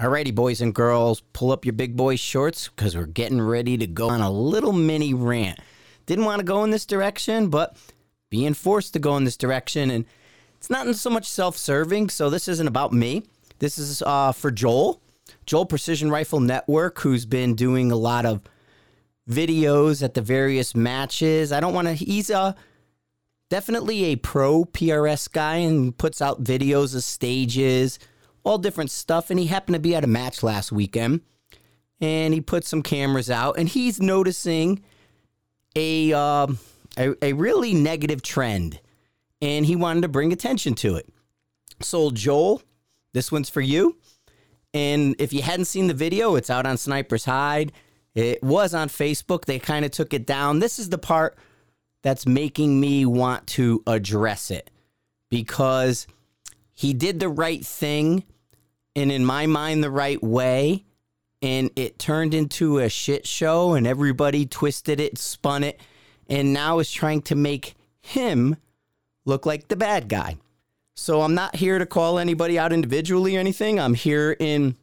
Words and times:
Alrighty, 0.00 0.34
boys 0.34 0.60
and 0.60 0.74
girls, 0.74 1.20
pull 1.32 1.52
up 1.52 1.64
your 1.64 1.72
big 1.72 1.96
boy 1.96 2.16
shorts 2.16 2.66
because 2.66 2.96
we're 2.96 3.06
getting 3.06 3.40
ready 3.40 3.76
to 3.76 3.86
go 3.86 4.08
on 4.08 4.20
a 4.20 4.30
little 4.30 4.72
mini 4.72 5.14
rant. 5.14 5.60
Didn't 6.06 6.24
want 6.24 6.40
to 6.40 6.44
go 6.44 6.64
in 6.64 6.70
this 6.70 6.84
direction, 6.84 7.48
but 7.48 7.76
being 8.28 8.54
forced 8.54 8.92
to 8.94 8.98
go 8.98 9.16
in 9.16 9.22
this 9.22 9.36
direction, 9.36 9.92
and 9.92 10.04
it's 10.56 10.68
not 10.68 10.92
so 10.96 11.10
much 11.10 11.28
self 11.28 11.56
serving, 11.56 12.08
so 12.08 12.28
this 12.28 12.48
isn't 12.48 12.66
about 12.66 12.92
me. 12.92 13.22
This 13.60 13.78
is 13.78 14.02
uh, 14.02 14.32
for 14.32 14.50
Joel, 14.50 15.00
Joel 15.46 15.64
Precision 15.64 16.10
Rifle 16.10 16.40
Network, 16.40 16.98
who's 16.98 17.24
been 17.24 17.54
doing 17.54 17.92
a 17.92 17.96
lot 17.96 18.26
of 18.26 18.40
videos 19.30 20.02
at 20.02 20.14
the 20.14 20.22
various 20.22 20.74
matches. 20.74 21.52
I 21.52 21.60
don't 21.60 21.72
want 21.72 21.86
to, 21.86 21.94
he's 21.94 22.30
a 22.30 22.56
definitely 23.48 24.06
a 24.06 24.16
pro 24.16 24.64
PRS 24.64 25.30
guy 25.30 25.58
and 25.58 25.96
puts 25.96 26.20
out 26.20 26.42
videos 26.42 26.96
of 26.96 27.04
stages 27.04 28.00
all 28.44 28.58
different 28.58 28.90
stuff. 28.90 29.30
And 29.30 29.40
he 29.40 29.46
happened 29.46 29.74
to 29.74 29.80
be 29.80 29.94
at 29.94 30.04
a 30.04 30.08
match 30.08 30.42
last 30.42 30.70
weekend 30.70 31.22
and 32.00 32.32
he 32.34 32.40
put 32.40 32.64
some 32.64 32.82
cameras 32.82 33.30
out 33.30 33.58
and 33.58 33.68
he's 33.68 34.00
noticing 34.00 34.82
a, 35.74 36.12
um, 36.12 36.58
a, 36.96 37.14
a 37.24 37.32
really 37.32 37.74
negative 37.74 38.22
trend 38.22 38.80
and 39.40 39.66
he 39.66 39.74
wanted 39.74 40.02
to 40.02 40.08
bring 40.08 40.32
attention 40.32 40.74
to 40.74 40.96
it. 40.96 41.08
So, 41.80 42.10
Joel, 42.10 42.62
this 43.12 43.32
one's 43.32 43.50
for 43.50 43.60
you. 43.60 43.96
And 44.72 45.14
if 45.18 45.32
you 45.32 45.42
hadn't 45.42 45.66
seen 45.66 45.86
the 45.86 45.94
video, 45.94 46.34
it's 46.34 46.50
out 46.50 46.66
on 46.66 46.76
Sniper's 46.76 47.24
Hide. 47.24 47.72
It 48.14 48.42
was 48.42 48.74
on 48.74 48.88
Facebook. 48.88 49.44
They 49.44 49.58
kind 49.58 49.84
of 49.84 49.90
took 49.90 50.12
it 50.12 50.26
down. 50.26 50.58
This 50.60 50.78
is 50.78 50.88
the 50.88 50.98
part 50.98 51.36
that's 52.02 52.26
making 52.26 52.80
me 52.80 53.06
want 53.06 53.46
to 53.48 53.82
address 53.86 54.50
it 54.50 54.70
because 55.30 56.06
he 56.72 56.92
did 56.92 57.20
the 57.20 57.28
right 57.28 57.64
thing 57.64 58.24
and 58.96 59.10
in 59.10 59.24
my 59.24 59.46
mind 59.46 59.82
the 59.82 59.90
right 59.90 60.22
way 60.22 60.84
and 61.42 61.70
it 61.76 61.98
turned 61.98 62.32
into 62.32 62.78
a 62.78 62.88
shit 62.88 63.26
show 63.26 63.74
and 63.74 63.86
everybody 63.86 64.46
twisted 64.46 65.00
it 65.00 65.18
spun 65.18 65.62
it 65.62 65.80
and 66.28 66.52
now 66.52 66.78
is 66.78 66.90
trying 66.90 67.20
to 67.20 67.34
make 67.34 67.74
him 68.00 68.56
look 69.24 69.44
like 69.44 69.68
the 69.68 69.76
bad 69.76 70.08
guy. 70.08 70.36
So 70.94 71.22
i'm 71.22 71.34
not 71.34 71.56
here 71.56 71.78
to 71.78 71.86
call 71.86 72.18
anybody 72.18 72.58
out 72.58 72.72
individually 72.72 73.36
or 73.36 73.40
anything. 73.40 73.78
I'm 73.80 73.94
here 73.94 74.36
in 74.38 74.76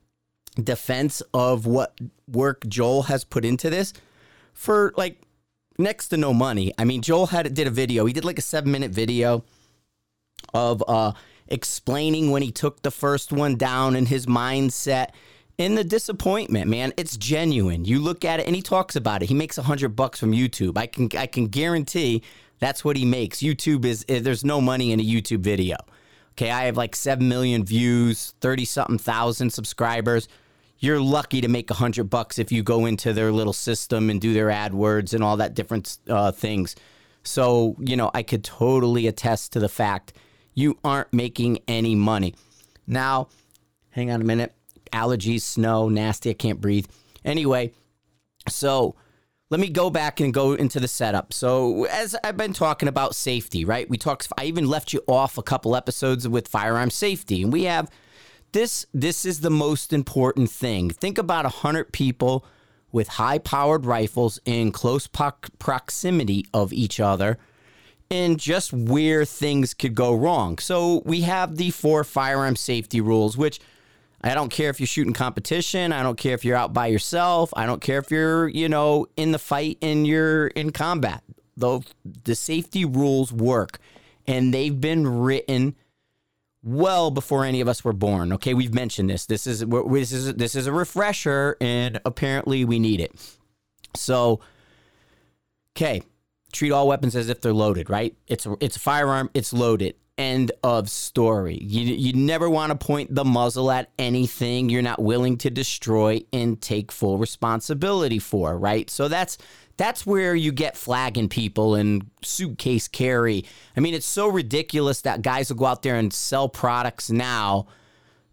defense 0.61 1.21
of 1.33 1.66
what 1.66 1.97
work 2.27 2.67
joel 2.67 3.03
has 3.03 3.23
put 3.23 3.45
into 3.45 3.69
this 3.69 3.93
for 4.53 4.93
like 4.97 5.21
next 5.77 6.09
to 6.09 6.17
no 6.17 6.33
money. 6.33 6.73
I 6.77 6.83
mean 6.83 7.02
joel 7.02 7.27
had 7.27 7.52
did 7.53 7.67
a 7.67 7.71
video. 7.71 8.05
He 8.05 8.14
did 8.14 8.25
like 8.25 8.38
a 8.38 8.43
seven 8.43 8.71
minute 8.71 8.91
video 8.91 9.43
of 10.53 10.83
uh 10.88 11.14
explaining 11.52 12.31
when 12.31 12.41
he 12.41 12.52
took 12.52 12.81
the 12.81 12.91
first 12.91 13.31
one 13.31 13.55
down 13.55 13.95
and 13.95 14.07
his 14.07 14.25
mindset 14.25 15.09
and 15.59 15.77
the 15.77 15.83
disappointment, 15.83 16.69
man. 16.69 16.93
It's 16.97 17.17
genuine. 17.17 17.85
You 17.85 17.99
look 17.99 18.25
at 18.25 18.39
it 18.39 18.47
and 18.47 18.55
he 18.55 18.61
talks 18.61 18.95
about 18.95 19.21
it. 19.21 19.30
He 19.30 19.35
makes 19.35 19.58
a 19.58 19.63
hundred 19.63 19.89
bucks 19.89 20.19
from 20.19 20.31
YouTube. 20.31 20.77
I 20.77 20.88
can 20.88 21.09
I 21.17 21.27
can 21.27 21.47
guarantee 21.47 22.23
that's 22.59 22.83
what 22.83 22.97
he 22.97 23.05
makes. 23.05 23.39
YouTube 23.39 23.85
is 23.85 24.05
eh, 24.09 24.19
there's 24.19 24.43
no 24.43 24.61
money 24.61 24.91
in 24.91 24.99
a 24.99 25.03
YouTube 25.03 25.41
video. 25.41 25.77
Okay, 26.31 26.49
I 26.49 26.63
have 26.63 26.77
like 26.77 26.95
seven 26.95 27.27
million 27.27 27.63
views, 27.63 28.33
thirty 28.41 28.65
something 28.65 28.97
thousand 28.97 29.52
subscribers. 29.52 30.27
You're 30.80 30.99
lucky 30.99 31.41
to 31.41 31.47
make 31.47 31.69
a 31.69 31.75
hundred 31.75 32.05
bucks 32.05 32.39
if 32.39 32.52
you 32.52 32.63
go 32.63 32.86
into 32.88 33.13
their 33.13 33.31
little 33.31 33.53
system 33.53 34.09
and 34.09 34.19
do 34.19 34.33
their 34.33 34.47
AdWords 34.47 35.13
and 35.13 35.23
all 35.23 35.38
that 35.38 35.53
different 35.53 35.99
uh, 36.09 36.31
things. 36.31 36.75
So 37.23 37.75
you 37.80 37.95
know, 37.95 38.09
I 38.13 38.23
could 38.23 38.43
totally 38.43 39.05
attest 39.05 39.53
to 39.53 39.59
the 39.59 39.69
fact 39.69 40.13
you 40.53 40.77
aren't 40.83 41.11
making 41.13 41.59
any 41.67 41.95
money. 41.95 42.35
Now, 42.88 43.30
hang 43.91 44.11
on 44.11 44.21
a 44.21 44.25
minute. 44.25 44.53
Allergies, 44.91 45.41
snow, 45.41 45.89
nasty. 45.89 46.30
I 46.30 46.33
can't 46.33 46.59
breathe. 46.59 46.88
Anyway, 47.23 47.71
so 48.49 48.95
let 49.49 49.59
me 49.59 49.69
go 49.69 49.89
back 49.89 50.19
and 50.19 50.33
go 50.33 50.53
into 50.53 50.80
the 50.80 50.88
setup. 50.88 51.33
So, 51.33 51.85
as 51.85 52.16
I've 52.23 52.37
been 52.37 52.53
talking 52.53 52.89
about 52.89 53.15
safety, 53.15 53.65
right? 53.65 53.89
We 53.89 53.98
talked, 53.98 54.27
I 54.37 54.45
even 54.45 54.67
left 54.67 54.93
you 54.93 55.02
off 55.08 55.37
a 55.37 55.43
couple 55.43 55.76
episodes 55.76 56.27
with 56.27 56.48
firearm 56.48 56.89
safety, 56.89 57.43
and 57.43 57.53
we 57.53 57.64
have 57.65 57.89
this. 58.52 58.86
This 58.93 59.26
is 59.26 59.42
the 59.42 59.49
most 59.49 59.93
important 59.93 60.49
thing. 60.49 60.89
Think 60.89 61.17
about 61.17 61.45
100 61.45 61.92
people 61.92 62.45
with 62.92 63.08
high 63.08 63.37
powered 63.37 63.86
rifles 63.86 64.39
in 64.45 64.71
close 64.71 65.08
po- 65.08 65.31
proximity 65.59 66.45
of 66.53 66.73
each 66.73 66.99
other 66.99 67.37
and 68.11 68.38
just 68.38 68.73
where 68.73 69.23
things 69.23 69.73
could 69.73 69.95
go 69.95 70.14
wrong. 70.14 70.58
So 70.58 71.02
we 71.05 71.22
have 71.22 71.55
the 71.55 71.72
four 71.72 72.04
firearm 72.04 72.58
safety 72.58 72.99
rules, 72.99 73.38
which 73.38 73.60
I 74.22 74.36
don't 74.36 74.49
care 74.49 74.70
if 74.70 74.80
you're 74.80 74.88
shooting 74.88 75.14
competition. 75.14 75.94
I 75.94 76.04
don't 76.04 76.17
care 76.17 76.33
if 76.33 76.44
you're 76.44 76.58
out 76.58 76.73
by 76.73 76.88
yourself. 76.88 77.52
I 77.55 77.66
don't 77.66 77.82
care 77.82 78.00
if 78.00 78.11
you're, 78.11 78.50
you 78.50 78.67
know, 78.67 79.08
in 79.16 79.32
the 79.32 79.39
fight 79.39 79.77
and 79.82 80.05
you're 80.05 80.48
in 80.48 80.71
combat. 80.71 81.23
Though 81.55 81.83
the 82.23 82.36
safety 82.36 82.86
rules 82.86 83.32
work 83.32 83.80
and 84.27 84.54
they've 84.54 84.80
been 84.80 85.08
written 85.21 85.76
well 86.64 87.11
before 87.11 87.45
any 87.45 87.61
of 87.61 87.67
us 87.67 87.83
were 87.83 87.94
born. 87.94 88.33
Okay, 88.33 88.54
we've 88.54 88.73
mentioned 88.73 89.10
this. 89.10 89.26
This 89.26 89.48
is 89.48 89.66
this 89.66 90.11
is 90.11 90.33
this 90.36 90.55
is 90.55 90.67
a 90.67 90.71
refresher 90.71 91.55
and 91.61 92.00
apparently 92.05 92.66
we 92.66 92.77
need 92.77 93.00
it. 93.00 93.11
So 93.95 94.42
okay, 95.76 96.04
treat 96.52 96.72
all 96.72 96.88
weapons 96.88 97.16
as 97.16 97.30
if 97.30 97.42
they're 97.42 97.54
loaded, 97.54 97.89
right? 97.89 98.16
It's 98.28 98.45
a, 98.45 98.56
it's 98.60 98.76
a 98.76 98.80
firearm, 98.80 99.30
it's 99.34 99.54
loaded. 99.54 99.95
End 100.17 100.52
of 100.64 100.89
story. 100.89 101.58
You, 101.62 101.95
you 101.95 102.14
never 102.14 102.50
want 102.50 102.72
to 102.72 102.86
point 102.86 103.16
the 103.16 103.26
muzzle 103.26 103.72
at 103.72 103.89
anything 103.98 104.70
you're 104.70 104.82
not 104.82 105.02
willing 105.02 105.38
to 105.38 105.50
destroy 105.50 106.22
and 106.32 106.62
take 106.62 106.92
full 106.92 107.17
responsibility 107.17 108.20
for, 108.20 108.58
right? 108.58 108.89
So 108.89 109.08
that's 109.08 109.38
that's 109.78 110.06
where 110.06 110.36
you 110.36 110.52
get 110.52 110.78
flagging 110.78 111.28
people 111.28 111.73
and 111.73 112.12
suitcase 112.22 112.88
carry. 112.88 113.45
I 113.76 113.80
mean, 113.80 113.95
it's 113.95 114.06
so 114.06 114.28
ridiculous 114.28 115.02
that 115.02 115.23
guys 115.23 115.50
will 115.50 115.58
go 115.58 115.66
out 115.66 115.82
there 115.82 115.95
and 115.95 116.14
sell 116.14 116.50
products 116.50 117.10
now 117.10 117.66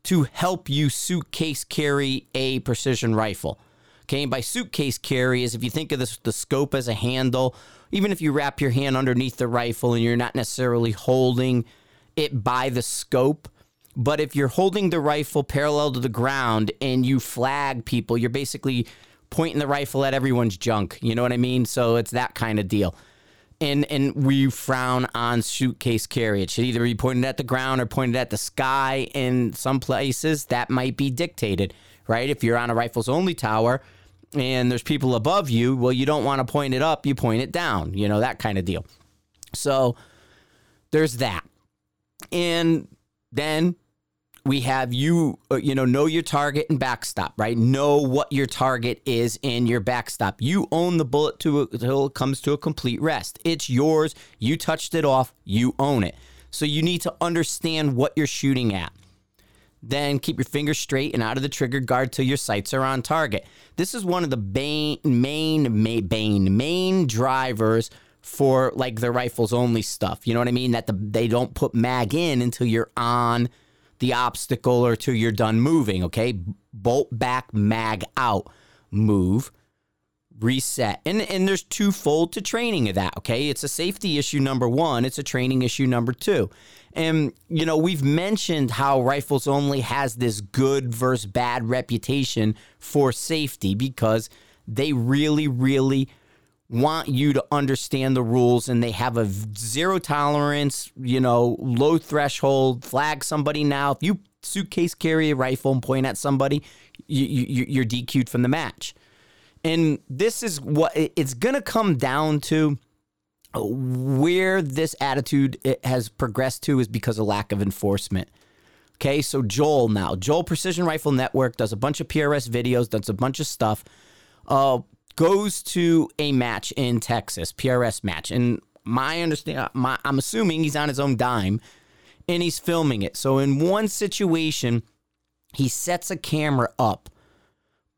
to 0.02 0.24
help 0.24 0.68
you 0.68 0.90
suitcase 0.90 1.64
carry 1.64 2.28
a 2.34 2.58
precision 2.60 3.14
rifle. 3.14 3.58
Okay, 4.02 4.22
and 4.22 4.30
by 4.30 4.40
suitcase 4.40 4.98
carry 4.98 5.42
is 5.42 5.54
if 5.54 5.62
you 5.62 5.70
think 5.70 5.92
of 5.92 5.98
this, 5.98 6.18
the 6.18 6.32
scope 6.32 6.74
as 6.74 6.88
a 6.88 6.94
handle 6.94 7.54
even 7.90 8.12
if 8.12 8.20
you 8.20 8.32
wrap 8.32 8.60
your 8.60 8.70
hand 8.70 8.96
underneath 8.96 9.36
the 9.36 9.48
rifle 9.48 9.94
and 9.94 10.02
you're 10.02 10.16
not 10.16 10.34
necessarily 10.34 10.92
holding 10.92 11.64
it 12.16 12.42
by 12.44 12.68
the 12.68 12.82
scope, 12.82 13.48
but 13.96 14.20
if 14.20 14.36
you're 14.36 14.48
holding 14.48 14.90
the 14.90 15.00
rifle 15.00 15.42
parallel 15.42 15.92
to 15.92 16.00
the 16.00 16.08
ground 16.08 16.70
and 16.80 17.04
you 17.04 17.18
flag 17.18 17.84
people, 17.84 18.16
you're 18.16 18.30
basically 18.30 18.86
pointing 19.30 19.58
the 19.58 19.66
rifle 19.66 20.04
at 20.04 20.14
everyone's 20.14 20.56
junk. 20.56 20.98
You 21.02 21.14
know 21.14 21.22
what 21.22 21.32
I 21.32 21.36
mean? 21.36 21.64
So 21.64 21.96
it's 21.96 22.12
that 22.12 22.34
kind 22.34 22.58
of 22.58 22.68
deal. 22.68 22.94
And 23.60 23.84
and 23.86 24.14
we 24.14 24.50
frown 24.50 25.08
on 25.16 25.42
suitcase 25.42 26.06
carry. 26.06 26.42
It 26.42 26.50
should 26.50 26.64
either 26.64 26.82
be 26.82 26.94
pointed 26.94 27.24
at 27.24 27.38
the 27.38 27.42
ground 27.42 27.80
or 27.80 27.86
pointed 27.86 28.14
at 28.14 28.30
the 28.30 28.36
sky. 28.36 29.08
In 29.14 29.52
some 29.52 29.80
places, 29.80 30.44
that 30.46 30.70
might 30.70 30.96
be 30.96 31.10
dictated, 31.10 31.74
right? 32.06 32.30
If 32.30 32.44
you're 32.44 32.56
on 32.56 32.70
a 32.70 32.74
rifles 32.74 33.08
only 33.08 33.34
tower, 33.34 33.82
and 34.34 34.70
there's 34.70 34.82
people 34.82 35.14
above 35.14 35.50
you, 35.50 35.76
well, 35.76 35.92
you 35.92 36.06
don't 36.06 36.24
want 36.24 36.46
to 36.46 36.50
point 36.50 36.74
it 36.74 36.82
up, 36.82 37.06
you 37.06 37.14
point 37.14 37.42
it 37.42 37.52
down, 37.52 37.94
you 37.94 38.08
know, 38.08 38.20
that 38.20 38.38
kind 38.38 38.58
of 38.58 38.64
deal. 38.64 38.84
So 39.54 39.96
there's 40.90 41.18
that. 41.18 41.44
And 42.32 42.88
then 43.32 43.76
we 44.44 44.60
have 44.60 44.92
you, 44.92 45.38
uh, 45.50 45.56
you 45.56 45.74
know, 45.74 45.84
know 45.84 46.06
your 46.06 46.22
target 46.22 46.66
and 46.70 46.78
backstop, 46.78 47.34
right? 47.36 47.56
Know 47.56 47.98
what 47.98 48.32
your 48.32 48.46
target 48.46 49.00
is 49.04 49.38
in 49.42 49.66
your 49.66 49.80
backstop. 49.80 50.40
You 50.40 50.66
own 50.72 50.96
the 50.96 51.04
bullet 51.04 51.44
until 51.44 52.06
it 52.06 52.14
comes 52.14 52.40
to 52.42 52.52
a 52.52 52.58
complete 52.58 53.00
rest. 53.00 53.38
It's 53.44 53.68
yours. 53.68 54.14
You 54.38 54.56
touched 54.56 54.94
it 54.94 55.04
off. 55.04 55.34
You 55.44 55.74
own 55.78 56.02
it. 56.02 56.14
So 56.50 56.64
you 56.64 56.82
need 56.82 57.02
to 57.02 57.14
understand 57.20 57.94
what 57.94 58.12
you're 58.16 58.26
shooting 58.26 58.74
at. 58.74 58.92
Then 59.82 60.18
keep 60.18 60.38
your 60.38 60.44
fingers 60.44 60.78
straight 60.78 61.14
and 61.14 61.22
out 61.22 61.36
of 61.36 61.42
the 61.42 61.48
trigger 61.48 61.80
guard 61.80 62.12
till 62.12 62.24
your 62.24 62.36
sights 62.36 62.74
are 62.74 62.82
on 62.82 63.02
target. 63.02 63.46
This 63.76 63.94
is 63.94 64.04
one 64.04 64.24
of 64.24 64.30
the 64.30 64.36
main, 64.36 64.98
main, 65.04 65.82
main, 65.82 66.56
main 66.56 67.06
drivers 67.06 67.90
for 68.20 68.72
like 68.74 69.00
the 69.00 69.12
rifles 69.12 69.52
only 69.52 69.82
stuff. 69.82 70.26
You 70.26 70.34
know 70.34 70.40
what 70.40 70.48
I 70.48 70.52
mean? 70.52 70.72
That 70.72 70.86
the, 70.86 70.92
they 70.92 71.28
don't 71.28 71.54
put 71.54 71.74
mag 71.74 72.14
in 72.14 72.42
until 72.42 72.66
you're 72.66 72.90
on 72.96 73.48
the 74.00 74.14
obstacle 74.14 74.84
or 74.84 74.96
till 74.96 75.14
you're 75.14 75.32
done 75.32 75.60
moving. 75.60 76.04
Okay, 76.04 76.40
bolt 76.72 77.08
back, 77.16 77.52
mag 77.54 78.04
out, 78.16 78.50
move 78.90 79.50
reset. 80.40 81.00
And 81.04 81.22
and 81.22 81.48
there's 81.48 81.62
twofold 81.62 82.32
to 82.32 82.40
training 82.40 82.88
of 82.88 82.94
that, 82.94 83.16
okay? 83.18 83.48
It's 83.48 83.64
a 83.64 83.68
safety 83.68 84.18
issue 84.18 84.40
number 84.40 84.68
1, 84.68 85.04
it's 85.04 85.18
a 85.18 85.22
training 85.22 85.62
issue 85.62 85.86
number 85.86 86.12
2. 86.12 86.48
And 86.98 87.32
you 87.48 87.64
know, 87.64 87.76
we've 87.76 88.02
mentioned 88.02 88.72
how 88.72 89.00
rifles 89.00 89.46
only 89.46 89.80
has 89.80 90.16
this 90.16 90.40
good 90.40 90.92
versus 90.92 91.26
bad 91.26 91.68
reputation 91.68 92.56
for 92.80 93.12
safety 93.12 93.76
because 93.76 94.28
they 94.66 94.92
really 94.92 95.46
really 95.46 96.08
want 96.68 97.08
you 97.08 97.32
to 97.32 97.44
understand 97.52 98.16
the 98.16 98.22
rules 98.22 98.68
and 98.68 98.82
they 98.82 98.90
have 98.90 99.16
a 99.16 99.26
zero 99.56 99.98
tolerance, 99.98 100.90
you 101.00 101.20
know, 101.20 101.56
low 101.60 101.98
threshold, 101.98 102.84
flag 102.84 103.24
somebody 103.24 103.64
now. 103.64 103.92
If 103.92 103.98
you 104.02 104.18
suitcase 104.42 104.94
carry 104.94 105.30
a 105.30 105.36
rifle 105.36 105.72
and 105.72 105.82
point 105.82 106.04
at 106.04 106.18
somebody, 106.18 106.62
you, 107.06 107.24
you, 107.24 107.64
you're 107.68 107.84
DQ'd 107.84 108.28
from 108.28 108.42
the 108.42 108.48
match. 108.48 108.94
And 109.64 109.98
this 110.10 110.42
is 110.42 110.60
what 110.60 110.92
it's 110.94 111.34
going 111.34 111.54
to 111.54 111.62
come 111.62 111.96
down 111.96 112.40
to 112.42 112.76
where 113.54 114.60
this 114.62 114.94
attitude 115.00 115.58
has 115.84 116.08
progressed 116.08 116.62
to 116.64 116.80
is 116.80 116.88
because 116.88 117.18
of 117.18 117.26
lack 117.26 117.52
of 117.52 117.62
enforcement. 117.62 118.28
Okay, 118.96 119.22
so 119.22 119.42
Joel 119.42 119.88
now, 119.88 120.16
Joel 120.16 120.44
Precision 120.44 120.84
Rifle 120.84 121.12
Network 121.12 121.56
does 121.56 121.72
a 121.72 121.76
bunch 121.76 122.00
of 122.00 122.08
PRS 122.08 122.48
videos, 122.48 122.88
does 122.88 123.08
a 123.08 123.14
bunch 123.14 123.38
of 123.38 123.46
stuff. 123.46 123.84
Uh, 124.46 124.80
goes 125.14 125.62
to 125.62 126.08
a 126.18 126.32
match 126.32 126.72
in 126.72 127.00
Texas, 127.00 127.52
PRS 127.52 128.02
match, 128.02 128.30
and 128.30 128.60
my 128.84 129.20
understand, 129.20 129.68
my, 129.72 129.98
I'm 130.04 130.18
assuming 130.18 130.62
he's 130.62 130.76
on 130.76 130.88
his 130.88 130.98
own 130.98 131.16
dime, 131.16 131.60
and 132.28 132.42
he's 132.42 132.58
filming 132.58 133.02
it. 133.02 133.16
So 133.16 133.38
in 133.38 133.58
one 133.58 133.88
situation, 133.88 134.82
he 135.54 135.68
sets 135.68 136.10
a 136.10 136.16
camera 136.16 136.70
up, 136.78 137.08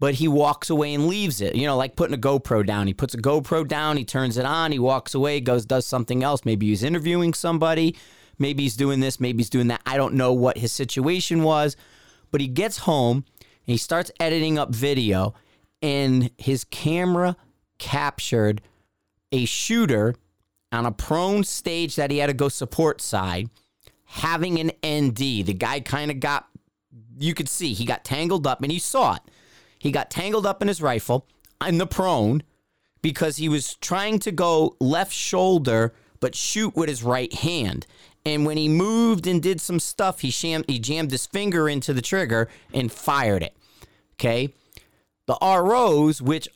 but 0.01 0.15
he 0.15 0.27
walks 0.27 0.71
away 0.71 0.95
and 0.95 1.07
leaves 1.07 1.41
it. 1.41 1.55
You 1.55 1.67
know, 1.67 1.77
like 1.77 1.95
putting 1.95 2.15
a 2.15 2.19
GoPro 2.19 2.67
down. 2.67 2.89
He 2.89 2.95
puts 2.95 3.15
a 3.15 3.19
GoPro 3.19 3.69
down, 3.69 3.97
he 3.97 4.05
turns 4.05 4.37
it 4.37 4.47
on, 4.47 4.73
he 4.73 4.79
walks 4.79 5.15
away, 5.15 5.41
goes 5.41 5.65
does 5.65 5.87
something 5.87 6.25
else. 6.25 6.45
Maybe 6.45 6.69
he's 6.69 6.83
interviewing 6.83 7.35
somebody, 7.35 7.95
maybe 8.39 8.65
he's 8.65 8.77
doing 8.77 8.99
this, 8.99 9.21
maybe 9.21 9.39
he's 9.39 9.51
doing 9.51 9.69
that. 9.69 9.83
I 9.87 9.97
don't 9.97 10.15
know 10.15 10.33
what 10.33 10.59
his 10.59 10.73
situation 10.73 11.43
was, 11.45 11.77
but 12.33 12.41
he 12.41 12.49
gets 12.49 12.79
home 12.79 13.25
and 13.39 13.73
he 13.73 13.77
starts 13.77 14.11
editing 14.19 14.59
up 14.59 14.75
video 14.75 15.35
and 15.83 16.31
his 16.39 16.65
camera 16.65 17.37
captured 17.79 18.63
a 19.33 19.45
shooter 19.45 20.15
on 20.73 20.87
a 20.87 20.93
prone 20.93 21.45
stage 21.45 21.97
that 21.97 22.11
he 22.11 22.19
had 22.19 22.29
to 22.29 22.33
go 22.33 22.49
support 22.49 23.01
side 23.01 23.51
having 24.05 24.59
an 24.59 24.73
ND. 24.85 25.47
The 25.47 25.55
guy 25.55 25.81
kind 25.81 26.11
of 26.11 26.21
got, 26.21 26.49
you 27.19 27.35
could 27.35 27.49
see, 27.49 27.75
he 27.75 27.85
got 27.85 28.05
tangled 28.05 28.47
up 28.47 28.63
and 28.63 28.73
he 28.73 28.79
saw 28.79 29.15
it. 29.17 29.23
He 29.81 29.91
got 29.91 30.11
tangled 30.11 30.47
up 30.47 30.63
in 30.63 30.69
his 30.69 30.81
rifle 30.81 31.27
in 31.67 31.79
the 31.79 31.87
prone 31.87 32.45
because 33.03 33.39
he 33.39 33.49
was 33.49 33.75
trying 33.77 34.21
to 34.21 34.31
go 34.31 34.77
left 34.79 35.13
shoulder 35.13 35.93
but 36.21 36.35
shoot 36.35 36.77
with 36.77 36.89
his 36.89 37.03
right 37.03 37.33
hand. 37.33 37.87
And 38.25 38.45
when 38.45 38.59
he 38.59 38.69
moved 38.69 39.27
and 39.27 39.43
did 39.43 39.61
some 39.61 39.81
stuff, 39.81 40.21
he, 40.21 40.31
sham- 40.31 40.65
he 40.69 40.79
jammed 40.79 41.11
his 41.11 41.27
finger 41.27 41.69
into 41.69 41.95
the 41.95 42.03
trigger 42.03 42.49
and 42.75 42.93
fired 42.93 43.43
it. 43.43 43.57
Okay. 44.17 44.53
The 45.27 45.39
ROs, 45.41 46.21
which 46.21 46.47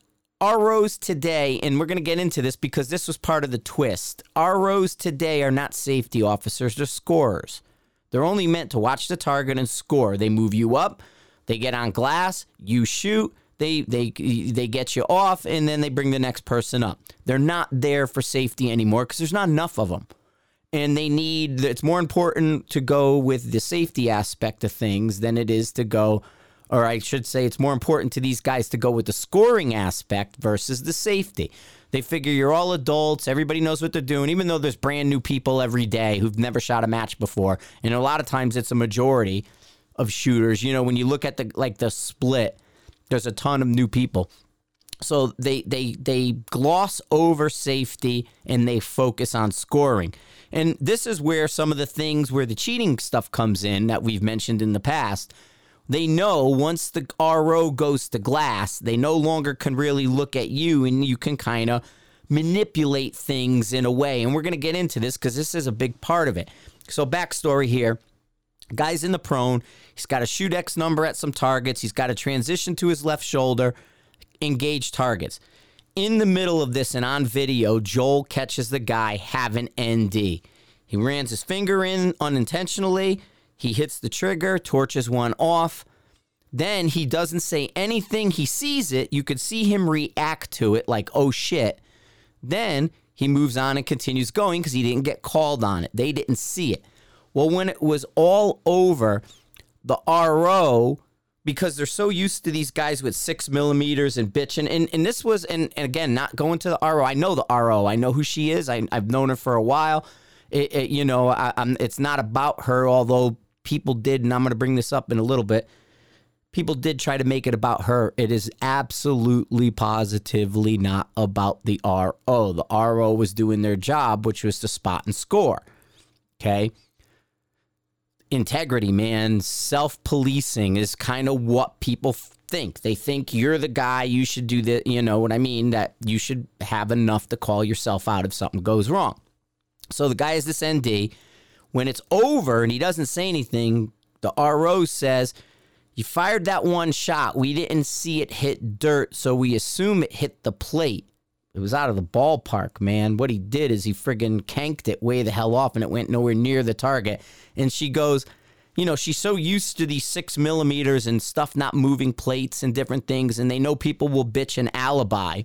ROs 0.43 0.99
today, 0.99 1.59
and 1.63 1.81
we're 1.81 1.87
going 1.87 1.97
to 1.97 2.05
get 2.05 2.19
into 2.19 2.43
this 2.43 2.57
because 2.57 2.91
this 2.91 3.07
was 3.07 3.17
part 3.17 3.45
of 3.45 3.51
the 3.51 3.59
twist. 3.59 4.23
ROs 4.37 4.95
today 4.95 5.43
are 5.43 5.51
not 5.51 5.73
safety 5.73 6.21
officers, 6.21 6.75
they're 6.75 6.85
scorers. 6.85 7.63
They're 8.11 8.25
only 8.25 8.47
meant 8.47 8.71
to 8.73 8.79
watch 8.79 9.09
the 9.09 9.17
target 9.17 9.59
and 9.59 9.69
score. 9.69 10.17
They 10.17 10.29
move 10.29 10.53
you 10.53 10.77
up, 10.77 11.03
they 11.47 11.59
get 11.59 11.75
on 11.75 11.91
glass, 11.91 12.47
you 12.59 12.85
shoot, 12.85 13.35
they 13.59 13.83
they 13.83 14.11
they 14.11 14.67
get 14.67 14.97
you 14.97 15.05
off 15.09 15.45
and 15.45 15.69
then 15.69 15.81
they 15.81 15.89
bring 15.89 16.11
the 16.11 16.19
next 16.19 16.45
person 16.45 16.83
up. 16.83 17.01
They're 17.25 17.39
not 17.39 17.69
there 17.71 18.07
for 18.07 18.23
safety 18.23 18.71
anymore 18.71 19.07
cuz 19.07 19.19
there's 19.19 19.33
not 19.33 19.49
enough 19.49 19.79
of 19.79 19.89
them. 19.89 20.07
And 20.73 20.97
they 20.97 21.09
need 21.09 21.63
it's 21.65 21.83
more 21.83 22.01
important 22.01 22.69
to 22.71 22.81
go 22.81 23.17
with 23.17 23.53
the 23.53 23.61
safety 23.61 24.11
aspect 24.11 24.65
of 24.65 24.73
things 24.73 25.21
than 25.21 25.39
it 25.39 25.51
is 25.51 25.73
to 25.73 25.85
go 25.85 26.23
or 26.71 26.87
I 26.87 26.99
should 26.99 27.27
say, 27.27 27.45
it's 27.45 27.61
more 27.61 27.73
important 27.73 28.13
to 28.15 28.21
these 28.21 28.41
guys 28.41 28.69
to 28.71 28.77
go 28.77 28.91
with 28.91 29.07
the 29.07 29.13
scoring 29.13 29.75
aspect 29.75 30.37
versus 30.37 30.83
the 30.83 30.93
safety. 30.93 31.53
They 31.91 32.01
figure 32.01 32.33
you're 32.33 32.53
all 32.53 32.73
adults, 32.73 33.29
everybody 33.29 33.61
knows 33.61 33.81
what 33.81 33.93
they're 33.93 34.03
doing, 34.03 34.31
even 34.31 34.49
though 34.49 34.59
there's 34.59 34.75
brand 34.75 35.09
new 35.09 35.21
people 35.21 35.63
every 35.63 35.87
day 35.87 36.19
who've 36.19 36.39
never 36.39 36.59
shot 36.59 36.83
a 36.83 36.89
match 36.89 37.19
before. 37.21 37.61
And 37.85 37.95
a 37.95 38.01
lot 38.01 38.19
of 38.19 38.27
times 38.27 38.57
it's 38.57 38.73
a 38.73 38.75
majority 38.75 39.45
of 39.97 40.13
shooters. 40.13 40.63
You 40.63 40.73
know, 40.73 40.83
when 40.83 40.97
you 40.97 41.07
look 41.07 41.25
at 41.25 41.37
the 41.37 41.51
like 41.55 41.79
the 41.79 41.91
split, 41.91 42.59
there's 43.11 43.27
a 43.27 43.33
ton 43.33 43.63
of 43.63 43.69
new 43.69 43.89
people. 43.89 44.31
So 45.01 45.33
they 45.39 45.63
they 45.63 45.93
they 45.93 46.33
gloss 46.33 47.01
over 47.11 47.51
safety 47.51 48.29
and 48.47 48.67
they 48.67 48.81
focus 48.81 49.35
on 49.35 49.51
scoring. 49.51 50.15
And 50.53 50.77
this 50.81 51.07
is 51.07 51.21
where 51.21 51.49
some 51.49 51.73
of 51.73 51.79
the 51.79 51.87
things 51.87 52.31
where 52.31 52.47
the 52.47 52.55
cheating 52.55 52.99
stuff 52.99 53.31
comes 53.31 53.65
in 53.65 53.89
that 53.89 54.03
we've 54.03 54.23
mentioned 54.23 54.63
in 54.63 54.73
the 54.73 54.81
past 54.81 55.35
they 55.89 56.07
know 56.07 56.45
once 56.47 56.91
the 56.91 57.07
RO 57.21 57.71
goes 57.71 58.09
to 58.11 58.19
glass, 58.19 58.79
they 58.79 58.97
no 58.97 59.17
longer 59.17 59.55
can 59.55 59.77
really 59.77 60.07
look 60.07 60.35
at 60.35 60.49
you 60.49 60.85
and 60.85 61.05
you 61.05 61.17
can 61.17 61.37
kind 61.37 61.69
of 61.69 61.83
manipulate 62.29 63.15
things 63.15 63.73
in 63.73 63.85
a 63.85 63.91
way. 63.91 64.23
And 64.23 64.35
we're 64.35 64.43
going 64.43 64.55
to 64.55 64.59
get 64.59 64.77
into 64.77 64.99
this 64.99 65.17
because 65.17 65.37
this 65.37 65.55
is 65.55 65.67
a 65.67 65.73
big 65.73 66.01
part 66.01 66.29
of 66.29 66.37
it. 66.37 66.51
So, 66.89 67.05
backstory 67.05 67.67
here 67.67 67.99
guy's 68.75 69.05
in 69.05 69.13
the 69.13 69.19
prone. 69.19 69.63
He's 69.95 70.07
got 70.07 70.21
to 70.21 70.27
shoot 70.27 70.53
X 70.53 70.77
number 70.77 71.05
at 71.05 71.17
some 71.17 71.33
targets. 71.33 71.81
He's 71.81 71.93
got 71.93 72.09
to 72.09 72.15
transition 72.15 72.77
to 72.77 72.89
his 72.89 73.05
left 73.05 73.25
shoulder, 73.25 73.75
engage 74.41 74.93
targets. 74.93 75.41
In 75.97 76.19
the 76.19 76.27
middle 76.27 76.61
of 76.61 76.75
this 76.75 76.95
and 76.95 77.05
on 77.05 77.25
video, 77.25 77.81
Joel 77.81 78.25
catches 78.25 78.71
the 78.71 78.81
guy 78.81 79.17
having 79.17 79.69
ND. 79.81 80.41
He 80.87 80.97
rams 80.97 81.31
his 81.31 81.45
finger 81.45 81.85
in 81.85 82.15
unintentionally 82.21 83.21
he 83.57 83.73
hits 83.73 83.99
the 83.99 84.09
trigger, 84.09 84.59
torches 84.59 85.09
one 85.09 85.35
off. 85.39 85.85
Then 86.53 86.89
he 86.89 87.07
doesn't 87.07 87.41
say 87.41 87.71
anything. 87.75 88.31
He 88.31 88.47
sees 88.47 88.93
it. 88.93 89.13
You 89.13 89.25
could 89.25 89.41
see 89.41 89.65
him 89.65 89.89
react 89.89 90.51
to 90.53 90.75
it 90.75 90.89
like, 90.89 91.11
oh 91.15 91.31
shit. 91.31 91.81
Then 92.43 92.91
he 93.15 93.27
moves 93.29 93.57
on 93.57 93.77
and 93.77 93.87
continues 93.87 94.31
going 94.31 94.61
because 94.61 94.73
he 94.73 94.83
didn't 94.83 95.05
get 95.05 95.23
called 95.23 95.65
on 95.65 95.85
it. 95.85 95.91
They 95.95 96.13
didn't 96.13 96.37
see 96.37 96.73
it. 96.73 96.85
Well, 97.35 97.51
when 97.51 97.69
it 97.69 97.83
was 97.83 98.07
all 98.15 98.63
over, 98.65 99.23
the 99.85 99.99
RO, 100.07 100.99
because 101.45 101.77
they're 101.77 101.85
so 101.85 102.09
used 102.09 102.45
to 102.45 102.51
these 102.51 102.71
guys 102.71 103.03
with 103.03 103.15
six 103.15 103.51
millimeters 103.51 104.17
and 104.17 104.33
bitching, 104.33 104.69
and, 104.71 104.89
and 104.93 105.05
this 105.05 105.25
was, 105.25 105.45
and, 105.45 105.73
and 105.77 105.85
again, 105.85 106.15
not 106.15 106.35
going 106.37 106.61
to 106.61 106.71
the 106.71 106.79
RO. 106.81 107.05
I 107.05 107.15
know 107.15 107.35
the 107.35 107.45
RO. 107.51 107.87
I 107.87 107.97
know 107.97 108.13
who 108.13 108.23
she 108.23 108.53
is. 108.53 108.69
I, 108.69 108.87
I've 108.91 109.11
known 109.11 109.29
her 109.29 109.37
for 109.37 109.55
a 109.55 109.63
while. 109.63 110.07
It, 110.51 110.73
it, 110.75 110.91
you 110.91 111.05
know, 111.05 111.29
I, 111.29 111.53
it's 111.81 111.99
not 111.99 112.21
about 112.21 112.65
her, 112.65 112.89
although 112.89 113.37
people 113.65 113.95
did, 113.95 114.23
and 114.23 114.33
I'm 114.33 114.43
going 114.43 114.51
to 114.51 114.57
bring 114.57 114.77
this 114.77 114.93
up 114.93 115.11
in 115.11 115.19
a 115.19 115.23
little 115.23 115.45
bit. 115.45 115.69
People 116.53 116.77
did 116.77 117.01
try 117.01 117.17
to 117.17 117.25
make 117.25 117.49
it 117.49 117.55
about 117.55 117.83
her. 117.83 118.15
It 118.17 118.31
is 118.31 118.49
absolutely 118.63 119.73
positively 119.73 120.79
not 120.79 121.11
about 121.17 121.65
the 121.65 121.81
RO. 121.85 122.53
The 122.53 122.65
RO 122.71 123.13
was 123.13 123.35
doing 123.35 123.63
their 123.63 123.75
job, 123.75 124.25
which 124.25 124.45
was 124.45 124.61
to 124.61 124.69
spot 124.69 125.05
and 125.05 125.15
score. 125.15 125.63
Okay. 126.41 126.71
Integrity, 128.31 128.91
man, 128.91 129.41
self 129.41 130.03
policing 130.05 130.77
is 130.77 130.95
kind 130.95 131.29
of 131.29 131.41
what 131.41 131.81
people 131.81 132.13
think. 132.13 132.81
They 132.81 132.95
think 132.95 133.35
you're 133.35 133.59
the 133.59 133.69
guy, 133.69 134.05
you 134.05 134.25
should 134.25 134.47
do 134.47 134.63
the, 134.63 134.83
you 134.87 135.03
know 135.03 135.19
what 135.19 135.33
I 135.33 135.39
mean? 135.39 135.71
That 135.71 135.95
you 136.05 136.19
should 136.19 136.47
have 136.61 136.91
enough 136.91 137.29
to 137.29 137.37
call 137.37 137.65
yourself 137.65 138.09
out 138.09 138.25
if 138.25 138.33
something 138.33 138.63
goes 138.63 138.91
wrong. 138.91 139.21
So 139.91 140.09
the 140.09 140.15
guy 140.15 140.33
is 140.33 140.45
this 140.45 140.65
ND. 140.65 141.15
When 141.73 141.89
it's 141.89 142.01
over 142.11 142.63
and 142.63 142.71
he 142.71 142.79
doesn't 142.79 143.07
say 143.07 143.29
anything, 143.29 143.93
the 144.21 144.33
RO 144.39 144.85
says, 144.85 145.35
You 145.95 146.05
fired 146.05 146.45
that 146.47 146.65
one 146.65 146.93
shot. 146.93 147.37
We 147.37 147.53
didn't 147.55 147.85
see 147.85 148.23
it 148.23 148.33
hit 148.33 148.79
dirt, 148.79 149.15
so 149.15 149.35
we 149.35 149.55
assume 149.55 150.03
it 150.03 150.13
hit 150.13 150.43
the 150.45 150.53
plate. 150.53 151.09
It 151.55 151.61
was 151.61 151.73
out 151.73 151.89
of 151.89 151.97
the 151.97 152.03
ballpark, 152.03 152.81
man. 152.81 153.17
What 153.17 153.31
he 153.31 153.39
did 153.39 153.71
is 153.71 153.85
he 153.85 153.93
friggin' 153.93 154.45
canked 154.47 154.89
it 154.89 155.03
way 155.03 155.23
the 155.23 155.31
hell 155.31 155.55
off 155.55 155.77
and 155.77 155.83
it 155.83 155.91
went 155.91 156.11
nowhere 156.11 156.35
near 156.35 156.63
the 156.63 156.75
target. 156.75 157.23
And 157.57 157.73
she 157.73 157.89
goes, 157.89 158.27
you 158.77 158.85
know, 158.85 158.97
she's 158.97 159.19
so 159.19 159.37
used 159.37 159.79
to 159.79 159.87
these 159.87 160.05
six 160.05 160.37
millimeters 160.37 161.07
and 161.07 161.23
stuff 161.23 161.55
not 161.55 161.75
moving 161.75 162.13
plates 162.13 162.65
and 162.65 162.75
different 162.75 163.07
things, 163.07 163.39
and 163.39 163.49
they 163.49 163.61
know 163.61 163.77
people 163.77 164.09
will 164.09 164.25
bitch 164.25 164.59
an 164.59 164.69
alibi. 164.75 165.43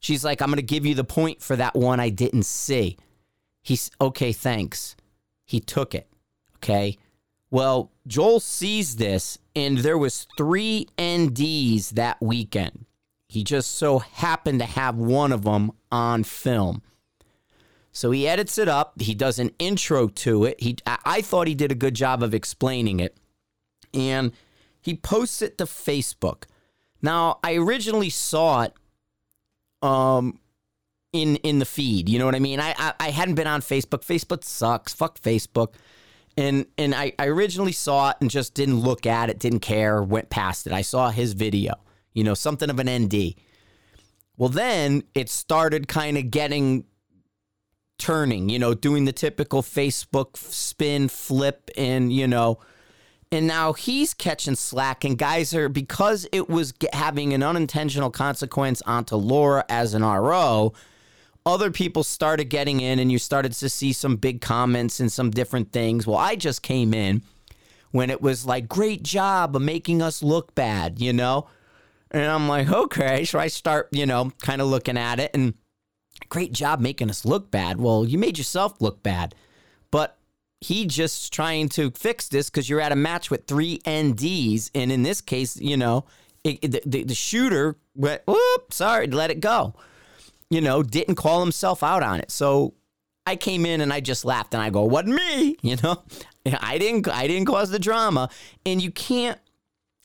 She's 0.00 0.24
like, 0.24 0.42
I'm 0.42 0.52
to 0.52 0.62
give 0.62 0.84
you 0.84 0.96
the 0.96 1.04
point 1.04 1.40
for 1.42 1.54
that 1.54 1.76
one 1.76 2.00
I 2.00 2.08
didn't 2.08 2.46
see. 2.46 2.96
He's 3.62 3.92
okay, 4.00 4.32
thanks 4.32 4.96
he 5.48 5.60
took 5.60 5.94
it. 5.94 6.06
Okay. 6.56 6.98
Well, 7.50 7.90
Joel 8.06 8.40
sees 8.40 8.96
this, 8.96 9.38
and 9.56 9.78
there 9.78 9.96
was 9.96 10.26
three 10.36 10.86
NDs 10.98 11.90
that 11.90 12.20
weekend. 12.20 12.84
He 13.28 13.44
just 13.44 13.76
so 13.76 13.98
happened 13.98 14.58
to 14.60 14.64
have 14.64 14.96
one 14.96 15.32
of 15.32 15.44
them 15.44 15.72
on 15.92 16.24
film. 16.24 16.82
So 17.92 18.10
he 18.10 18.26
edits 18.26 18.58
it 18.58 18.68
up. 18.68 19.00
He 19.00 19.14
does 19.14 19.38
an 19.38 19.50
intro 19.58 20.08
to 20.08 20.44
it. 20.44 20.60
He, 20.60 20.76
I 20.86 21.20
thought 21.20 21.46
he 21.46 21.54
did 21.54 21.70
a 21.70 21.74
good 21.74 21.94
job 21.94 22.22
of 22.22 22.32
explaining 22.32 23.00
it, 23.00 23.16
and 23.92 24.32
he 24.80 24.94
posts 24.94 25.42
it 25.42 25.58
to 25.58 25.64
Facebook. 25.64 26.44
Now, 27.02 27.38
I 27.42 27.54
originally 27.56 28.10
saw 28.10 28.62
it 28.62 28.72
um, 29.82 30.38
in 31.12 31.36
in 31.36 31.58
the 31.58 31.64
feed. 31.64 32.08
You 32.08 32.18
know 32.18 32.24
what 32.24 32.34
I 32.34 32.40
mean? 32.40 32.60
I, 32.60 32.74
I, 32.78 32.94
I 33.00 33.10
hadn't 33.10 33.34
been 33.34 33.46
on 33.46 33.60
Facebook. 33.60 34.04
Facebook 34.04 34.44
sucks. 34.44 34.92
Fuck 34.92 35.20
Facebook. 35.20 35.74
And 36.36 36.66
and 36.78 36.94
I, 36.94 37.12
I 37.18 37.26
originally 37.26 37.72
saw 37.72 38.10
it 38.10 38.16
and 38.20 38.30
just 38.30 38.54
didn't 38.54 38.80
look 38.80 39.06
at 39.06 39.28
it, 39.28 39.38
didn't 39.38 39.60
care, 39.60 40.02
went 40.02 40.30
past 40.30 40.66
it. 40.66 40.72
I 40.72 40.82
saw 40.82 41.10
his 41.10 41.32
video. 41.32 41.74
You 42.18 42.24
know, 42.24 42.34
something 42.34 42.68
of 42.68 42.80
an 42.80 43.04
ND. 43.04 43.34
Well, 44.36 44.48
then 44.48 45.04
it 45.14 45.30
started 45.30 45.86
kind 45.88 46.18
of 46.18 46.30
getting 46.30 46.84
turning, 47.98 48.48
you 48.48 48.58
know, 48.58 48.74
doing 48.74 49.04
the 49.04 49.12
typical 49.12 49.62
Facebook 49.62 50.36
spin 50.36 51.08
flip 51.08 51.70
and, 51.76 52.12
you 52.12 52.26
know, 52.26 52.58
and 53.30 53.46
now 53.46 53.72
he's 53.72 54.14
catching 54.14 54.54
slack 54.54 55.04
and 55.04 55.18
guys 55.18 55.54
are 55.54 55.68
because 55.68 56.26
it 56.32 56.48
was 56.48 56.72
having 56.92 57.34
an 57.34 57.42
unintentional 57.42 58.10
consequence 58.10 58.80
onto 58.82 59.16
Laura 59.16 59.64
as 59.68 59.94
an 59.94 60.02
RO, 60.02 60.72
other 61.44 61.70
people 61.70 62.04
started 62.04 62.44
getting 62.44 62.80
in 62.80 62.98
and 62.98 63.12
you 63.12 63.18
started 63.18 63.52
to 63.52 63.68
see 63.68 63.92
some 63.92 64.16
big 64.16 64.40
comments 64.40 64.98
and 65.00 65.12
some 65.12 65.30
different 65.30 65.72
things. 65.72 66.06
Well, 66.06 66.16
I 66.16 66.36
just 66.36 66.62
came 66.62 66.94
in 66.94 67.22
when 67.90 68.10
it 68.10 68.22
was 68.22 68.46
like 68.46 68.68
great 68.68 69.02
job 69.02 69.56
of 69.56 69.62
making 69.62 70.00
us 70.00 70.22
look 70.22 70.54
bad, 70.54 71.00
you 71.00 71.12
know? 71.12 71.48
And 72.10 72.24
I'm 72.24 72.48
like, 72.48 72.70
okay. 72.70 73.24
So 73.24 73.38
I 73.38 73.48
start, 73.48 73.88
you 73.92 74.06
know, 74.06 74.32
kind 74.40 74.60
of 74.60 74.68
looking 74.68 74.96
at 74.96 75.20
it 75.20 75.30
and 75.34 75.54
great 76.28 76.52
job 76.52 76.80
making 76.80 77.10
us 77.10 77.24
look 77.24 77.50
bad. 77.50 77.80
Well, 77.80 78.04
you 78.04 78.18
made 78.18 78.38
yourself 78.38 78.80
look 78.80 79.02
bad. 79.02 79.34
But 79.90 80.18
he 80.60 80.86
just 80.86 81.32
trying 81.32 81.68
to 81.70 81.90
fix 81.92 82.28
this 82.28 82.50
because 82.50 82.68
you're 82.68 82.80
at 82.80 82.92
a 82.92 82.96
match 82.96 83.30
with 83.30 83.46
three 83.46 83.78
NDs. 83.84 84.70
And 84.74 84.90
in 84.90 85.02
this 85.02 85.20
case, 85.20 85.56
you 85.56 85.76
know, 85.76 86.04
it, 86.44 86.60
the, 86.62 86.82
the, 86.84 87.04
the 87.04 87.14
shooter 87.14 87.76
went, 87.94 88.22
whoop, 88.26 88.72
sorry, 88.72 89.06
let 89.06 89.30
it 89.30 89.40
go. 89.40 89.74
You 90.50 90.60
know, 90.60 90.82
didn't 90.82 91.16
call 91.16 91.40
himself 91.40 91.82
out 91.82 92.02
on 92.02 92.20
it. 92.20 92.30
So 92.30 92.74
I 93.26 93.36
came 93.36 93.66
in 93.66 93.80
and 93.80 93.92
I 93.92 94.00
just 94.00 94.24
laughed 94.24 94.54
and 94.54 94.62
I 94.62 94.70
go, 94.70 94.84
wasn't 94.84 95.14
me, 95.14 95.56
you 95.62 95.76
know? 95.82 96.02
I 96.60 96.78
didn't 96.78 97.06
I 97.08 97.26
didn't 97.26 97.46
cause 97.46 97.70
the 97.70 97.78
drama. 97.78 98.30
And 98.64 98.82
you 98.82 98.90
can't 98.90 99.38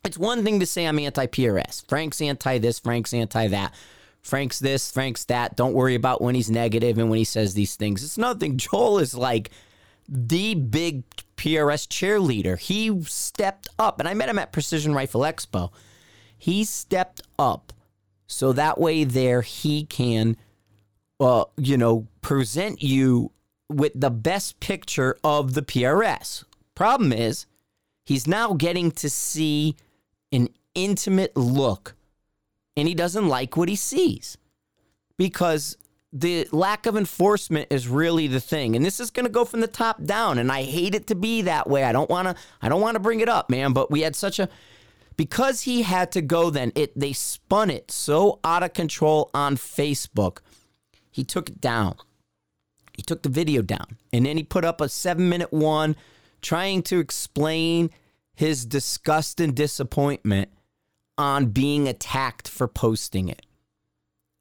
it's 0.06 0.18
one 0.18 0.44
thing 0.44 0.60
to 0.60 0.66
say 0.66 0.86
I'm 0.86 1.00
anti 1.00 1.28
PRS. 1.28 1.88
Frank's 1.88 2.22
anti 2.22 2.58
this, 2.58 2.80
Frank's 2.80 3.14
anti 3.14 3.48
that. 3.48 3.74
Frank's 4.22 4.60
this, 4.60 4.90
Frank's 4.90 5.26
that. 5.26 5.56
Don't 5.56 5.74
worry 5.74 5.96
about 5.96 6.22
when 6.22 6.36
he's 6.36 6.50
negative 6.50 6.98
and 6.98 7.10
when 7.10 7.18
he 7.18 7.26
says 7.26 7.54
these 7.54 7.76
things. 7.76 8.04
It's 8.04 8.18
nothing. 8.18 8.58
Joel 8.58 9.00
is 9.00 9.16
like 9.16 9.52
the 10.08 10.56
big 10.56 11.04
PRS 11.38 11.88
cheerleader. 11.88 12.58
He 12.58 13.04
stepped 13.04 13.68
up, 13.78 14.00
and 14.00 14.08
I 14.08 14.14
met 14.14 14.30
him 14.30 14.40
at 14.40 14.52
Precision 14.52 14.94
Rifle 14.94 15.22
Expo. 15.22 15.72
He 16.38 16.64
stepped 16.64 17.22
up 17.38 17.74
so 18.28 18.54
that 18.54 18.80
way 18.80 19.04
there 19.04 19.42
he 19.42 19.86
can, 19.86 20.38
uh, 21.20 21.46
you 21.58 21.78
know, 21.78 22.08
present 22.22 22.82
you 22.82 23.32
with 23.70 23.94
the 23.96 24.10
best 24.10 24.60
picture 24.60 25.18
of 25.24 25.54
the 25.54 25.62
PRS. 25.62 26.44
Problem 26.76 27.14
is, 27.14 27.46
he's 28.06 28.28
now 28.28 28.54
getting 28.54 28.92
to 28.92 29.10
see 29.10 29.76
an 30.34 30.50
intimate 30.76 31.36
look 31.38 31.96
and 32.76 32.88
he 32.88 32.96
doesn't 32.96 33.28
like 33.28 33.56
what 33.56 33.70
he 33.70 33.76
sees. 33.76 34.38
Because 35.18 35.78
the 36.12 36.48
lack 36.52 36.86
of 36.86 36.98
enforcement 36.98 37.68
is 37.70 37.88
really 37.88 38.28
the 38.28 38.40
thing. 38.40 38.76
And 38.76 38.84
this 38.84 39.00
is 39.00 39.12
going 39.12 39.26
to 39.26 39.32
go 39.32 39.46
from 39.46 39.62
the 39.62 39.68
top 39.68 40.04
down 40.04 40.38
and 40.38 40.52
i 40.52 40.64
hate 40.64 40.96
it 40.96 41.08
to 41.08 41.16
be 41.16 41.44
that 41.44 41.70
way. 41.70 41.84
I 41.84 41.92
don't 41.92 42.10
want 42.10 42.28
to 42.28 42.36
i 42.62 42.70
don't 42.70 42.82
want 42.82 42.96
to 42.96 43.00
bring 43.00 43.20
it 43.20 43.30
up 43.30 43.50
man 43.50 43.74
but 43.74 43.90
we 43.90 44.02
had 44.02 44.16
such 44.16 44.40
a 44.40 44.50
because 45.16 45.62
he 45.62 45.84
had 45.84 46.12
to 46.14 46.22
go 46.22 46.50
then 46.50 46.72
it 46.76 46.98
they 47.00 47.14
spun 47.14 47.70
it 47.70 47.92
so 47.92 48.40
out 48.44 48.64
of 48.64 48.74
control 48.74 49.30
on 49.34 49.56
facebook. 49.56 50.40
He 51.12 51.24
took 51.24 51.50
it 51.50 51.62
down. 51.62 51.96
He 52.94 53.02
took 53.04 53.22
the 53.22 53.30
video 53.30 53.62
down. 53.62 53.98
And 54.12 54.26
then 54.26 54.38
he 54.38 54.44
put 54.44 54.66
up 54.66 54.82
a 54.82 54.90
seven 54.90 55.30
minute 55.30 55.52
one 55.52 55.96
trying 56.42 56.82
to 56.84 57.00
explain 57.00 57.90
his 58.36 58.66
disgust 58.66 59.40
and 59.40 59.56
disappointment 59.56 60.50
on 61.18 61.48
being 61.48 61.88
attacked 61.88 62.48
for 62.48 62.68
posting 62.68 63.30
it 63.30 63.46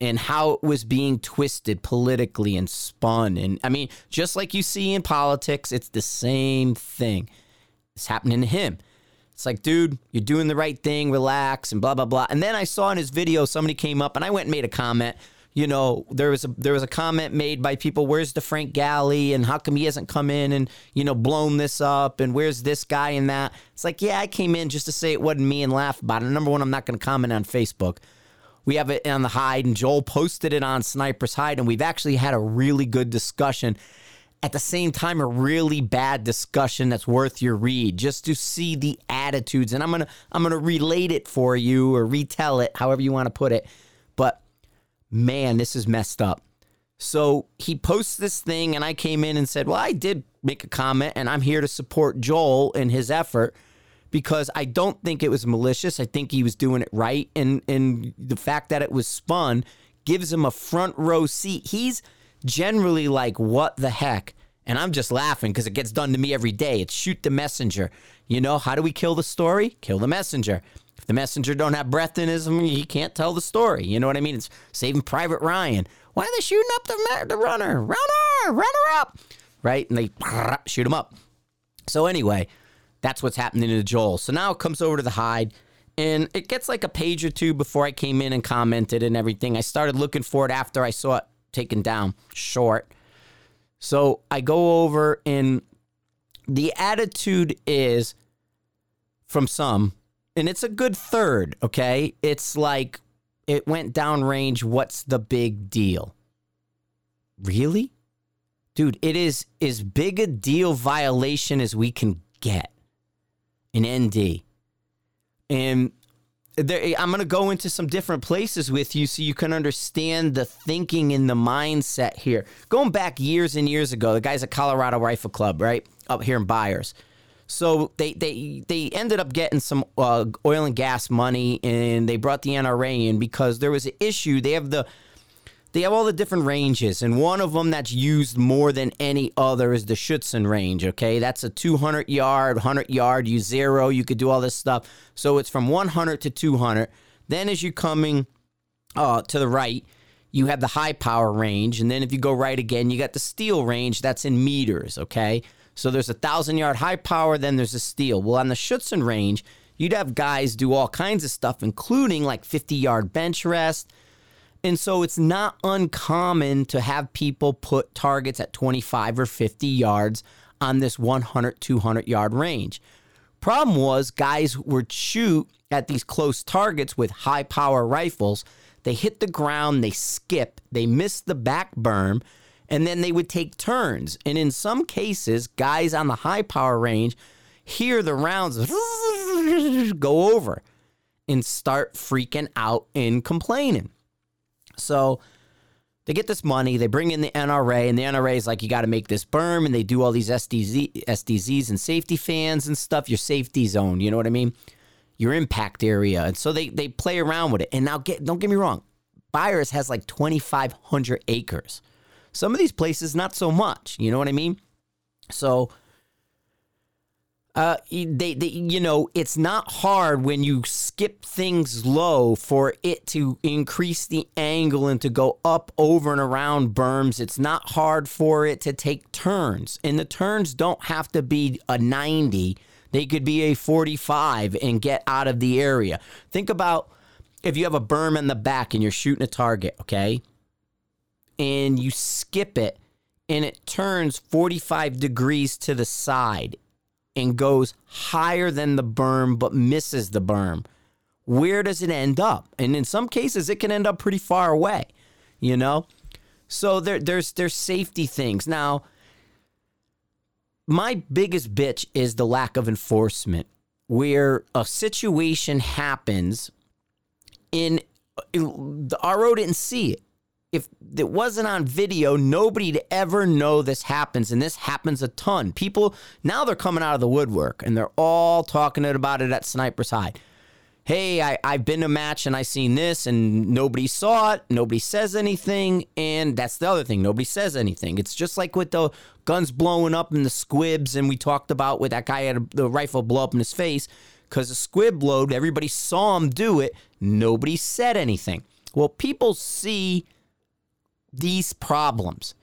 and 0.01 0.19
how 0.19 0.51
it 0.53 0.63
was 0.63 0.85
being 0.85 1.19
twisted 1.19 1.83
politically 1.83 2.57
and 2.57 2.69
spun. 2.69 3.37
And 3.37 3.61
I 3.63 3.69
mean, 3.69 3.89
just 4.11 4.35
like 4.35 4.53
you 4.55 4.63
see 4.63 4.95
in 4.95 5.03
politics, 5.03 5.71
it's 5.71 5.91
the 5.91 6.03
same 6.03 6.75
thing. 6.75 7.31
It's 7.95 8.07
happening 8.07 8.41
to 8.41 8.47
him. 8.47 8.79
It's 9.33 9.47
like, 9.47 9.63
dude, 9.63 9.99
you're 10.11 10.25
doing 10.25 10.49
the 10.49 10.57
right 10.57 10.79
thing, 10.79 11.11
relax, 11.11 11.73
and 11.73 11.81
blah, 11.81 11.95
blah, 11.95 12.05
blah. 12.05 12.27
And 12.31 12.43
then 12.43 12.55
I 12.55 12.65
saw 12.65 12.91
in 12.91 12.99
his 12.99 13.11
video, 13.11 13.45
somebody 13.45 13.75
came 13.75 14.03
up 14.03 14.17
and 14.17 14.25
I 14.25 14.31
went 14.31 14.47
and 14.47 14.51
made 14.51 14.65
a 14.65 14.69
comment 14.69 15.17
you 15.55 15.67
know, 15.67 16.07
there 16.11 16.31
was 16.31 16.45
a 16.45 16.49
there 16.57 16.73
was 16.73 16.83
a 16.83 16.87
comment 16.87 17.35
made 17.35 17.61
by 17.61 17.77
people, 17.77 18.07
where's 18.07 18.33
the 18.33 18.41
Frank 18.41 18.73
Galli 18.73 19.35
and 19.35 19.45
how 19.45 19.59
come 19.59 19.77
he 19.77 19.85
hasn't 19.85 20.09
come 20.09 20.31
in 20.31 20.53
and, 20.53 20.71
you 20.95 21.05
know, 21.05 21.15
blown 21.15 21.59
this 21.59 21.81
up 21.81 22.21
and 22.21 22.33
where's 22.33 22.63
this 22.63 22.85
guy 22.85 23.11
and 23.11 23.29
that? 23.29 23.53
It's 23.75 23.85
like, 23.85 24.01
yeah, 24.01 24.19
I 24.19 24.27
came 24.27 24.55
in 24.55 24.71
just 24.71 24.87
to 24.87 24.93
say 24.93 25.13
it 25.13 25.21
wasn't 25.21 25.47
me 25.47 25.63
and 25.63 25.73
laugh 25.73 26.01
about 26.01 26.23
it. 26.23 26.27
Number 26.27 26.51
one, 26.51 26.63
I'm 26.63 26.71
not 26.71 26.87
to 26.87 26.97
comment 26.97 27.33
on 27.35 27.45
Facebook. 27.45 27.99
We 28.65 28.77
have 28.77 28.89
it 28.89 29.07
on 29.07 29.23
the 29.23 29.29
hide 29.29 29.67
and 29.67 29.77
Joel 29.77 30.03
posted 30.03 30.55
it 30.55 30.63
on 30.63 30.83
Sniper's 30.83 31.35
Hide 31.35 31.59
and 31.59 31.67
we've 31.67 31.83
actually 31.83 32.17
had 32.17 32.33
a 32.33 32.39
really 32.39 32.87
good 32.87 33.11
discussion. 33.11 33.77
At 34.45 34.53
the 34.53 34.59
same 34.59 34.91
time, 34.91 35.21
a 35.21 35.27
really 35.27 35.81
bad 35.81 36.25
discussion 36.25 36.89
that's 36.89 37.07
worth 37.07 37.43
your 37.43 37.57
read 37.57 37.97
just 37.97 38.25
to 38.25 38.35
see 38.35 38.75
the 38.75 38.99
attitudes. 39.09 39.73
And 39.73 39.83
I'm 39.83 39.91
gonna 39.91 40.09
I'm 40.33 40.43
gonna 40.43 40.59
relate 40.59 41.13
it 41.13 41.29
for 41.29 41.57
you 41.57 41.95
or 41.95 42.05
retell 42.07 42.61
it, 42.61 42.73
however 42.75 43.03
you 43.03 43.13
want 43.13 43.27
to 43.27 43.31
put 43.31 43.53
it. 43.53 43.67
But 44.17 44.42
man, 45.12 45.59
this 45.59 45.76
is 45.76 45.87
messed 45.87 46.21
up. 46.21 46.40
So 46.99 47.47
he 47.59 47.76
posts 47.76 48.16
this 48.16 48.40
thing, 48.40 48.76
and 48.76 48.85
I 48.85 48.95
came 48.95 49.25
in 49.25 49.37
and 49.37 49.49
said, 49.49 49.66
Well, 49.66 49.76
I 49.76 49.92
did 49.92 50.25
make 50.42 50.64
a 50.64 50.69
comment, 50.69 51.12
and 51.16 51.28
I'm 51.28 51.40
here 51.40 51.61
to 51.61 51.69
support 51.69 52.21
Joel 52.21 52.73
in 52.73 52.90
his 52.90 53.11
effort 53.11 53.54
because 54.11 54.50
I 54.54 54.64
don't 54.64 55.02
think 55.02 55.23
it 55.23 55.28
was 55.28 55.47
malicious. 55.47 55.99
I 55.99 56.04
think 56.04 56.31
he 56.31 56.42
was 56.42 56.54
doing 56.54 56.83
it 56.83 56.88
right. 56.92 57.28
And, 57.35 57.62
and 57.66 58.14
the 58.19 58.37
fact 58.37 58.69
that 58.69 58.83
it 58.83 58.92
was 58.92 59.09
spun 59.09 59.64
gives 60.04 60.33
him 60.33 60.45
a 60.45 60.50
front 60.50 60.95
row 60.97 61.26
seat. 61.26 61.66
He's 61.66 62.02
generally 62.45 63.09
like, 63.09 63.38
What 63.38 63.76
the 63.76 63.90
heck? 63.90 64.35
And 64.64 64.78
I'm 64.78 64.92
just 64.92 65.11
laughing 65.11 65.52
because 65.52 65.66
it 65.66 65.73
gets 65.73 65.90
done 65.90 66.12
to 66.12 66.19
me 66.19 66.33
every 66.33 66.52
day. 66.52 66.81
It's 66.81 66.95
shoot 66.95 67.23
the 67.23 67.31
messenger. 67.31 67.90
You 68.28 68.40
know, 68.40 68.59
how 68.59 68.76
do 68.76 68.83
we 68.83 68.92
kill 68.92 69.16
the 69.16 69.25
story? 69.25 69.76
Kill 69.81 69.99
the 69.99 70.07
messenger. 70.07 70.62
If 71.03 71.07
the 71.07 71.15
messenger 71.15 71.53
don't 71.57 71.73
have 71.75 71.91
breath 71.91 72.17
in 72.17 72.29
he 72.65 72.85
can't 72.85 73.13
tell 73.13 73.33
the 73.33 73.41
story. 73.41 73.85
You 73.85 73.99
know 73.99 74.07
what 74.07 74.17
I 74.17 74.21
mean? 74.21 74.37
It's 74.37 74.49
saving 74.71 75.03
Private 75.03 75.41
Ryan. 75.41 75.89
Why 76.15 76.23
are 76.23 76.29
they 76.37 76.43
shooting 76.43 76.71
up 76.77 76.85
the, 76.85 77.27
the 77.27 77.37
runner? 77.37 77.83
Runner, 77.83 78.53
runner 78.53 78.65
up. 78.93 79.19
Right? 79.65 79.89
And 79.91 79.99
they 79.99 80.11
shoot 80.67 80.87
him 80.87 80.95
up. 80.95 81.15
So 81.89 82.07
anyway, 82.07 82.47
that's 83.01 83.21
what's 83.21 83.37
happening 83.37 83.69
to 83.69 83.83
Joel. 83.83 84.17
So 84.17 84.33
now 84.33 84.53
it 84.53 84.61
comes 84.61 84.81
over 84.81 84.99
to 84.99 85.03
the 85.03 85.11
hide. 85.11 85.55
And 85.99 86.29
it 86.35 86.47
gets 86.47 86.69
like 86.69 86.85
a 86.85 86.89
page 86.89 87.25
or 87.25 87.31
two 87.31 87.53
before 87.53 87.85
I 87.85 87.91
came 87.91 88.23
in 88.23 88.33
and 88.33 88.45
commented 88.45 89.03
and 89.03 89.17
everything. 89.17 89.57
I 89.57 89.61
started 89.61 89.97
looking 89.97 90.23
for 90.23 90.47
it 90.47 90.53
after 90.53 90.85
I 90.85 90.91
saw 90.91 91.17
it 91.17 91.25
taken 91.51 91.83
down 91.83 92.15
short. 92.33 92.93
So 93.81 94.21
I 94.31 94.41
go 94.41 94.85
over 94.85 95.21
and 95.27 95.63
the 96.47 96.73
attitude 96.77 97.59
is 97.67 98.15
from 99.27 99.49
some 99.49 99.95
and 100.37 100.49
it's 100.49 100.62
a 100.62 100.69
good 100.69 100.97
third, 100.97 101.57
okay? 101.62 102.15
It's 102.23 102.57
like 102.57 103.01
it 103.47 103.67
went 103.67 103.95
downrange. 103.95 104.62
What's 104.62 105.03
the 105.03 105.19
big 105.19 105.69
deal? 105.71 106.15
Really? 107.43 107.93
Dude, 108.75 108.99
it 109.03 109.17
is 109.17 109.47
as 109.61 109.83
big 109.83 110.19
a 110.19 110.27
deal 110.27 110.73
violation 110.73 111.61
as 111.61 111.77
we 111.77 111.91
can 111.91 112.23
get 112.41 112.73
in 113.75 113.83
ND. 114.07 114.43
And 115.51 115.93
there, 116.57 116.83
I'm 116.99 117.11
going 117.11 117.21
to 117.21 117.27
go 117.27 117.51
into 117.51 117.69
some 117.69 117.87
different 117.87 118.23
places 118.23 118.73
with 118.73 118.95
you 118.97 119.07
so 119.07 119.23
you 119.23 119.35
can 119.35 119.53
understand 119.53 120.35
the 120.35 120.47
thinking 120.47 121.12
and 121.12 121.29
the 121.29 121.35
mindset 121.35 122.17
here. 122.17 122.47
Going 122.71 122.91
back 122.91 123.21
years 123.21 123.57
and 123.57 123.69
years 123.69 123.93
ago, 123.93 124.15
the 124.15 124.21
guys 124.21 124.43
at 124.43 124.51
Colorado 124.51 124.99
Rifle 124.99 125.31
Club, 125.31 125.61
right? 125.61 125.87
Up 126.09 126.23
here 126.23 126.37
in 126.37 126.45
Byers 126.45 126.95
so 127.53 127.93
they 127.99 128.15
they 128.15 128.65
they 128.67 128.89
ended 128.89 129.21
up 129.21 129.31
getting 129.33 129.61
some 129.61 129.85
uh, 129.99 130.25
oil 130.47 130.65
and 130.65 130.75
gas 130.75 131.11
money, 131.11 131.61
and 131.63 132.09
they 132.09 132.17
brought 132.17 132.41
the 132.41 132.53
NRA 132.53 133.09
in 133.09 133.19
because 133.19 133.59
there 133.59 133.71
was 133.71 133.85
an 133.85 133.93
issue. 134.01 134.41
They 134.41 134.53
have 134.53 134.71
the 134.71 134.87
they 135.73 135.83
have 135.83 135.93
all 135.93 136.05
the 136.05 136.15
different 136.15 136.47
ranges, 136.47 137.03
and 137.03 137.21
one 137.21 137.43
of 137.43 137.53
them 137.53 137.71
that's 137.71 137.93
used 137.93 138.39
more 138.39 138.73
than 138.73 138.91
any 138.99 139.33
other 139.37 139.75
is 139.75 139.85
the 139.85 139.95
Schutzen 139.95 140.49
range. 140.49 140.83
Okay, 140.85 141.19
that's 141.19 141.45
a 141.45 141.51
200 141.51 142.09
yard, 142.09 142.57
100 142.57 142.89
yard. 142.89 143.29
You 143.29 143.39
zero, 143.39 143.91
you 143.91 144.05
could 144.05 144.19
do 144.19 144.31
all 144.31 144.41
this 144.41 144.55
stuff. 144.55 144.89
So 145.15 145.37
it's 145.37 145.51
from 145.51 145.69
100 145.69 146.23
to 146.23 146.31
200. 146.31 146.89
Then 147.29 147.51
as 147.51 147.63
you're 147.63 147.73
coming 147.73 148.27
uh, 148.97 149.23
to 149.23 149.39
the 149.39 149.49
right, 149.49 149.85
you 150.31 150.47
have 150.47 150.61
the 150.61 150.69
high 150.69 150.95
power 150.95 151.31
range, 151.31 151.83
and 151.83 151.91
then 151.91 152.03
if 152.03 152.13
you 152.13 152.19
go 152.19 152.33
right 152.33 152.59
again, 152.59 152.91
you 152.91 152.99
got 152.99 153.13
the 153.13 153.19
steel 153.19 153.67
range. 153.67 154.01
That's 154.01 154.25
in 154.25 154.43
meters. 154.43 154.97
Okay. 154.97 155.43
So 155.75 155.91
there's 155.91 156.09
a 156.09 156.14
thousand 156.14 156.59
yard 156.59 156.76
high 156.76 156.97
power, 156.97 157.38
then 157.38 157.57
there's 157.57 157.75
a 157.75 157.81
steel. 157.81 158.23
Well, 158.23 158.37
on 158.38 158.49
the 158.49 158.55
Schutzen 158.55 159.05
range, 159.05 159.45
you'd 159.76 159.93
have 159.93 160.14
guys 160.14 160.55
do 160.57 160.73
all 160.73 160.88
kinds 160.88 161.25
of 161.25 161.31
stuff, 161.31 161.62
including 161.62 162.25
like 162.25 162.45
50 162.45 162.75
yard 162.75 163.12
bench 163.12 163.45
rest. 163.45 163.93
And 164.64 164.79
so 164.79 165.02
it's 165.02 165.19
not 165.19 165.57
uncommon 165.64 166.67
to 166.67 166.81
have 166.81 167.12
people 167.12 167.52
put 167.52 167.95
targets 167.95 168.38
at 168.38 168.52
25 168.52 169.19
or 169.19 169.26
50 169.26 169.67
yards 169.67 170.23
on 170.61 170.79
this 170.79 170.99
100, 170.99 171.61
200 171.61 172.07
yard 172.07 172.33
range. 172.33 172.81
Problem 173.41 173.76
was, 173.76 174.12
guys 174.12 174.57
would 174.57 174.93
shoot 174.93 175.49
at 175.73 175.88
these 175.88 176.05
close 176.05 176.45
targets 176.45 176.97
with 176.97 177.11
high 177.11 177.43
power 177.43 177.85
rifles 177.85 178.45
they 178.85 178.95
hit 178.95 179.21
the 179.21 179.26
ground, 179.26 179.83
they 179.83 179.91
skip, 179.91 180.61
they 180.71 180.87
miss 180.87 181.21
the 181.21 181.35
back 181.35 181.75
berm, 181.76 182.23
and 182.73 182.87
then 182.87 183.02
they 183.02 183.12
would 183.12 183.29
take 183.29 183.59
turns. 183.59 184.19
And 184.25 184.38
in 184.38 184.50
some 184.50 184.87
cases, 184.87 185.47
guys 185.47 185.93
on 185.93 186.07
the 186.07 186.17
high 186.17 186.41
power 186.41 186.79
range 186.79 187.17
hear 187.62 188.02
the 188.02 188.14
rounds 188.14 188.57
go 189.99 190.35
over 190.35 190.62
and 191.29 191.45
start 191.45 191.93
freaking 191.93 192.49
out 192.57 192.87
and 192.95 193.23
complaining. 193.23 193.91
So 194.79 195.21
they 196.07 196.14
get 196.14 196.26
this 196.26 196.43
money, 196.43 196.79
they 196.79 196.87
bring 196.87 197.11
in 197.11 197.21
the 197.21 197.31
NRA, 197.31 197.91
and 197.91 197.97
the 197.97 198.02
NRA 198.05 198.37
is 198.37 198.47
like, 198.47 198.62
you 198.62 198.71
got 198.71 198.81
to 198.81 198.87
make 198.87 199.07
this 199.07 199.25
berm, 199.25 199.67
and 199.67 199.75
they 199.75 199.83
do 199.83 200.02
all 200.02 200.11
these 200.11 200.31
SDZ, 200.31 201.05
SDZs 201.05 201.69
and 201.69 201.79
safety 201.79 202.17
fans 202.17 202.67
and 202.67 202.76
stuff, 202.76 203.09
your 203.09 203.19
safety 203.19 203.67
zone, 203.67 204.00
you 204.00 204.11
know 204.11 204.17
what 204.17 204.26
I 204.26 204.31
mean? 204.31 204.55
Your 205.19 205.35
impact 205.35 205.85
area. 205.85 206.25
And 206.25 206.37
so 206.38 206.52
they, 206.52 206.71
they 206.71 206.88
play 206.88 207.19
around 207.19 207.52
with 207.52 207.62
it. 207.62 207.69
And 207.71 207.85
now, 207.85 207.99
get, 207.99 208.25
don't 208.25 208.38
get 208.38 208.49
me 208.49 208.57
wrong, 208.57 208.83
Byers 209.31 209.71
has 209.71 209.91
like 209.91 210.07
2,500 210.07 211.23
acres. 211.29 211.83
Some 212.33 212.53
of 212.53 212.59
these 212.59 212.73
places, 212.73 213.15
not 213.15 213.35
so 213.35 213.53
much, 213.53 213.97
you 213.99 214.11
know 214.11 214.19
what 214.19 214.29
I 214.29 214.33
mean? 214.33 214.61
So 215.31 215.71
uh, 217.55 217.77
they, 217.91 218.33
they, 218.33 218.47
you 218.47 218.81
know, 218.81 219.11
it's 219.15 219.37
not 219.37 219.71
hard 219.71 220.23
when 220.23 220.43
you 220.43 220.62
skip 220.65 221.23
things 221.23 221.85
low 221.85 222.35
for 222.35 222.75
it 222.83 223.07
to 223.09 223.39
increase 223.43 224.07
the 224.07 224.27
angle 224.39 224.89
and 224.89 225.01
to 225.03 225.11
go 225.11 225.39
up 225.45 225.71
over 225.77 226.12
and 226.12 226.21
around 226.21 226.75
berms. 226.75 227.21
It's 227.21 227.39
not 227.39 227.73
hard 227.73 228.09
for 228.09 228.47
it 228.47 228.62
to 228.62 228.73
take 228.73 229.12
turns, 229.12 229.79
and 229.85 229.99
the 229.99 230.07
turns 230.07 230.55
don't 230.55 230.83
have 230.85 231.09
to 231.09 231.23
be 231.23 231.61
a 231.69 231.77
90. 231.77 232.57
They 232.93 233.07
could 233.07 233.25
be 233.25 233.43
a 233.43 233.55
45 233.55 234.57
and 234.62 234.81
get 234.81 235.03
out 235.07 235.29
of 235.29 235.41
the 235.41 235.61
area. 235.61 236.01
Think 236.31 236.49
about 236.49 236.91
if 237.43 237.57
you 237.57 237.65
have 237.65 237.75
a 237.75 237.81
berm 237.81 238.19
in 238.19 238.29
the 238.29 238.35
back 238.35 238.73
and 238.73 238.83
you're 238.83 238.93
shooting 238.93 239.23
a 239.23 239.27
target, 239.27 239.77
okay, 239.81 240.23
and 241.39 241.79
you 241.79 241.91
skip 241.91 242.59
it 242.59 242.79
and 243.29 243.45
it 243.45 243.65
turns 243.67 244.19
45 244.19 245.01
degrees 245.01 245.57
to 245.59 245.75
the 245.75 245.85
side 245.85 246.57
and 247.15 247.37
goes 247.37 247.75
higher 247.87 248.51
than 248.51 248.77
the 248.77 248.85
berm 248.85 249.39
but 249.39 249.55
misses 249.55 250.11
the 250.11 250.21
berm, 250.21 250.65
where 251.25 251.62
does 251.62 251.83
it 251.83 251.91
end 251.91 252.19
up? 252.19 252.49
And 252.59 252.75
in 252.75 252.85
some 252.85 253.09
cases, 253.09 253.49
it 253.49 253.61
can 253.61 253.71
end 253.71 253.87
up 253.87 253.99
pretty 253.99 254.19
far 254.19 254.51
away, 254.51 254.85
you 255.41 255.57
know? 255.57 255.87
So 256.49 256.81
there, 256.81 256.99
there's 256.99 257.33
there's 257.33 257.55
safety 257.55 258.07
things. 258.07 258.47
Now, 258.47 258.83
my 260.67 261.03
biggest 261.11 261.55
bitch 261.55 261.87
is 261.95 262.17
the 262.17 262.27
lack 262.27 262.57
of 262.57 262.69
enforcement, 262.69 263.47
where 263.87 264.45
a 264.55 264.65
situation 264.65 265.61
happens 265.61 266.51
in 267.51 267.81
the 268.33 268.99
RO 269.03 269.35
didn't 269.35 269.57
see 269.57 269.93
it 269.93 270.03
if 270.53 270.69
it 270.97 271.09
wasn't 271.09 271.49
on 271.49 271.65
video, 271.65 272.15
nobody'd 272.15 272.83
ever 272.91 273.27
know 273.27 273.63
this 273.63 273.85
happens. 273.85 274.31
And 274.31 274.41
this 274.41 274.57
happens 274.57 275.03
a 275.03 275.09
ton. 275.09 275.53
People, 275.53 275.95
now 276.23 276.45
they're 276.45 276.55
coming 276.55 276.85
out 276.85 276.95
of 276.95 277.01
the 277.01 277.09
woodwork 277.09 277.63
and 277.65 277.75
they're 277.75 277.91
all 277.97 278.45
talking 278.45 278.85
about 278.85 279.23
it 279.23 279.33
at 279.33 279.47
Sniper's 279.47 279.91
Hide. 279.91 280.21
Hey, 280.85 281.23
I, 281.23 281.39
I've 281.43 281.65
been 281.65 281.81
to 281.81 281.87
a 281.87 281.89
match 281.89 282.27
and 282.27 282.37
I 282.37 282.43
seen 282.43 282.75
this 282.75 283.07
and 283.07 283.49
nobody 283.49 283.87
saw 283.87 284.35
it. 284.35 284.43
Nobody 284.51 284.79
says 284.79 285.17
anything. 285.17 285.87
And 285.97 286.37
that's 286.37 286.59
the 286.59 286.69
other 286.69 286.85
thing. 286.85 287.01
Nobody 287.01 287.25
says 287.25 287.57
anything. 287.57 287.97
It's 287.99 288.15
just 288.15 288.37
like 288.37 288.55
with 288.55 288.73
the 288.73 288.91
guns 289.25 289.53
blowing 289.53 289.95
up 289.95 290.13
and 290.13 290.27
the 290.27 290.31
squibs 290.31 290.97
and 290.97 291.09
we 291.09 291.17
talked 291.17 291.51
about 291.51 291.81
with 291.81 291.93
that 291.93 292.05
guy 292.05 292.23
had 292.23 292.51
the 292.51 292.69
rifle 292.69 293.03
blow 293.03 293.25
up 293.25 293.33
in 293.33 293.39
his 293.39 293.55
face 293.55 293.89
because 294.29 294.51
the 294.51 294.55
squib 294.55 294.99
blowed. 294.99 295.33
Everybody 295.33 295.69
saw 295.69 296.17
him 296.19 296.29
do 296.29 296.61
it. 296.61 296.75
Nobody 297.01 297.57
said 297.57 297.97
anything. 297.97 298.43
Well, 298.75 298.89
people 298.89 299.33
see 299.35 300.05
these 301.12 301.52
problems. 301.52 302.35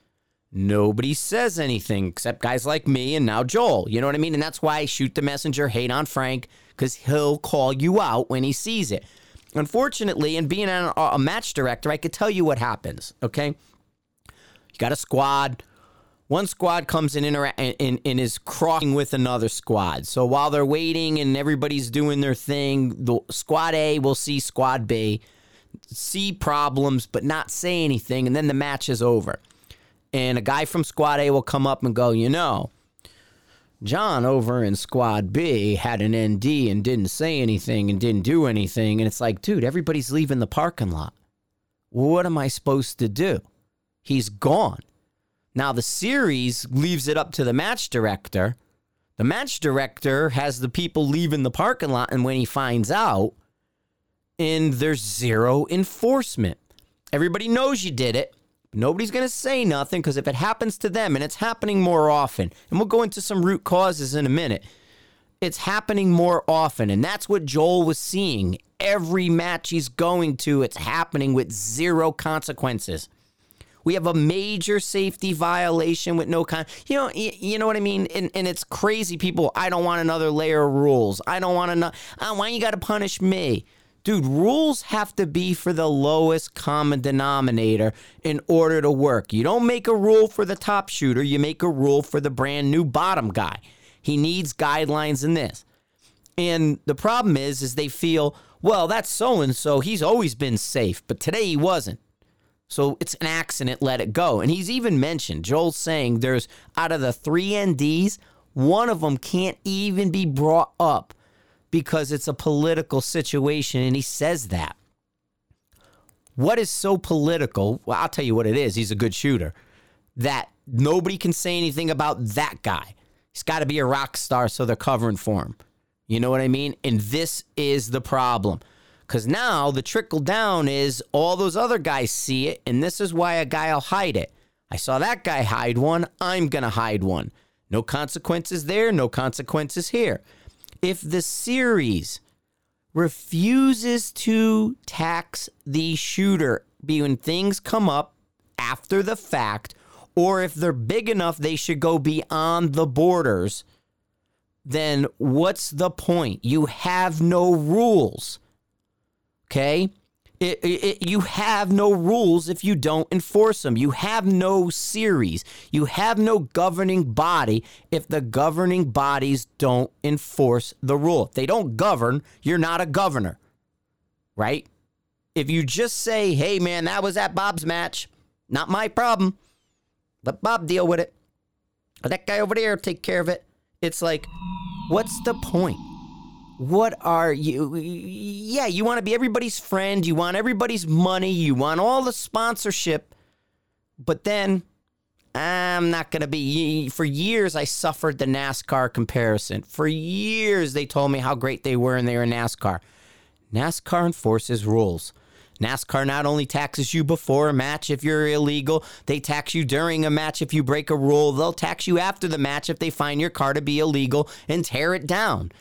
Nobody 0.52 1.14
says 1.14 1.60
anything 1.60 2.08
except 2.08 2.42
guys 2.42 2.66
like 2.66 2.88
me 2.88 3.16
and 3.16 3.26
now 3.26 3.44
Joel. 3.44 3.88
You 3.88 4.02
know 4.02 4.08
what 4.08 4.16
I 4.16 4.20
mean? 4.20 4.34
And 4.34 4.42
that's 4.42 4.62
why 4.62 4.80
I 4.80 4.86
shoot 4.86 5.14
the 5.14 5.22
messenger, 5.22 5.68
hate 5.68 5.92
on 5.92 6.08
Frank, 6.08 6.48
because 6.70 6.96
he'll 6.96 7.38
call 7.38 7.72
you 7.72 8.02
out 8.02 8.30
when 8.30 8.44
he 8.44 8.52
sees 8.52 8.92
it. 8.92 9.06
Unfortunately, 9.54 10.38
and 10.38 10.48
being 10.48 10.70
a, 10.70 10.94
a 10.96 11.20
match 11.20 11.54
director, 11.54 11.92
I 11.92 11.98
could 11.98 12.14
tell 12.14 12.30
you 12.30 12.46
what 12.46 12.58
happens. 12.60 13.14
Okay, 13.22 13.48
you 13.48 14.78
got 14.78 14.92
a 14.92 14.96
squad. 14.96 15.64
One 16.28 16.46
squad 16.46 16.88
comes 16.88 17.16
in 17.16 17.26
and, 17.26 17.54
and, 17.58 18.00
and 18.06 18.20
is 18.20 18.38
crossing 18.38 18.94
with 18.94 19.16
another 19.16 19.50
squad. 19.50 20.06
So 20.06 20.26
while 20.26 20.52
they're 20.52 20.66
waiting 20.66 21.20
and 21.20 21.36
everybody's 21.36 21.90
doing 21.90 22.22
their 22.22 22.36
thing, 22.36 22.90
the 23.04 23.20
squad 23.32 23.74
A 23.74 23.98
will 23.98 24.14
see 24.14 24.40
squad 24.40 24.86
B 24.86 25.22
see 25.96 26.32
problems 26.32 27.06
but 27.06 27.24
not 27.24 27.52
say 27.52 27.84
anything, 27.84 28.28
and 28.28 28.36
then 28.36 28.48
the 28.48 28.54
match 28.54 28.90
is 28.90 29.02
over. 29.02 29.40
And 30.12 30.38
a 30.38 30.42
guy 30.42 30.66
from 30.66 30.84
Squad 30.84 31.20
A 31.20 31.32
will 31.32 31.42
come 31.42 31.68
up 31.68 31.84
and 31.84 31.96
go, 31.96 32.12
you 32.12 32.30
know, 32.30 32.72
John 33.82 34.26
over 34.26 34.64
in 34.64 34.76
Squad 34.76 35.32
B 35.32 35.76
had 35.76 36.02
an 36.02 36.12
ND 36.12 36.46
and 36.70 36.84
didn't 36.84 37.08
say 37.08 37.40
anything 37.40 37.90
and 37.90 38.00
didn't 38.00 38.24
do 38.24 38.46
anything. 38.46 39.00
And 39.00 39.08
it's 39.08 39.22
like, 39.22 39.42
dude, 39.42 39.64
everybody's 39.64 40.12
leaving 40.12 40.40
the 40.40 40.48
parking 40.48 40.92
lot. 40.92 41.14
What 41.90 42.26
am 42.26 42.38
I 42.38 42.50
supposed 42.50 43.00
to 43.00 43.08
do? 43.08 43.40
He's 44.02 44.30
gone. 44.30 44.80
Now, 45.56 45.72
the 45.72 45.82
series 45.82 46.68
leaves 46.70 47.08
it 47.08 47.18
up 47.18 47.32
to 47.34 47.44
the 47.44 47.54
match 47.54 47.90
director. 47.90 48.56
The 49.18 49.24
match 49.24 49.60
director 49.60 50.30
has 50.30 50.60
the 50.60 50.70
people 50.70 51.08
leaving 51.08 51.44
the 51.44 51.52
parking 51.52 51.90
lot, 51.90 52.12
and 52.12 52.24
when 52.24 52.38
he 52.38 52.46
finds 52.46 52.92
out, 52.92 53.34
and 54.40 54.74
there's 54.74 55.04
zero 55.04 55.68
enforcement. 55.70 56.58
Everybody 57.12 57.48
knows 57.48 57.84
you 57.84 57.92
did 57.92 58.16
it. 58.16 58.34
Nobody's 58.74 59.12
going 59.12 59.26
to 59.26 59.30
say 59.30 59.66
nothing 59.66 60.02
because 60.02 60.16
if 60.16 60.28
it 60.28 60.36
happens 60.36 60.78
to 60.80 60.90
them, 60.90 61.16
and 61.16 61.24
it's 61.24 61.36
happening 61.36 61.82
more 61.82 62.10
often, 62.10 62.54
and 62.70 62.80
we'll 62.80 62.88
go 62.88 63.04
into 63.04 63.20
some 63.20 63.46
root 63.46 63.64
causes 63.64 64.16
in 64.16 64.26
a 64.26 64.30
minute, 64.30 64.64
it's 65.42 65.58
happening 65.58 66.12
more 66.12 66.44
often. 66.48 66.90
And 66.90 67.04
that's 67.04 67.28
what 67.28 67.46
Joel 67.46 67.84
was 67.84 67.98
seeing. 67.98 68.60
Every 68.80 69.28
match 69.28 69.72
he's 69.72 69.90
going 69.90 70.38
to, 70.38 70.62
it's 70.62 70.78
happening 70.78 71.34
with 71.34 71.52
zero 71.52 72.12
consequences. 72.12 73.10
We 73.84 73.96
have 73.96 74.06
a 74.06 74.14
major 74.14 74.80
safety 74.80 75.34
violation 75.34 76.16
with 76.16 76.28
no 76.28 76.44
con. 76.44 76.66
You 76.86 76.98
know, 76.98 77.12
you, 77.16 77.32
you 77.34 77.58
know 77.58 77.66
what 77.66 77.78
I 77.78 77.80
mean. 77.80 78.08
And, 78.08 78.30
and 78.36 78.48
it's 78.48 78.64
crazy. 78.64 79.18
People, 79.18 79.52
I 79.56 79.70
don't 79.70 79.84
want 79.84 80.02
another 80.02 80.30
layer 80.30 80.64
of 80.64 80.74
rules. 80.74 81.22
I 81.26 81.40
don't 81.40 81.56
want 81.56 81.80
to. 81.80 81.92
Uh, 82.20 82.36
why 82.36 82.50
you 82.50 82.62
got 82.62 82.72
to 82.72 82.78
punish 82.78 83.20
me? 83.20 83.66
Dude, 84.04 84.26
rules 84.26 84.84
have 84.84 85.16
to 85.18 85.28
be 85.28 85.54
for 85.54 85.74
the 85.74 85.90
lowest 85.90 86.54
common 86.56 87.02
denominator 87.02 87.94
in 88.24 88.40
order 88.48 88.82
to 88.82 88.90
work. 88.90 89.34
You 89.34 89.44
don't 89.44 89.66
make 89.66 89.88
a 89.88 89.96
rule 89.96 90.28
for 90.28 90.46
the 90.46 90.56
top 90.56 90.90
shooter, 90.90 91.22
you 91.22 91.40
make 91.40 91.62
a 91.62 91.70
rule 91.70 92.02
for 92.02 92.22
the 92.22 92.30
brand 92.30 92.72
new 92.72 92.86
bottom 92.86 93.30
guy. 93.30 93.60
He 94.02 94.16
needs 94.16 94.54
guidelines 94.54 95.24
in 95.24 95.34
this. 95.34 95.66
And 96.38 96.80
the 96.86 96.96
problem 96.96 97.36
is 97.36 97.62
is 97.62 97.76
they 97.76 97.90
feel, 97.90 98.36
well, 98.62 98.88
that's 98.88 99.10
so 99.10 99.42
and 99.42 99.56
so, 99.56 99.82
he's 99.82 100.02
always 100.02 100.36
been 100.36 100.58
safe, 100.58 101.06
but 101.08 101.20
today 101.20 101.46
he 101.46 101.58
wasn't. 101.58 102.00
So 102.70 102.98
it's 103.02 103.16
an 103.16 103.28
accident, 103.28 103.82
let 103.82 104.00
it 104.00 104.14
go. 104.14 104.40
And 104.40 104.50
he's 104.50 104.70
even 104.70 105.00
mentioned, 105.00 105.44
Joel's 105.44 105.76
saying 105.76 106.20
there's 106.20 106.48
out 106.78 106.92
of 106.92 107.02
the 107.02 107.12
3 107.12 107.50
NDs, 107.50 108.20
one 108.54 108.90
of 108.90 109.02
them 109.02 109.18
can't 109.18 109.58
even 109.64 110.12
be 110.12 110.26
brought 110.26 110.72
up 110.80 111.14
because 111.72 112.12
it's 112.12 112.28
a 112.28 112.34
political 112.34 113.02
situation, 113.02 113.82
and 113.82 113.96
he 113.96 114.02
says 114.02 114.48
that. 114.50 114.76
What 116.36 116.58
is 116.58 116.70
so 116.70 116.98
political? 116.98 117.82
Well, 117.86 118.00
I'll 118.00 118.10
tell 118.10 118.26
you 118.26 118.36
what 118.36 118.48
it 118.48 118.58
is. 118.58 118.76
He's 118.76 118.92
a 118.92 118.96
good 118.96 119.14
shooter. 119.14 119.54
That 120.16 120.50
nobody 120.66 121.18
can 121.18 121.34
say 121.34 121.58
anything 121.58 121.90
about 121.90 122.24
that 122.28 122.62
guy. 122.64 122.96
He's 123.34 123.44
got 123.44 123.60
to 123.60 123.66
be 123.66 123.80
a 123.80 123.86
rock 123.86 124.18
star, 124.18 124.48
so 124.48 124.66
they're 124.66 124.76
covering 124.76 125.18
for 125.18 125.44
him. 125.44 125.56
You 126.08 126.20
know 126.20 126.32
what 126.32 126.42
I 126.42 126.48
mean? 126.48 126.76
And 126.84 127.00
this 127.00 127.44
is 127.56 127.92
the 127.92 128.02
problem. 128.02 128.62
Because 129.02 129.28
now 129.28 129.72
the 129.72 129.82
trickle 129.82 130.20
down 130.20 130.68
is 130.68 131.04
all 131.12 131.36
those 131.36 131.58
other 131.58 131.78
guys 131.78 132.12
see 132.12 132.48
it, 132.48 132.62
and 132.66 132.82
this 132.82 133.02
is 133.02 133.14
why 133.14 133.36
a 133.36 133.46
guy 133.46 133.74
will 133.74 133.82
hide 133.82 134.16
it. 134.16 134.32
I 134.72 134.78
saw 134.78 135.00
that 135.00 135.24
guy 135.24 135.42
hide 135.42 135.78
one, 135.78 136.08
I'm 136.22 136.48
going 136.48 136.64
to 136.64 136.70
hide 136.70 137.04
one. 137.04 137.32
No 137.72 137.82
consequences 137.82 138.66
there, 138.66 138.92
no 138.92 139.10
consequences 139.10 139.90
here 139.90 140.22
if 140.82 141.02
the 141.02 141.22
series 141.22 142.20
refuses 142.94 144.12
to 144.12 144.76
tax 144.86 145.50
the 145.66 145.96
shooter 145.96 146.66
be 146.84 147.02
when 147.02 147.18
things 147.18 147.60
come 147.60 147.90
up 147.90 148.14
after 148.58 149.04
the 149.04 149.16
fact, 149.16 149.76
or 150.16 150.42
if 150.42 150.54
they're 150.54 150.74
big 150.74 151.10
enough 151.10 151.38
they 151.38 151.56
should 151.56 151.80
go 151.80 152.00
beyond 152.00 152.74
the 152.74 152.86
borders, 152.86 153.64
then 154.66 155.06
what's 155.18 155.72
the 155.72 155.90
point? 155.90 156.44
You 156.44 156.66
have 156.68 157.22
no 157.22 157.54
rules. 157.54 158.40
Okay? 159.46 159.90
It, 160.40 160.60
it, 160.64 161.10
you 161.10 161.20
have 161.20 161.70
no 161.72 161.92
rules 161.92 162.48
if 162.48 162.64
you 162.64 162.76
don't 162.76 163.08
enforce 163.12 163.62
them. 163.64 163.76
You 163.76 163.92
have 163.92 164.26
no 164.26 164.70
series. 164.70 165.44
You 165.70 165.86
have 165.86 166.18
no 166.18 166.40
governing 166.40 167.12
body 167.12 167.64
if 167.92 168.08
the 168.08 168.22
governing 168.22 168.92
bodies 168.92 169.48
don't 169.58 169.92
enforce 170.02 170.74
the 170.82 170.96
rule. 170.96 171.26
If 171.26 171.34
they 171.34 171.46
don't 171.46 171.76
govern, 171.76 172.24
you're 172.42 172.58
not 172.58 172.80
a 172.80 172.86
governor, 172.86 173.38
right? 174.38 174.66
if 175.40 175.50
you 175.50 175.64
just 175.64 175.98
say, 175.98 176.34
hey, 176.34 176.60
man, 176.60 176.86
that 176.86 177.04
was 177.04 177.18
at 177.18 177.36
Bob's 177.36 177.66
match, 177.66 178.10
not 178.50 178.70
my 178.70 178.88
problem. 178.88 179.38
Let 180.24 180.42
Bob 180.42 180.68
deal 180.68 180.86
with 180.86 181.00
it. 181.00 181.14
Let 182.04 182.10
That 182.10 182.28
guy 182.28 182.40
over 182.40 182.56
there 182.56 182.76
take 182.78 183.02
care 183.02 183.20
of 183.20 183.30
it. 183.30 183.44
It's 183.82 184.02
like, 184.02 184.28
what's 184.90 185.22
the 185.24 185.34
point? 185.34 185.78
What 186.60 186.98
are 187.00 187.32
you? 187.32 187.74
Yeah, 187.78 188.66
you 188.66 188.84
want 188.84 188.98
to 188.98 189.02
be 189.02 189.14
everybody's 189.14 189.58
friend. 189.58 190.06
You 190.06 190.14
want 190.14 190.36
everybody's 190.36 190.86
money. 190.86 191.32
You 191.32 191.56
want 191.56 191.80
all 191.80 192.02
the 192.02 192.12
sponsorship. 192.12 193.16
But 193.98 194.26
then 194.26 194.64
I'm 195.34 195.90
not 195.90 196.12
going 196.12 196.20
to 196.20 196.28
be. 196.28 196.90
For 196.90 197.06
years, 197.06 197.56
I 197.56 197.64
suffered 197.64 198.18
the 198.18 198.26
NASCAR 198.26 198.92
comparison. 198.92 199.62
For 199.62 199.88
years, 199.88 200.74
they 200.74 200.86
told 200.86 201.14
me 201.14 201.20
how 201.20 201.34
great 201.34 201.64
they 201.64 201.78
were 201.78 201.96
and 201.96 202.06
they 202.06 202.18
were 202.18 202.26
NASCAR. 202.26 202.82
NASCAR 203.54 204.06
enforces 204.06 204.66
rules. 204.66 205.14
NASCAR 205.62 206.06
not 206.06 206.26
only 206.26 206.46
taxes 206.46 206.94
you 206.94 207.06
before 207.06 207.48
a 207.48 207.54
match 207.54 207.90
if 207.90 208.04
you're 208.04 208.28
illegal, 208.28 208.84
they 209.06 209.22
tax 209.22 209.54
you 209.54 209.64
during 209.64 210.06
a 210.06 210.10
match 210.10 210.42
if 210.42 210.54
you 210.54 210.62
break 210.62 210.90
a 210.90 210.96
rule. 210.98 211.32
They'll 211.32 211.54
tax 211.54 211.88
you 211.88 212.00
after 212.00 212.28
the 212.28 212.38
match 212.38 212.70
if 212.70 212.80
they 212.80 212.90
find 212.90 213.22
your 213.22 213.30
car 213.30 213.54
to 213.54 213.62
be 213.62 213.80
illegal 213.80 214.30
and 214.50 214.66
tear 214.66 214.94
it 214.94 215.08
down. 215.08 215.54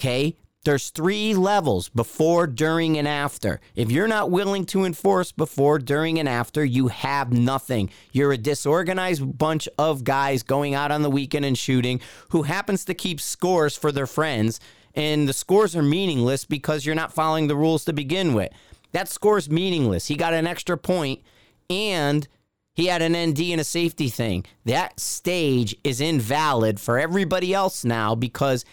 Okay? 0.00 0.36
There's 0.64 0.90
three 0.90 1.34
levels 1.34 1.88
before, 1.88 2.46
during, 2.46 2.98
and 2.98 3.08
after. 3.08 3.60
If 3.74 3.90
you're 3.90 4.08
not 4.08 4.30
willing 4.30 4.66
to 4.66 4.84
enforce 4.84 5.32
before, 5.32 5.78
during, 5.78 6.18
and 6.18 6.28
after, 6.28 6.64
you 6.64 6.88
have 6.88 7.32
nothing. 7.32 7.90
You're 8.12 8.32
a 8.32 8.36
disorganized 8.38 9.38
bunch 9.38 9.68
of 9.78 10.04
guys 10.04 10.42
going 10.42 10.74
out 10.74 10.90
on 10.90 11.02
the 11.02 11.10
weekend 11.10 11.44
and 11.44 11.56
shooting 11.56 12.00
who 12.30 12.42
happens 12.42 12.84
to 12.86 12.94
keep 12.94 13.20
scores 13.20 13.76
for 13.76 13.92
their 13.92 14.06
friends, 14.06 14.60
and 14.94 15.28
the 15.28 15.32
scores 15.32 15.76
are 15.76 15.82
meaningless 15.82 16.44
because 16.44 16.84
you're 16.84 16.94
not 16.94 17.14
following 17.14 17.46
the 17.46 17.56
rules 17.56 17.84
to 17.84 17.92
begin 17.92 18.34
with. 18.34 18.52
That 18.92 19.08
score's 19.08 19.48
meaningless. 19.48 20.08
He 20.08 20.16
got 20.16 20.34
an 20.34 20.46
extra 20.46 20.76
point 20.76 21.20
and 21.70 22.26
he 22.74 22.86
had 22.86 23.02
an 23.02 23.12
ND 23.12 23.40
and 23.52 23.60
a 23.60 23.64
safety 23.64 24.08
thing. 24.08 24.44
That 24.64 24.98
stage 24.98 25.76
is 25.84 26.00
invalid 26.00 26.80
for 26.80 26.98
everybody 26.98 27.52
else 27.52 27.84
now 27.84 28.14
because 28.14 28.64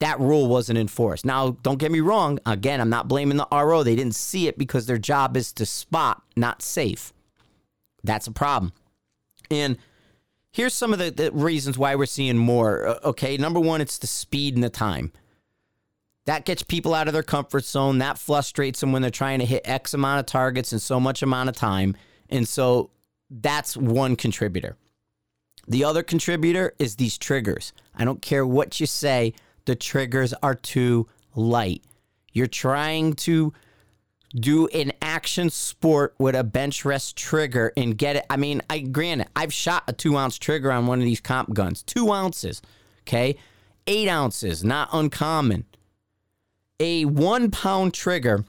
that 0.00 0.20
rule 0.20 0.46
wasn't 0.46 0.78
enforced. 0.78 1.24
Now, 1.24 1.56
don't 1.62 1.78
get 1.78 1.90
me 1.90 2.00
wrong. 2.00 2.38
Again, 2.46 2.80
I'm 2.80 2.90
not 2.90 3.08
blaming 3.08 3.36
the 3.36 3.48
RO. 3.50 3.82
They 3.82 3.96
didn't 3.96 4.14
see 4.14 4.46
it 4.46 4.56
because 4.56 4.86
their 4.86 4.98
job 4.98 5.36
is 5.36 5.52
to 5.54 5.66
spot, 5.66 6.22
not 6.36 6.62
safe. 6.62 7.12
That's 8.04 8.28
a 8.28 8.32
problem. 8.32 8.72
And 9.50 9.76
here's 10.52 10.74
some 10.74 10.92
of 10.92 11.00
the, 11.00 11.10
the 11.10 11.32
reasons 11.32 11.76
why 11.76 11.96
we're 11.96 12.06
seeing 12.06 12.38
more. 12.38 12.98
Okay, 13.04 13.36
number 13.36 13.58
one, 13.58 13.80
it's 13.80 13.98
the 13.98 14.06
speed 14.06 14.54
and 14.54 14.62
the 14.62 14.70
time. 14.70 15.12
That 16.26 16.44
gets 16.44 16.62
people 16.62 16.94
out 16.94 17.08
of 17.08 17.14
their 17.14 17.22
comfort 17.22 17.64
zone. 17.64 17.98
That 17.98 18.18
frustrates 18.18 18.80
them 18.80 18.92
when 18.92 19.02
they're 19.02 19.10
trying 19.10 19.40
to 19.40 19.46
hit 19.46 19.62
X 19.64 19.94
amount 19.94 20.20
of 20.20 20.26
targets 20.26 20.72
in 20.72 20.78
so 20.78 21.00
much 21.00 21.22
amount 21.22 21.48
of 21.48 21.56
time. 21.56 21.96
And 22.28 22.46
so 22.46 22.90
that's 23.30 23.76
one 23.76 24.14
contributor. 24.14 24.76
The 25.66 25.84
other 25.84 26.02
contributor 26.02 26.74
is 26.78 26.96
these 26.96 27.18
triggers. 27.18 27.72
I 27.94 28.04
don't 28.04 28.22
care 28.22 28.46
what 28.46 28.78
you 28.78 28.86
say, 28.86 29.34
the 29.68 29.76
triggers 29.76 30.34
are 30.42 30.56
too 30.56 31.06
light. 31.36 31.84
You're 32.32 32.48
trying 32.48 33.12
to 33.14 33.52
do 34.34 34.66
an 34.68 34.92
action 35.00 35.48
sport 35.48 36.16
with 36.18 36.34
a 36.34 36.42
bench 36.42 36.84
rest 36.84 37.16
trigger 37.16 37.72
and 37.76 37.96
get 37.96 38.16
it. 38.16 38.26
I 38.28 38.36
mean, 38.36 38.60
I 38.68 38.80
granted, 38.80 39.28
I've 39.36 39.52
shot 39.52 39.84
a 39.86 39.92
two 39.92 40.16
ounce 40.16 40.36
trigger 40.38 40.72
on 40.72 40.88
one 40.88 40.98
of 40.98 41.04
these 41.04 41.20
comp 41.20 41.54
guns, 41.54 41.84
two 41.84 42.10
ounces, 42.12 42.60
okay? 43.04 43.36
Eight 43.86 44.08
ounces, 44.08 44.64
not 44.64 44.88
uncommon 44.92 45.64
a 46.80 47.04
one 47.04 47.50
pound 47.50 47.94
trigger 47.94 48.44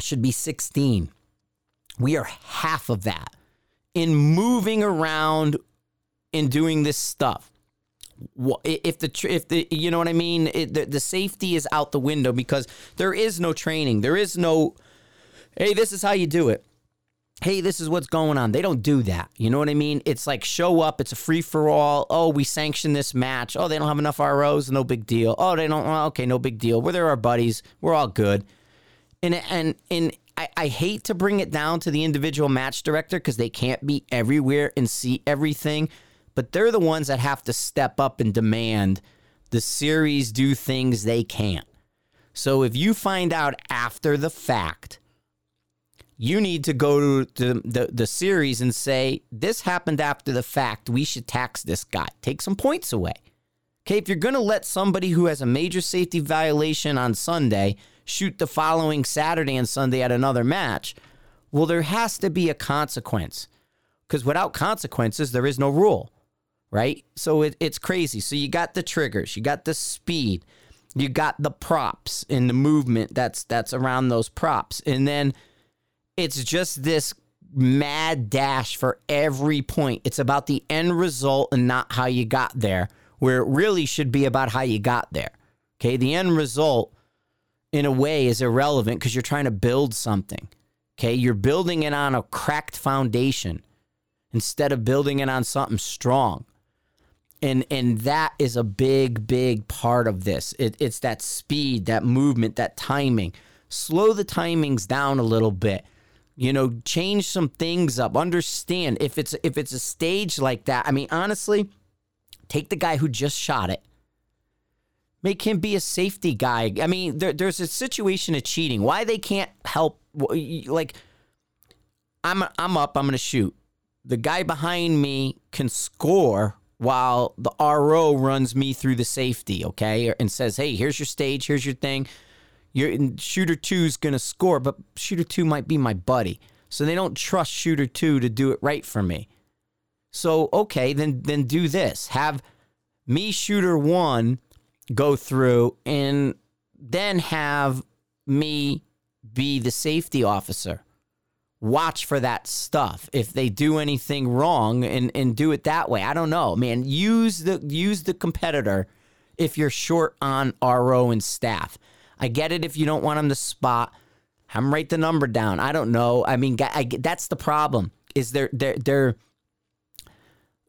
should 0.00 0.22
be 0.22 0.32
16. 0.32 1.10
We 1.98 2.16
are 2.16 2.28
half 2.44 2.88
of 2.88 3.02
that 3.02 3.34
in 3.94 4.14
moving 4.14 4.82
around 4.82 5.56
and 6.32 6.50
doing 6.50 6.82
this 6.82 6.96
stuff. 6.96 7.49
If 8.64 8.98
the 8.98 9.10
if 9.28 9.48
the 9.48 9.66
you 9.70 9.90
know 9.90 9.98
what 9.98 10.08
I 10.08 10.12
mean, 10.12 10.48
it, 10.54 10.74
the, 10.74 10.84
the 10.86 11.00
safety 11.00 11.56
is 11.56 11.66
out 11.72 11.92
the 11.92 12.00
window 12.00 12.32
because 12.32 12.66
there 12.96 13.12
is 13.12 13.40
no 13.40 13.52
training. 13.52 14.00
There 14.00 14.16
is 14.16 14.36
no, 14.36 14.74
hey, 15.56 15.74
this 15.74 15.92
is 15.92 16.02
how 16.02 16.12
you 16.12 16.26
do 16.26 16.48
it 16.48 16.64
hey, 17.42 17.60
this 17.60 17.80
is 17.80 17.88
what's 17.88 18.06
going 18.06 18.38
on. 18.38 18.52
They 18.52 18.62
don't 18.62 18.82
do 18.82 19.02
that. 19.04 19.30
You 19.36 19.50
know 19.50 19.58
what 19.58 19.68
I 19.68 19.74
mean? 19.74 20.02
It's 20.04 20.26
like 20.26 20.44
show 20.44 20.80
up, 20.80 21.00
it's 21.00 21.12
a 21.12 21.16
free 21.16 21.40
for 21.40 21.68
all. 21.68 22.06
Oh, 22.10 22.28
we 22.28 22.44
sanction 22.44 22.92
this 22.92 23.14
match. 23.14 23.56
Oh, 23.56 23.68
they 23.68 23.78
don't 23.78 23.88
have 23.88 23.98
enough 23.98 24.18
ROs, 24.18 24.70
no 24.70 24.84
big 24.84 25.06
deal. 25.06 25.34
Oh, 25.38 25.56
they 25.56 25.66
don't, 25.66 25.84
well, 25.84 26.06
okay, 26.06 26.26
no 26.26 26.38
big 26.38 26.58
deal. 26.58 26.80
We're 26.82 26.92
there 26.92 27.08
our 27.08 27.16
buddies. 27.16 27.62
We're 27.80 27.94
all 27.94 28.08
good. 28.08 28.44
And 29.22 29.34
and 29.34 29.74
and 29.90 30.16
I, 30.38 30.48
I 30.56 30.68
hate 30.68 31.04
to 31.04 31.14
bring 31.14 31.40
it 31.40 31.50
down 31.50 31.80
to 31.80 31.90
the 31.90 32.04
individual 32.04 32.48
match 32.48 32.82
director 32.82 33.18
because 33.18 33.36
they 33.36 33.50
can't 33.50 33.86
be 33.86 34.04
everywhere 34.10 34.72
and 34.78 34.88
see 34.88 35.22
everything, 35.26 35.90
but 36.34 36.52
they're 36.52 36.72
the 36.72 36.78
ones 36.78 37.08
that 37.08 37.18
have 37.18 37.42
to 37.42 37.52
step 37.52 38.00
up 38.00 38.20
and 38.20 38.32
demand 38.32 39.00
the 39.50 39.60
series 39.60 40.32
do 40.32 40.54
things 40.54 41.02
they 41.02 41.24
can't. 41.24 41.66
So 42.32 42.62
if 42.62 42.76
you 42.76 42.94
find 42.94 43.32
out 43.32 43.54
after 43.68 44.16
the 44.16 44.30
fact 44.30 45.00
you 46.22 46.38
need 46.38 46.64
to 46.64 46.74
go 46.74 47.24
to 47.24 47.24
the, 47.24 47.62
the, 47.64 47.88
the, 47.90 48.06
series 48.06 48.60
and 48.60 48.74
say, 48.74 49.22
this 49.32 49.62
happened 49.62 50.02
after 50.02 50.32
the 50.32 50.42
fact. 50.42 50.90
We 50.90 51.02
should 51.02 51.26
tax 51.26 51.62
this 51.62 51.82
guy. 51.82 52.08
Take 52.20 52.42
some 52.42 52.56
points 52.56 52.92
away. 52.92 53.14
Okay, 53.86 53.96
if 53.96 54.06
you're 54.06 54.18
going 54.18 54.34
to 54.34 54.40
let 54.40 54.66
somebody 54.66 55.08
who 55.08 55.24
has 55.26 55.40
a 55.40 55.46
major 55.46 55.80
safety 55.80 56.20
violation 56.20 56.98
on 56.98 57.14
Sunday 57.14 57.76
shoot 58.04 58.36
the 58.36 58.46
following 58.46 59.02
Saturday 59.02 59.56
and 59.56 59.66
Sunday 59.66 60.02
at 60.02 60.12
another 60.12 60.44
match, 60.44 60.94
well, 61.52 61.64
there 61.64 61.80
has 61.80 62.18
to 62.18 62.28
be 62.28 62.50
a 62.50 62.54
consequence. 62.54 63.48
Because 64.06 64.22
without 64.22 64.52
consequences, 64.52 65.32
there 65.32 65.46
is 65.46 65.58
no 65.58 65.70
rule, 65.70 66.12
right? 66.70 67.04
So 67.16 67.42
it, 67.42 67.56
it's 67.60 67.78
crazy. 67.78 68.20
So 68.20 68.36
you 68.36 68.48
got 68.48 68.74
the 68.74 68.82
triggers, 68.82 69.36
you 69.36 69.42
got 69.42 69.64
the 69.64 69.74
speed, 69.74 70.44
you 70.94 71.08
got 71.08 71.40
the 71.40 71.50
props 71.50 72.24
and 72.28 72.48
the 72.48 72.54
movement 72.54 73.14
that's 73.14 73.44
that's 73.44 73.72
around 73.72 74.08
those 74.08 74.28
props. 74.28 74.80
And 74.86 75.06
then 75.06 75.34
it's 76.16 76.42
just 76.44 76.82
this 76.82 77.14
mad 77.52 78.30
dash 78.30 78.76
for 78.76 79.00
every 79.08 79.62
point. 79.62 80.02
It's 80.04 80.18
about 80.18 80.46
the 80.46 80.64
end 80.70 80.98
result 80.98 81.48
and 81.52 81.66
not 81.66 81.92
how 81.92 82.06
you 82.06 82.24
got 82.24 82.52
there, 82.54 82.88
where 83.18 83.38
it 83.38 83.48
really 83.48 83.86
should 83.86 84.12
be 84.12 84.24
about 84.24 84.50
how 84.50 84.62
you 84.62 84.78
got 84.78 85.08
there. 85.12 85.30
Okay. 85.80 85.96
The 85.96 86.14
end 86.14 86.36
result, 86.36 86.92
in 87.72 87.86
a 87.86 87.92
way, 87.92 88.26
is 88.26 88.42
irrelevant 88.42 89.00
because 89.00 89.14
you're 89.14 89.22
trying 89.22 89.44
to 89.44 89.50
build 89.50 89.94
something. 89.94 90.48
Okay. 90.98 91.14
You're 91.14 91.34
building 91.34 91.82
it 91.82 91.94
on 91.94 92.14
a 92.14 92.22
cracked 92.22 92.76
foundation 92.76 93.62
instead 94.32 94.72
of 94.72 94.84
building 94.84 95.20
it 95.20 95.28
on 95.28 95.44
something 95.44 95.78
strong. 95.78 96.44
And, 97.42 97.64
and 97.70 97.98
that 98.00 98.34
is 98.38 98.56
a 98.56 98.64
big, 98.64 99.26
big 99.26 99.66
part 99.66 100.06
of 100.06 100.24
this. 100.24 100.54
It, 100.58 100.76
it's 100.78 100.98
that 101.00 101.22
speed, 101.22 101.86
that 101.86 102.04
movement, 102.04 102.56
that 102.56 102.76
timing. 102.76 103.32
Slow 103.70 104.12
the 104.12 104.24
timings 104.24 104.86
down 104.86 105.18
a 105.18 105.22
little 105.22 105.52
bit. 105.52 105.84
You 106.40 106.54
know 106.54 106.80
change 106.86 107.28
some 107.28 107.50
things 107.50 107.98
up. 107.98 108.16
Understand 108.16 108.96
if 109.02 109.18
it's 109.18 109.34
if 109.42 109.58
it's 109.58 109.72
a 109.72 109.78
stage 109.78 110.38
like 110.38 110.64
that. 110.64 110.88
I 110.88 110.90
mean 110.90 111.06
honestly 111.10 111.68
take 112.48 112.70
the 112.70 112.76
guy 112.76 112.96
who 112.96 113.10
just 113.10 113.36
shot 113.36 113.68
it. 113.68 113.82
Make 115.22 115.46
him 115.46 115.58
be 115.58 115.76
a 115.76 115.80
safety 115.80 116.34
guy. 116.34 116.72
I 116.80 116.86
mean 116.86 117.18
there, 117.18 117.34
there's 117.34 117.60
a 117.60 117.66
situation 117.66 118.34
of 118.34 118.44
cheating. 118.44 118.80
Why 118.80 119.04
they 119.04 119.18
can't 119.18 119.50
help 119.66 120.00
like 120.14 120.94
i'm 122.24 122.42
i'm 122.58 122.76
up 122.78 122.96
i'm 122.96 123.04
gonna 123.04 123.18
shoot. 123.18 123.54
The 124.06 124.16
guy 124.16 124.42
behind 124.42 125.02
me 125.02 125.36
can 125.52 125.68
score 125.68 126.56
while 126.80 127.34
the 127.38 127.52
ro 127.60 128.16
runs 128.16 128.56
me 128.56 128.72
through 128.72 128.96
the 128.96 129.04
safety 129.04 129.64
okay 129.64 130.12
and 130.18 130.30
says 130.30 130.56
hey 130.56 130.74
here's 130.74 130.98
your 130.98 131.06
stage 131.06 131.46
here's 131.46 131.64
your 131.64 131.74
thing 131.74 132.06
you're, 132.72 132.96
shooter 133.18 133.56
two 133.56 133.84
is 133.84 133.96
going 133.96 134.12
to 134.12 134.18
score, 134.18 134.60
but 134.60 134.76
shooter 134.96 135.24
two 135.24 135.44
might 135.44 135.66
be 135.66 135.78
my 135.78 135.94
buddy. 135.94 136.40
So 136.68 136.84
they 136.84 136.94
don't 136.94 137.16
trust 137.16 137.50
shooter 137.50 137.86
two 137.86 138.20
to 138.20 138.28
do 138.28 138.52
it 138.52 138.58
right 138.62 138.84
for 138.84 139.02
me. 139.02 139.28
So 140.12 140.48
okay, 140.52 140.92
then 140.92 141.22
then 141.22 141.44
do 141.44 141.68
this. 141.68 142.08
Have 142.08 142.42
me 143.06 143.32
shooter 143.32 143.76
one 143.76 144.38
go 144.92 145.16
through 145.16 145.76
and 145.86 146.34
then 146.78 147.18
have 147.20 147.82
me 148.26 148.82
be 149.32 149.58
the 149.58 149.70
safety 149.70 150.24
officer. 150.24 150.82
Watch 151.60 152.06
for 152.06 152.18
that 152.20 152.46
stuff. 152.46 153.10
If 153.12 153.32
they 153.32 153.50
do 153.50 153.78
anything 153.78 154.28
wrong 154.28 154.84
and, 154.84 155.10
and 155.14 155.36
do 155.36 155.52
it 155.52 155.64
that 155.64 155.90
way. 155.90 156.02
I 156.02 156.14
don't 156.14 156.30
know, 156.30 156.56
man. 156.56 156.84
Use 156.84 157.40
the 157.40 157.60
use 157.62 158.02
the 158.04 158.14
competitor 158.14 158.86
if 159.36 159.58
you're 159.58 159.70
short 159.70 160.16
on 160.22 160.54
RO 160.62 161.10
and 161.10 161.22
staff. 161.22 161.76
I 162.18 162.28
get 162.28 162.52
it 162.52 162.64
if 162.64 162.76
you 162.76 162.86
don't 162.86 163.02
want 163.02 163.18
them 163.18 163.28
to 163.28 163.34
spot. 163.34 163.92
Them 164.52 164.72
write 164.72 164.88
the 164.88 164.98
number 164.98 165.26
down. 165.26 165.60
I 165.60 165.72
don't 165.72 165.92
know. 165.92 166.24
I 166.26 166.36
mean, 166.36 166.56
I, 166.60 166.88
that's 166.98 167.28
the 167.28 167.36
problem. 167.36 167.92
Is 168.14 168.32
they're 168.32 168.50
they're 168.52 168.76
they're 168.76 169.16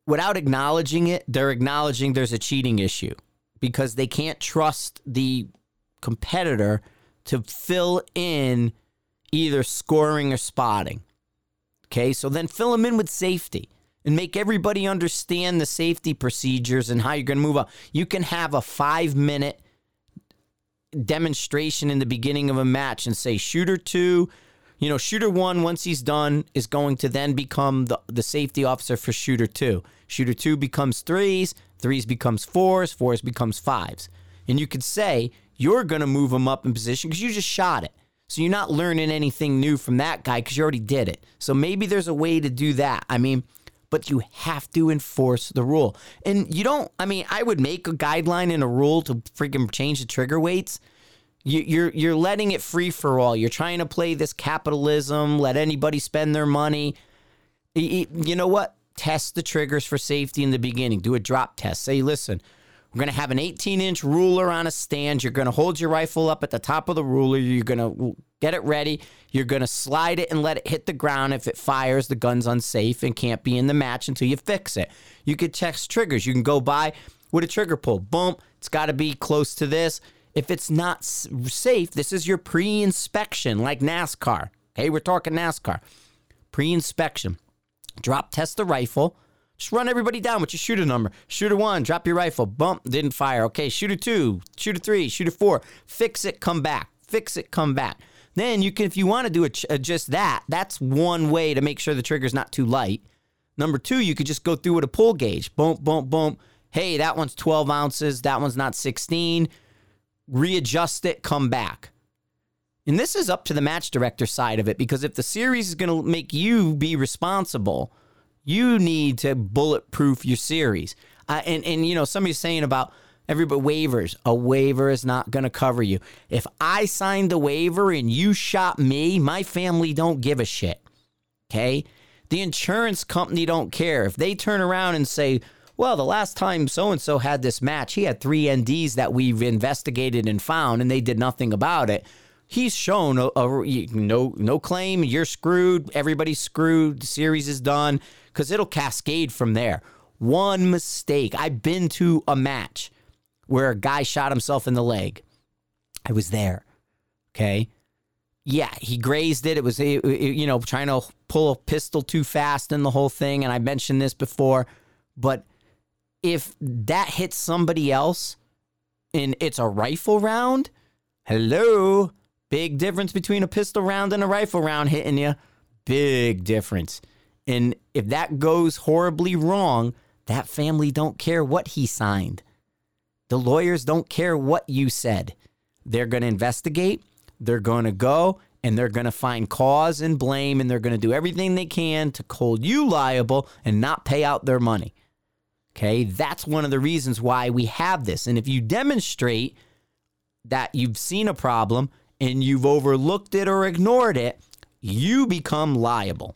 without 0.06 0.38
acknowledging 0.38 1.08
it, 1.08 1.24
they're 1.28 1.52
acknowledging 1.52 2.14
there's 2.14 2.34
a 2.34 2.38
cheating 2.38 2.80
issue 2.80 3.16
because 3.60 3.96
they 3.96 4.08
can't 4.08 4.40
trust 4.40 5.02
the 5.06 5.48
competitor 6.02 6.82
to 7.26 7.42
fill 7.44 8.02
in 8.16 8.74
either 9.32 9.64
scoring 9.64 10.34
or 10.34 10.38
spotting. 10.38 11.02
Okay, 11.88 12.14
so 12.14 12.30
then 12.30 12.48
fill 12.48 12.72
them 12.72 12.86
in 12.86 12.98
with 12.98 13.10
safety 13.10 13.70
and 14.06 14.16
make 14.16 14.36
everybody 14.36 14.88
understand 14.88 15.60
the 15.60 15.66
safety 15.66 16.14
procedures 16.14 16.90
and 16.90 17.02
how 17.02 17.14
you're 17.14 17.24
going 17.24 17.38
to 17.38 17.44
move 17.44 17.58
up. 17.58 17.70
You 17.92 18.06
can 18.06 18.24
have 18.24 18.54
a 18.54 18.62
five 18.62 19.16
minute 19.16 19.60
demonstration 21.06 21.90
in 21.90 22.00
the 22.00 22.06
beginning 22.06 22.50
of 22.50 22.58
a 22.58 22.66
match 22.66 23.06
and 23.06 23.16
say, 23.16 23.38
shooter 23.38 23.78
two, 23.78 24.30
you 24.80 24.90
know, 24.90 24.98
shooter 24.98 25.30
one, 25.30 25.64
once 25.64 25.84
he's 25.84 26.02
done, 26.02 26.46
is 26.54 26.66
going 26.68 26.98
to 26.98 27.10
then 27.10 27.34
become 27.34 27.86
the, 27.86 28.00
the 28.08 28.24
safety 28.24 28.64
officer 28.64 28.98
for 28.98 29.14
shooter 29.14 29.48
two. 29.48 29.84
Shooter 30.08 30.34
two 30.34 30.58
becomes 30.58 31.02
threes, 31.02 31.54
threes 31.78 32.06
becomes 32.06 32.44
fours, 32.44 32.92
fours 32.92 33.22
becomes 33.22 33.60
fives. 33.60 34.10
And 34.48 34.60
you 34.60 34.68
could 34.68 34.84
say, 34.84 35.32
you're 35.56 35.84
going 35.84 36.02
to 36.02 36.08
move 36.08 36.34
him 36.34 36.48
up 36.48 36.66
in 36.66 36.74
position 36.74 37.10
because 37.10 37.22
you 37.22 37.32
just 37.32 37.48
shot 37.48 37.84
it. 37.84 37.92
So 38.32 38.42
you're 38.42 38.50
not 38.50 38.72
learning 38.72 39.12
anything 39.12 39.60
new 39.60 39.76
from 39.76 39.98
that 39.98 40.24
guy 40.24 40.40
because 40.40 40.56
you 40.56 40.64
already 40.64 40.80
did 40.80 41.10
it. 41.10 41.26
So 41.38 41.54
maybe 41.54 41.86
there's 41.86 42.08
a 42.08 42.14
way 42.14 42.40
to 42.40 42.50
do 42.50 42.72
that. 42.76 43.04
I 43.10 43.18
mean, 43.18 43.44
but 43.90 44.10
you 44.10 44.22
have 44.32 44.72
to 44.72 44.90
enforce 44.90 45.50
the 45.50 45.66
rule. 45.66 45.98
And 46.26 46.56
you 46.56 46.64
don't, 46.64 46.90
I 46.98 47.06
mean, 47.06 47.26
I 47.30 47.44
would 47.44 47.60
make 47.60 47.90
a 47.90 47.92
guideline 47.92 48.50
and 48.54 48.64
a 48.64 48.68
rule 48.68 49.02
to 49.02 49.16
freaking 49.16 49.70
change 49.70 50.00
the 50.00 50.06
trigger 50.06 50.40
weights. 50.40 50.80
You, 51.44 51.60
you're 51.60 51.90
you're 51.90 52.16
letting 52.16 52.54
it 52.54 52.62
free 52.62 52.90
for 52.90 53.20
all. 53.20 53.36
You're 53.36 53.50
trying 53.50 53.80
to 53.80 53.86
play 53.86 54.14
this 54.14 54.32
capitalism, 54.32 55.38
let 55.38 55.58
anybody 55.58 56.00
spend 56.00 56.34
their 56.34 56.46
money. 56.46 56.96
You 57.76 58.36
know 58.38 58.48
what? 58.48 58.78
Test 58.96 59.36
the 59.36 59.44
triggers 59.44 59.86
for 59.86 59.98
safety 59.98 60.42
in 60.42 60.52
the 60.52 60.60
beginning. 60.60 61.02
Do 61.02 61.16
a 61.16 61.20
drop 61.20 61.58
test. 61.58 61.84
Say, 61.84 62.02
listen, 62.02 62.42
we're 62.94 63.00
going 63.00 63.10
to 63.10 63.16
have 63.16 63.32
an 63.32 63.40
18 63.40 63.80
inch 63.80 64.04
ruler 64.04 64.52
on 64.52 64.68
a 64.68 64.72
stand. 64.72 65.24
You're 65.24 65.32
going 65.32 65.46
to 65.46 65.52
hold 65.52 65.80
your 65.80 65.90
rifle 65.90 66.30
up 66.30 66.44
at 66.44 66.50
the 66.50 66.60
top 66.60 66.90
of 66.90 66.96
the 66.96 67.06
ruler. 67.06 67.38
You're 67.38 67.64
going 67.64 67.78
to 67.78 68.16
get 68.42 68.54
it 68.54 68.62
ready. 68.64 69.00
You're 69.32 69.46
going 69.46 69.62
to 69.62 69.68
slide 69.68 70.20
it 70.20 70.30
and 70.30 70.42
let 70.42 70.58
it 70.58 70.68
hit 70.68 70.88
the 70.88 70.94
ground. 70.94 71.34
If 71.34 71.48
it 71.48 71.58
fires, 71.58 72.10
the 72.10 72.16
gun's 72.16 72.48
unsafe 72.48 73.02
and 73.02 73.16
can't 73.16 73.44
be 73.44 73.58
in 73.58 73.68
the 73.68 73.74
match 73.74 74.10
until 74.10 74.28
you 74.28 74.36
fix 74.36 74.76
it. 74.76 74.92
You 75.24 75.38
could 75.38 75.54
test 75.54 75.90
triggers. 75.90 76.26
You 76.26 76.34
can 76.34 76.44
go 76.44 76.60
by 76.60 76.92
with 77.32 77.46
a 77.46 77.48
trigger 77.48 77.78
pull. 77.78 78.00
Boom. 78.00 78.36
It's 78.58 78.70
got 78.70 78.88
to 78.88 78.94
be 78.94 79.14
close 79.14 79.56
to 79.56 79.68
this. 79.68 80.02
If 80.34 80.52
it's 80.52 80.70
not 80.70 81.04
safe, 81.04 81.92
this 81.92 82.12
is 82.12 82.28
your 82.28 82.38
pre 82.38 82.82
inspection, 82.82 83.60
like 83.60 83.80
NASCAR. 83.80 84.50
Okay, 84.78 84.90
we're 84.90 85.00
talking 85.00 85.34
NASCAR. 85.34 85.80
Pre 86.52 86.74
inspection. 86.74 87.38
Drop 88.02 88.32
test 88.32 88.58
the 88.58 88.66
rifle 88.66 89.16
just 89.62 89.72
run 89.72 89.88
everybody 89.88 90.20
down 90.20 90.42
with 90.42 90.54
your 90.54 90.58
shooter 90.58 90.88
number. 90.88 91.12
Shooter 91.28 91.56
one, 91.56 91.84
drop 91.84 92.08
your 92.08 92.16
rifle. 92.16 92.48
Bump, 92.48 92.84
didn't 92.86 93.12
fire. 93.12 93.44
Okay, 93.44 93.70
shooter 93.70 93.96
two, 93.96 94.42
shooter 94.58 94.80
three, 94.80 95.08
shooter 95.08 95.30
four. 95.30 95.62
Fix 95.86 96.26
it, 96.26 96.40
come 96.40 96.64
back. 96.64 96.90
Fix 97.08 97.38
it, 97.38 97.52
come 97.52 97.76
back. 97.76 98.00
Then 98.34 98.64
you 98.64 98.72
can, 98.72 98.88
if 98.88 98.98
you 98.98 99.06
want 99.06 99.28
to 99.28 99.32
do 99.32 99.46
uh, 99.46 99.78
just 99.78 100.10
that, 100.10 100.44
that's 100.50 100.82
one 100.82 101.30
way 101.30 101.54
to 101.54 101.62
make 101.62 101.78
sure 101.78 101.94
the 101.94 102.02
trigger's 102.02 102.34
not 102.34 102.52
too 102.52 102.66
light. 102.66 103.04
Number 103.56 103.78
two, 103.78 104.00
you 104.00 104.16
could 104.16 104.26
just 104.26 104.44
go 104.44 104.56
through 104.56 104.74
with 104.74 104.84
a 104.84 104.88
pull 104.88 105.14
gauge. 105.14 105.56
Boom, 105.56 105.78
boom, 105.80 106.08
boom. 106.10 106.40
Hey, 106.72 106.98
that 106.98 107.16
one's 107.16 107.36
12 107.36 107.70
ounces. 107.70 108.24
That 108.24 108.42
one's 108.42 108.58
not 108.58 108.74
16. 108.74 109.48
Readjust 110.28 111.06
it, 111.06 111.22
come 111.22 111.50
back. 111.50 111.92
And 112.88 112.98
this 112.98 113.16
is 113.16 113.30
up 113.30 113.46
to 113.46 113.54
the 113.54 113.62
match 113.62 113.92
director 113.92 114.26
side 114.26 114.60
of 114.60 114.68
it 114.68 114.80
because 114.80 115.04
if 115.04 115.14
the 115.14 115.22
series 115.22 115.70
is 115.70 115.76
going 115.76 115.90
to 115.90 116.02
make 116.02 116.34
you 116.34 116.74
be 116.74 116.96
responsible, 116.96 117.94
you 118.44 118.80
need 118.80 119.18
to 119.20 119.36
bulletproof 119.36 120.26
your 120.26 120.38
series. 120.38 120.96
Uh, 121.28 121.42
and 121.46 121.64
and 121.66 121.86
you 121.86 121.96
know 121.96 122.06
somebody's 122.06 122.40
saying 122.40 122.64
about 122.64 122.92
everybody 123.30 123.62
waivers. 123.62 124.16
A 124.26 124.34
waiver 124.34 124.90
is 124.90 125.06
not 125.06 125.32
going 125.32 125.44
to 125.44 125.50
cover 125.50 125.84
you. 125.84 126.00
If 126.30 126.46
I 126.60 126.86
signed 126.86 127.32
the 127.32 127.38
waiver 127.38 127.92
and 127.92 128.12
you 128.12 128.34
shot 128.34 128.80
me, 128.80 129.20
my 129.20 129.44
family 129.44 129.94
don't 129.94 130.22
give 130.22 130.40
a 130.40 130.46
shit. 130.46 130.82
Okay? 131.50 131.86
The 132.30 132.42
insurance 132.42 133.04
company 133.04 133.46
don't 133.46 133.72
care. 133.72 134.06
If 134.06 134.16
they 134.16 134.36
turn 134.36 134.62
around 134.62 134.96
and 134.96 135.08
say, 135.08 135.42
well, 135.78 135.96
the 135.96 136.06
last 136.06 136.38
time 136.38 136.68
so 136.68 136.92
and 136.92 137.02
so 137.02 137.18
had 137.18 137.42
this 137.42 137.62
match, 137.62 137.94
he 137.94 138.04
had 138.04 138.20
three 138.20 138.44
NDs 138.46 138.96
that 138.96 139.14
we've 139.14 139.42
investigated 139.42 140.28
and 140.28 140.42
found, 140.42 140.82
and 140.82 140.90
they 140.90 141.02
did 141.02 141.20
nothing 141.20 141.54
about 141.54 141.90
it. 141.90 142.06
He's 142.48 142.76
shown 142.76 143.18
a, 143.18 143.30
a 143.36 143.88
no 143.94 144.34
no 144.36 144.60
claim. 144.60 145.06
You're 145.06 145.24
screwed. 145.24 145.90
Everybody's 145.94 146.40
screwed. 146.40 147.00
The 147.00 147.08
series 147.08 147.48
is 147.48 147.62
done 147.62 148.02
because 148.34 148.52
it'll 148.52 148.66
cascade 148.66 149.32
from 149.32 149.54
there. 149.54 149.82
One 150.18 150.70
mistake. 150.70 151.34
I've 151.38 151.62
been 151.62 151.90
to 151.90 152.24
a 152.28 152.36
match 152.36 152.92
where 153.48 153.70
a 153.70 153.76
guy 153.76 154.04
shot 154.04 154.32
himself 154.32 154.68
in 154.68 154.74
the 154.74 154.84
leg. 154.84 155.24
I 156.06 156.14
was 156.14 156.30
there. 156.30 156.66
Okay. 157.36 157.70
Yeah, 158.44 158.74
he 158.80 158.98
grazed 158.98 159.46
it. 159.46 159.58
It 159.58 159.64
was, 159.64 159.80
you 159.80 160.48
know, 160.48 160.60
trying 160.60 160.88
to 160.88 161.02
pull 161.28 161.52
a 161.52 161.56
pistol 161.56 162.02
too 162.02 162.24
fast 162.24 162.72
and 162.72 162.84
the 162.84 162.92
whole 162.92 163.10
thing. 163.10 163.44
And 163.44 163.54
I 163.54 163.60
mentioned 163.60 164.02
this 164.02 164.14
before, 164.14 164.68
but 165.16 165.46
if 166.24 166.56
that 166.60 167.10
hits 167.10 167.36
somebody 167.38 167.92
else 167.92 168.38
and 169.14 169.36
it's 169.40 169.60
a 169.60 169.68
rifle 169.68 170.20
round, 170.20 170.70
hello, 171.26 172.12
big 172.50 172.78
difference 172.78 173.12
between 173.12 173.44
a 173.44 173.48
pistol 173.48 173.84
round 173.84 174.12
and 174.14 174.24
a 174.24 174.28
rifle 174.28 174.62
round 174.62 174.90
hitting 174.90 175.18
you. 175.18 175.36
Big 175.86 176.44
difference. 176.44 177.02
And 177.52 177.76
if 177.94 178.08
that 178.08 178.40
goes 178.40 178.78
horribly 178.78 179.36
wrong, 179.36 179.94
that 180.28 180.48
family 180.48 180.90
don't 180.90 181.20
care 181.20 181.44
what 181.44 181.70
he 181.70 181.86
signed. 181.86 182.44
The 183.30 183.38
lawyers 183.38 183.84
don't 183.84 184.10
care 184.10 184.38
what 184.38 184.64
you 184.70 184.90
said. 184.90 185.36
They're 185.86 186.06
going 186.06 186.22
to 186.22 186.28
investigate, 186.28 187.04
they're 187.40 187.60
going 187.60 187.86
to 187.86 187.92
go, 187.92 188.40
and 188.64 188.78
they're 188.78 188.90
going 188.90 189.06
to 189.06 189.12
find 189.12 189.50
cause 189.50 190.00
and 190.00 190.18
blame, 190.18 190.62
and 190.62 190.70
they're 190.70 190.80
going 190.80 190.96
to 190.96 191.08
do 191.08 191.12
everything 191.12 191.56
they 191.56 191.66
can 191.66 192.12
to 192.12 192.26
hold 192.32 192.64
you 192.64 192.88
liable 192.88 193.50
and 193.66 193.82
not 193.82 194.06
pay 194.06 194.24
out 194.24 194.46
their 194.46 194.60
money. 194.60 194.94
Okay, 195.76 196.04
that's 196.04 196.46
one 196.46 196.66
of 196.66 196.72
the 196.72 196.80
reasons 196.80 197.20
why 197.22 197.50
we 197.50 197.66
have 197.66 198.06
this. 198.06 198.28
And 198.28 198.38
if 198.38 198.48
you 198.48 198.62
demonstrate 198.62 199.58
that 200.46 200.74
you've 200.76 200.98
seen 200.98 201.28
a 201.28 201.34
problem 201.34 201.90
and 202.20 202.44
you've 202.44 202.66
overlooked 202.66 203.36
it 203.36 203.48
or 203.48 203.66
ignored 203.66 204.18
it, 204.18 204.40
you 204.82 205.28
become 205.28 205.76
liable. 205.76 206.36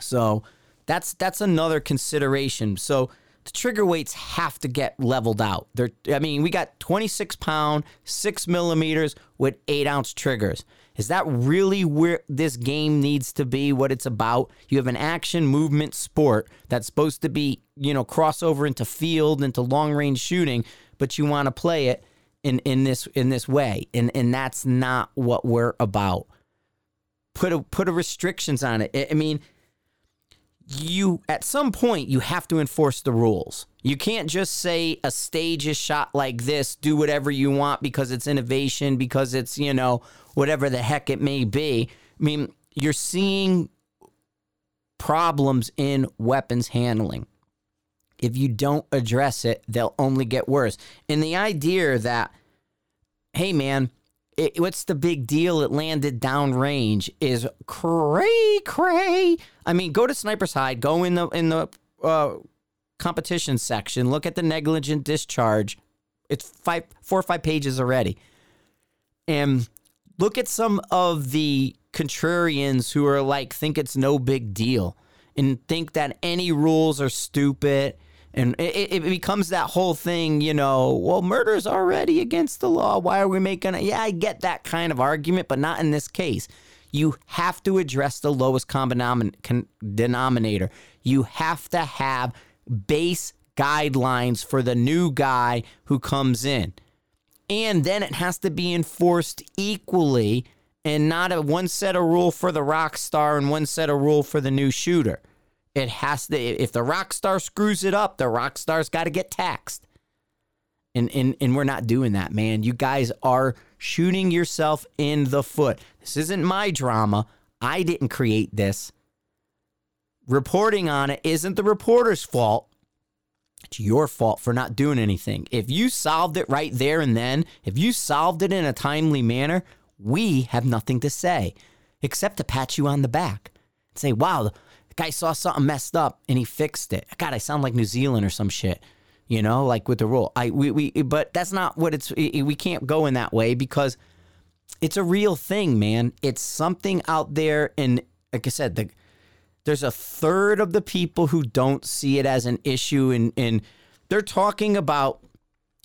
So 0.00 0.42
that's 0.86 1.14
that's 1.14 1.40
another 1.40 1.80
consideration. 1.80 2.76
So 2.76 3.10
the 3.44 3.50
trigger 3.50 3.84
weights 3.84 4.14
have 4.14 4.58
to 4.60 4.68
get 4.68 4.98
leveled 4.98 5.40
out. 5.40 5.68
They're, 5.74 5.90
I 6.10 6.18
mean, 6.18 6.42
we 6.42 6.50
got 6.50 6.78
26 6.80 7.36
pound, 7.36 7.84
six 8.04 8.48
millimeters 8.48 9.14
with 9.38 9.56
eight 9.68 9.86
ounce 9.86 10.14
triggers. 10.14 10.64
Is 10.96 11.08
that 11.08 11.24
really 11.26 11.84
where 11.84 12.20
this 12.28 12.56
game 12.56 13.00
needs 13.00 13.32
to 13.34 13.44
be? 13.44 13.72
What 13.72 13.90
it's 13.90 14.06
about? 14.06 14.50
You 14.68 14.78
have 14.78 14.86
an 14.86 14.96
action 14.96 15.46
movement 15.46 15.94
sport 15.94 16.48
that's 16.68 16.86
supposed 16.86 17.20
to 17.22 17.28
be, 17.28 17.60
you 17.76 17.92
know, 17.92 18.04
crossover 18.04 18.66
into 18.66 18.84
field, 18.84 19.42
into 19.42 19.60
long 19.60 19.92
range 19.92 20.20
shooting, 20.20 20.64
but 20.98 21.18
you 21.18 21.26
want 21.26 21.46
to 21.46 21.52
play 21.52 21.88
it 21.88 22.04
in 22.44 22.60
in 22.60 22.84
this 22.84 23.06
in 23.08 23.28
this 23.30 23.48
way, 23.48 23.88
and 23.92 24.10
and 24.14 24.32
that's 24.32 24.64
not 24.64 25.10
what 25.14 25.44
we're 25.44 25.74
about. 25.80 26.26
Put 27.34 27.52
a 27.52 27.60
put 27.60 27.88
a 27.88 27.92
restrictions 27.92 28.62
on 28.62 28.82
it. 28.82 29.08
I 29.10 29.14
mean, 29.14 29.40
you 30.66 31.20
at 31.28 31.44
some 31.44 31.72
point 31.72 32.08
you 32.08 32.20
have 32.20 32.48
to 32.48 32.58
enforce 32.58 33.00
the 33.02 33.12
rules. 33.12 33.66
You 33.82 33.96
can't 33.96 34.28
just 34.30 34.54
say 34.60 34.98
a 35.04 35.10
stage 35.10 35.66
is 35.66 35.76
shot 35.76 36.14
like 36.14 36.44
this, 36.44 36.74
do 36.76 36.96
whatever 36.96 37.30
you 37.30 37.50
want 37.50 37.82
because 37.82 38.10
it's 38.10 38.26
innovation, 38.26 38.96
because 38.96 39.34
it's, 39.34 39.58
you 39.58 39.74
know, 39.74 40.02
whatever 40.34 40.70
the 40.70 40.78
heck 40.78 41.10
it 41.10 41.20
may 41.20 41.44
be. 41.44 41.88
I 42.18 42.24
mean, 42.24 42.52
you're 42.74 42.92
seeing 42.92 43.68
problems 44.98 45.70
in 45.76 46.06
weapons 46.18 46.68
handling. 46.68 47.26
If 48.18 48.36
you 48.36 48.48
don't 48.48 48.86
address 48.90 49.44
it, 49.44 49.62
they'll 49.68 49.94
only 49.98 50.24
get 50.24 50.48
worse. 50.48 50.78
And 51.08 51.22
the 51.22 51.36
idea 51.36 51.98
that, 51.98 52.32
hey 53.34 53.52
man, 53.52 53.90
it, 54.36 54.60
what's 54.60 54.84
the 54.84 54.94
big 54.94 55.26
deal? 55.26 55.60
It 55.60 55.70
landed 55.70 56.20
downrange 56.20 57.10
is 57.20 57.46
cray 57.66 58.60
cray. 58.64 59.36
I 59.66 59.72
mean, 59.72 59.92
go 59.92 60.06
to 60.06 60.14
Sniper's 60.14 60.54
Hide, 60.54 60.80
go 60.80 61.04
in 61.04 61.14
the 61.14 61.28
in 61.28 61.48
the 61.48 61.68
uh, 62.02 62.34
competition 62.98 63.58
section, 63.58 64.10
look 64.10 64.26
at 64.26 64.34
the 64.34 64.42
negligent 64.42 65.04
discharge. 65.04 65.78
It's 66.28 66.48
five, 66.48 66.84
four 67.02 67.18
or 67.18 67.22
five 67.22 67.42
pages 67.42 67.78
already, 67.78 68.18
and 69.28 69.68
look 70.18 70.38
at 70.38 70.48
some 70.48 70.80
of 70.90 71.30
the 71.30 71.76
contrarians 71.92 72.92
who 72.92 73.06
are 73.06 73.22
like 73.22 73.54
think 73.54 73.78
it's 73.78 73.96
no 73.96 74.18
big 74.18 74.52
deal 74.52 74.96
and 75.36 75.66
think 75.68 75.92
that 75.92 76.18
any 76.22 76.50
rules 76.52 77.00
are 77.00 77.08
stupid 77.08 77.94
and 78.34 78.56
it, 78.58 78.92
it, 78.92 79.02
becomes 79.04 79.48
that 79.50 79.70
whole 79.70 79.94
thing, 79.94 80.40
you 80.40 80.52
know, 80.52 80.92
well, 80.92 81.22
murder's 81.22 81.68
already 81.68 82.20
against 82.20 82.60
the 82.60 82.68
law. 82.68 82.98
Why 82.98 83.20
are 83.20 83.28
we 83.28 83.38
making 83.38 83.74
it? 83.74 83.82
Yeah, 83.82 84.00
I 84.00 84.10
get 84.10 84.40
that 84.40 84.64
kind 84.64 84.90
of 84.90 85.00
argument, 85.00 85.46
but 85.46 85.60
not 85.60 85.78
in 85.78 85.92
this 85.92 86.08
case. 86.08 86.48
You 86.90 87.14
have 87.26 87.62
to 87.62 87.78
address 87.78 88.18
the 88.18 88.32
lowest 88.32 88.66
common 88.66 89.32
denominator. 89.94 90.70
You 91.02 91.22
have 91.24 91.68
to 91.70 91.78
have 91.78 92.32
base 92.86 93.32
guidelines 93.56 94.44
for 94.44 94.62
the 94.62 94.74
new 94.74 95.12
guy 95.12 95.62
who 95.84 96.00
comes 96.00 96.44
in. 96.44 96.74
And 97.48 97.84
then 97.84 98.02
it 98.02 98.14
has 98.14 98.38
to 98.38 98.50
be 98.50 98.74
enforced 98.74 99.42
equally 99.56 100.44
and 100.84 101.08
not 101.08 101.30
a 101.30 101.40
one 101.40 101.68
set 101.68 101.94
of 101.94 102.02
rule 102.02 102.30
for 102.30 102.50
the 102.50 102.62
rock 102.62 102.96
star 102.96 103.38
and 103.38 103.48
one 103.48 103.66
set 103.66 103.90
of 103.90 104.00
rule 104.00 104.22
for 104.22 104.40
the 104.40 104.50
new 104.50 104.70
shooter. 104.70 105.20
It 105.74 105.88
has 105.88 106.28
to 106.28 106.38
if 106.38 106.72
the 106.72 106.82
rock 106.82 107.12
star 107.12 107.40
screws 107.40 107.84
it 107.84 107.94
up, 107.94 108.18
the 108.18 108.28
rock 108.28 108.58
star's 108.58 108.88
got 108.88 109.04
to 109.04 109.10
get 109.10 109.30
taxed. 109.30 109.86
And, 110.94 111.10
and 111.12 111.36
and 111.40 111.56
we're 111.56 111.64
not 111.64 111.88
doing 111.88 112.12
that, 112.12 112.32
man. 112.32 112.62
You 112.62 112.72
guys 112.72 113.10
are 113.22 113.56
shooting 113.78 114.30
yourself 114.30 114.86
in 114.96 115.24
the 115.24 115.42
foot. 115.42 115.80
This 116.00 116.16
isn't 116.16 116.44
my 116.44 116.70
drama. 116.70 117.26
I 117.60 117.82
didn't 117.82 118.10
create 118.10 118.54
this. 118.54 118.92
Reporting 120.28 120.88
on 120.88 121.10
it 121.10 121.20
isn't 121.24 121.56
the 121.56 121.64
reporter's 121.64 122.22
fault. 122.22 122.68
It's 123.64 123.80
your 123.80 124.06
fault 124.06 124.40
for 124.40 124.52
not 124.52 124.76
doing 124.76 124.98
anything. 124.98 125.48
If 125.50 125.70
you 125.70 125.88
solved 125.88 126.36
it 126.36 126.48
right 126.48 126.70
there 126.72 127.00
and 127.00 127.16
then, 127.16 127.44
if 127.64 127.76
you 127.76 127.92
solved 127.92 128.42
it 128.42 128.52
in 128.52 128.64
a 128.64 128.72
timely 128.72 129.22
manner, 129.22 129.64
we 129.98 130.42
have 130.42 130.64
nothing 130.64 131.00
to 131.00 131.10
say 131.10 131.54
except 132.02 132.36
to 132.36 132.44
pat 132.44 132.78
you 132.78 132.86
on 132.86 133.02
the 133.02 133.08
back 133.08 133.50
and 133.92 133.98
say, 133.98 134.12
wow, 134.12 134.50
guy 134.96 135.10
saw 135.10 135.32
something 135.32 135.66
messed 135.66 135.96
up 135.96 136.20
and 136.28 136.38
he 136.38 136.44
fixed 136.44 136.92
it. 136.92 137.06
God, 137.18 137.34
I 137.34 137.38
sound 137.38 137.62
like 137.62 137.74
New 137.74 137.84
Zealand 137.84 138.24
or 138.24 138.30
some 138.30 138.48
shit, 138.48 138.82
you 139.26 139.42
know, 139.42 139.66
like 139.66 139.88
with 139.88 139.98
the 139.98 140.06
rule. 140.06 140.32
I 140.36 140.50
we, 140.50 140.70
we 140.70 140.90
but 140.90 141.32
that's 141.32 141.52
not 141.52 141.76
what 141.76 141.94
it's 141.94 142.12
we 142.14 142.54
can't 142.54 142.86
go 142.86 143.06
in 143.06 143.14
that 143.14 143.32
way 143.32 143.54
because 143.54 143.96
it's 144.80 144.96
a 144.96 145.02
real 145.02 145.36
thing, 145.36 145.78
man. 145.78 146.12
It's 146.22 146.42
something 146.42 147.02
out 147.08 147.34
there 147.34 147.72
and 147.76 148.02
like 148.32 148.46
I 148.46 148.50
said, 148.50 148.76
the 148.76 148.90
there's 149.64 149.82
a 149.82 149.90
third 149.90 150.60
of 150.60 150.72
the 150.72 150.82
people 150.82 151.28
who 151.28 151.42
don't 151.42 151.84
see 151.84 152.18
it 152.18 152.26
as 152.26 152.46
an 152.46 152.58
issue 152.64 153.10
and 153.10 153.32
and 153.36 153.62
they're 154.08 154.22
talking 154.22 154.76
about 154.76 155.20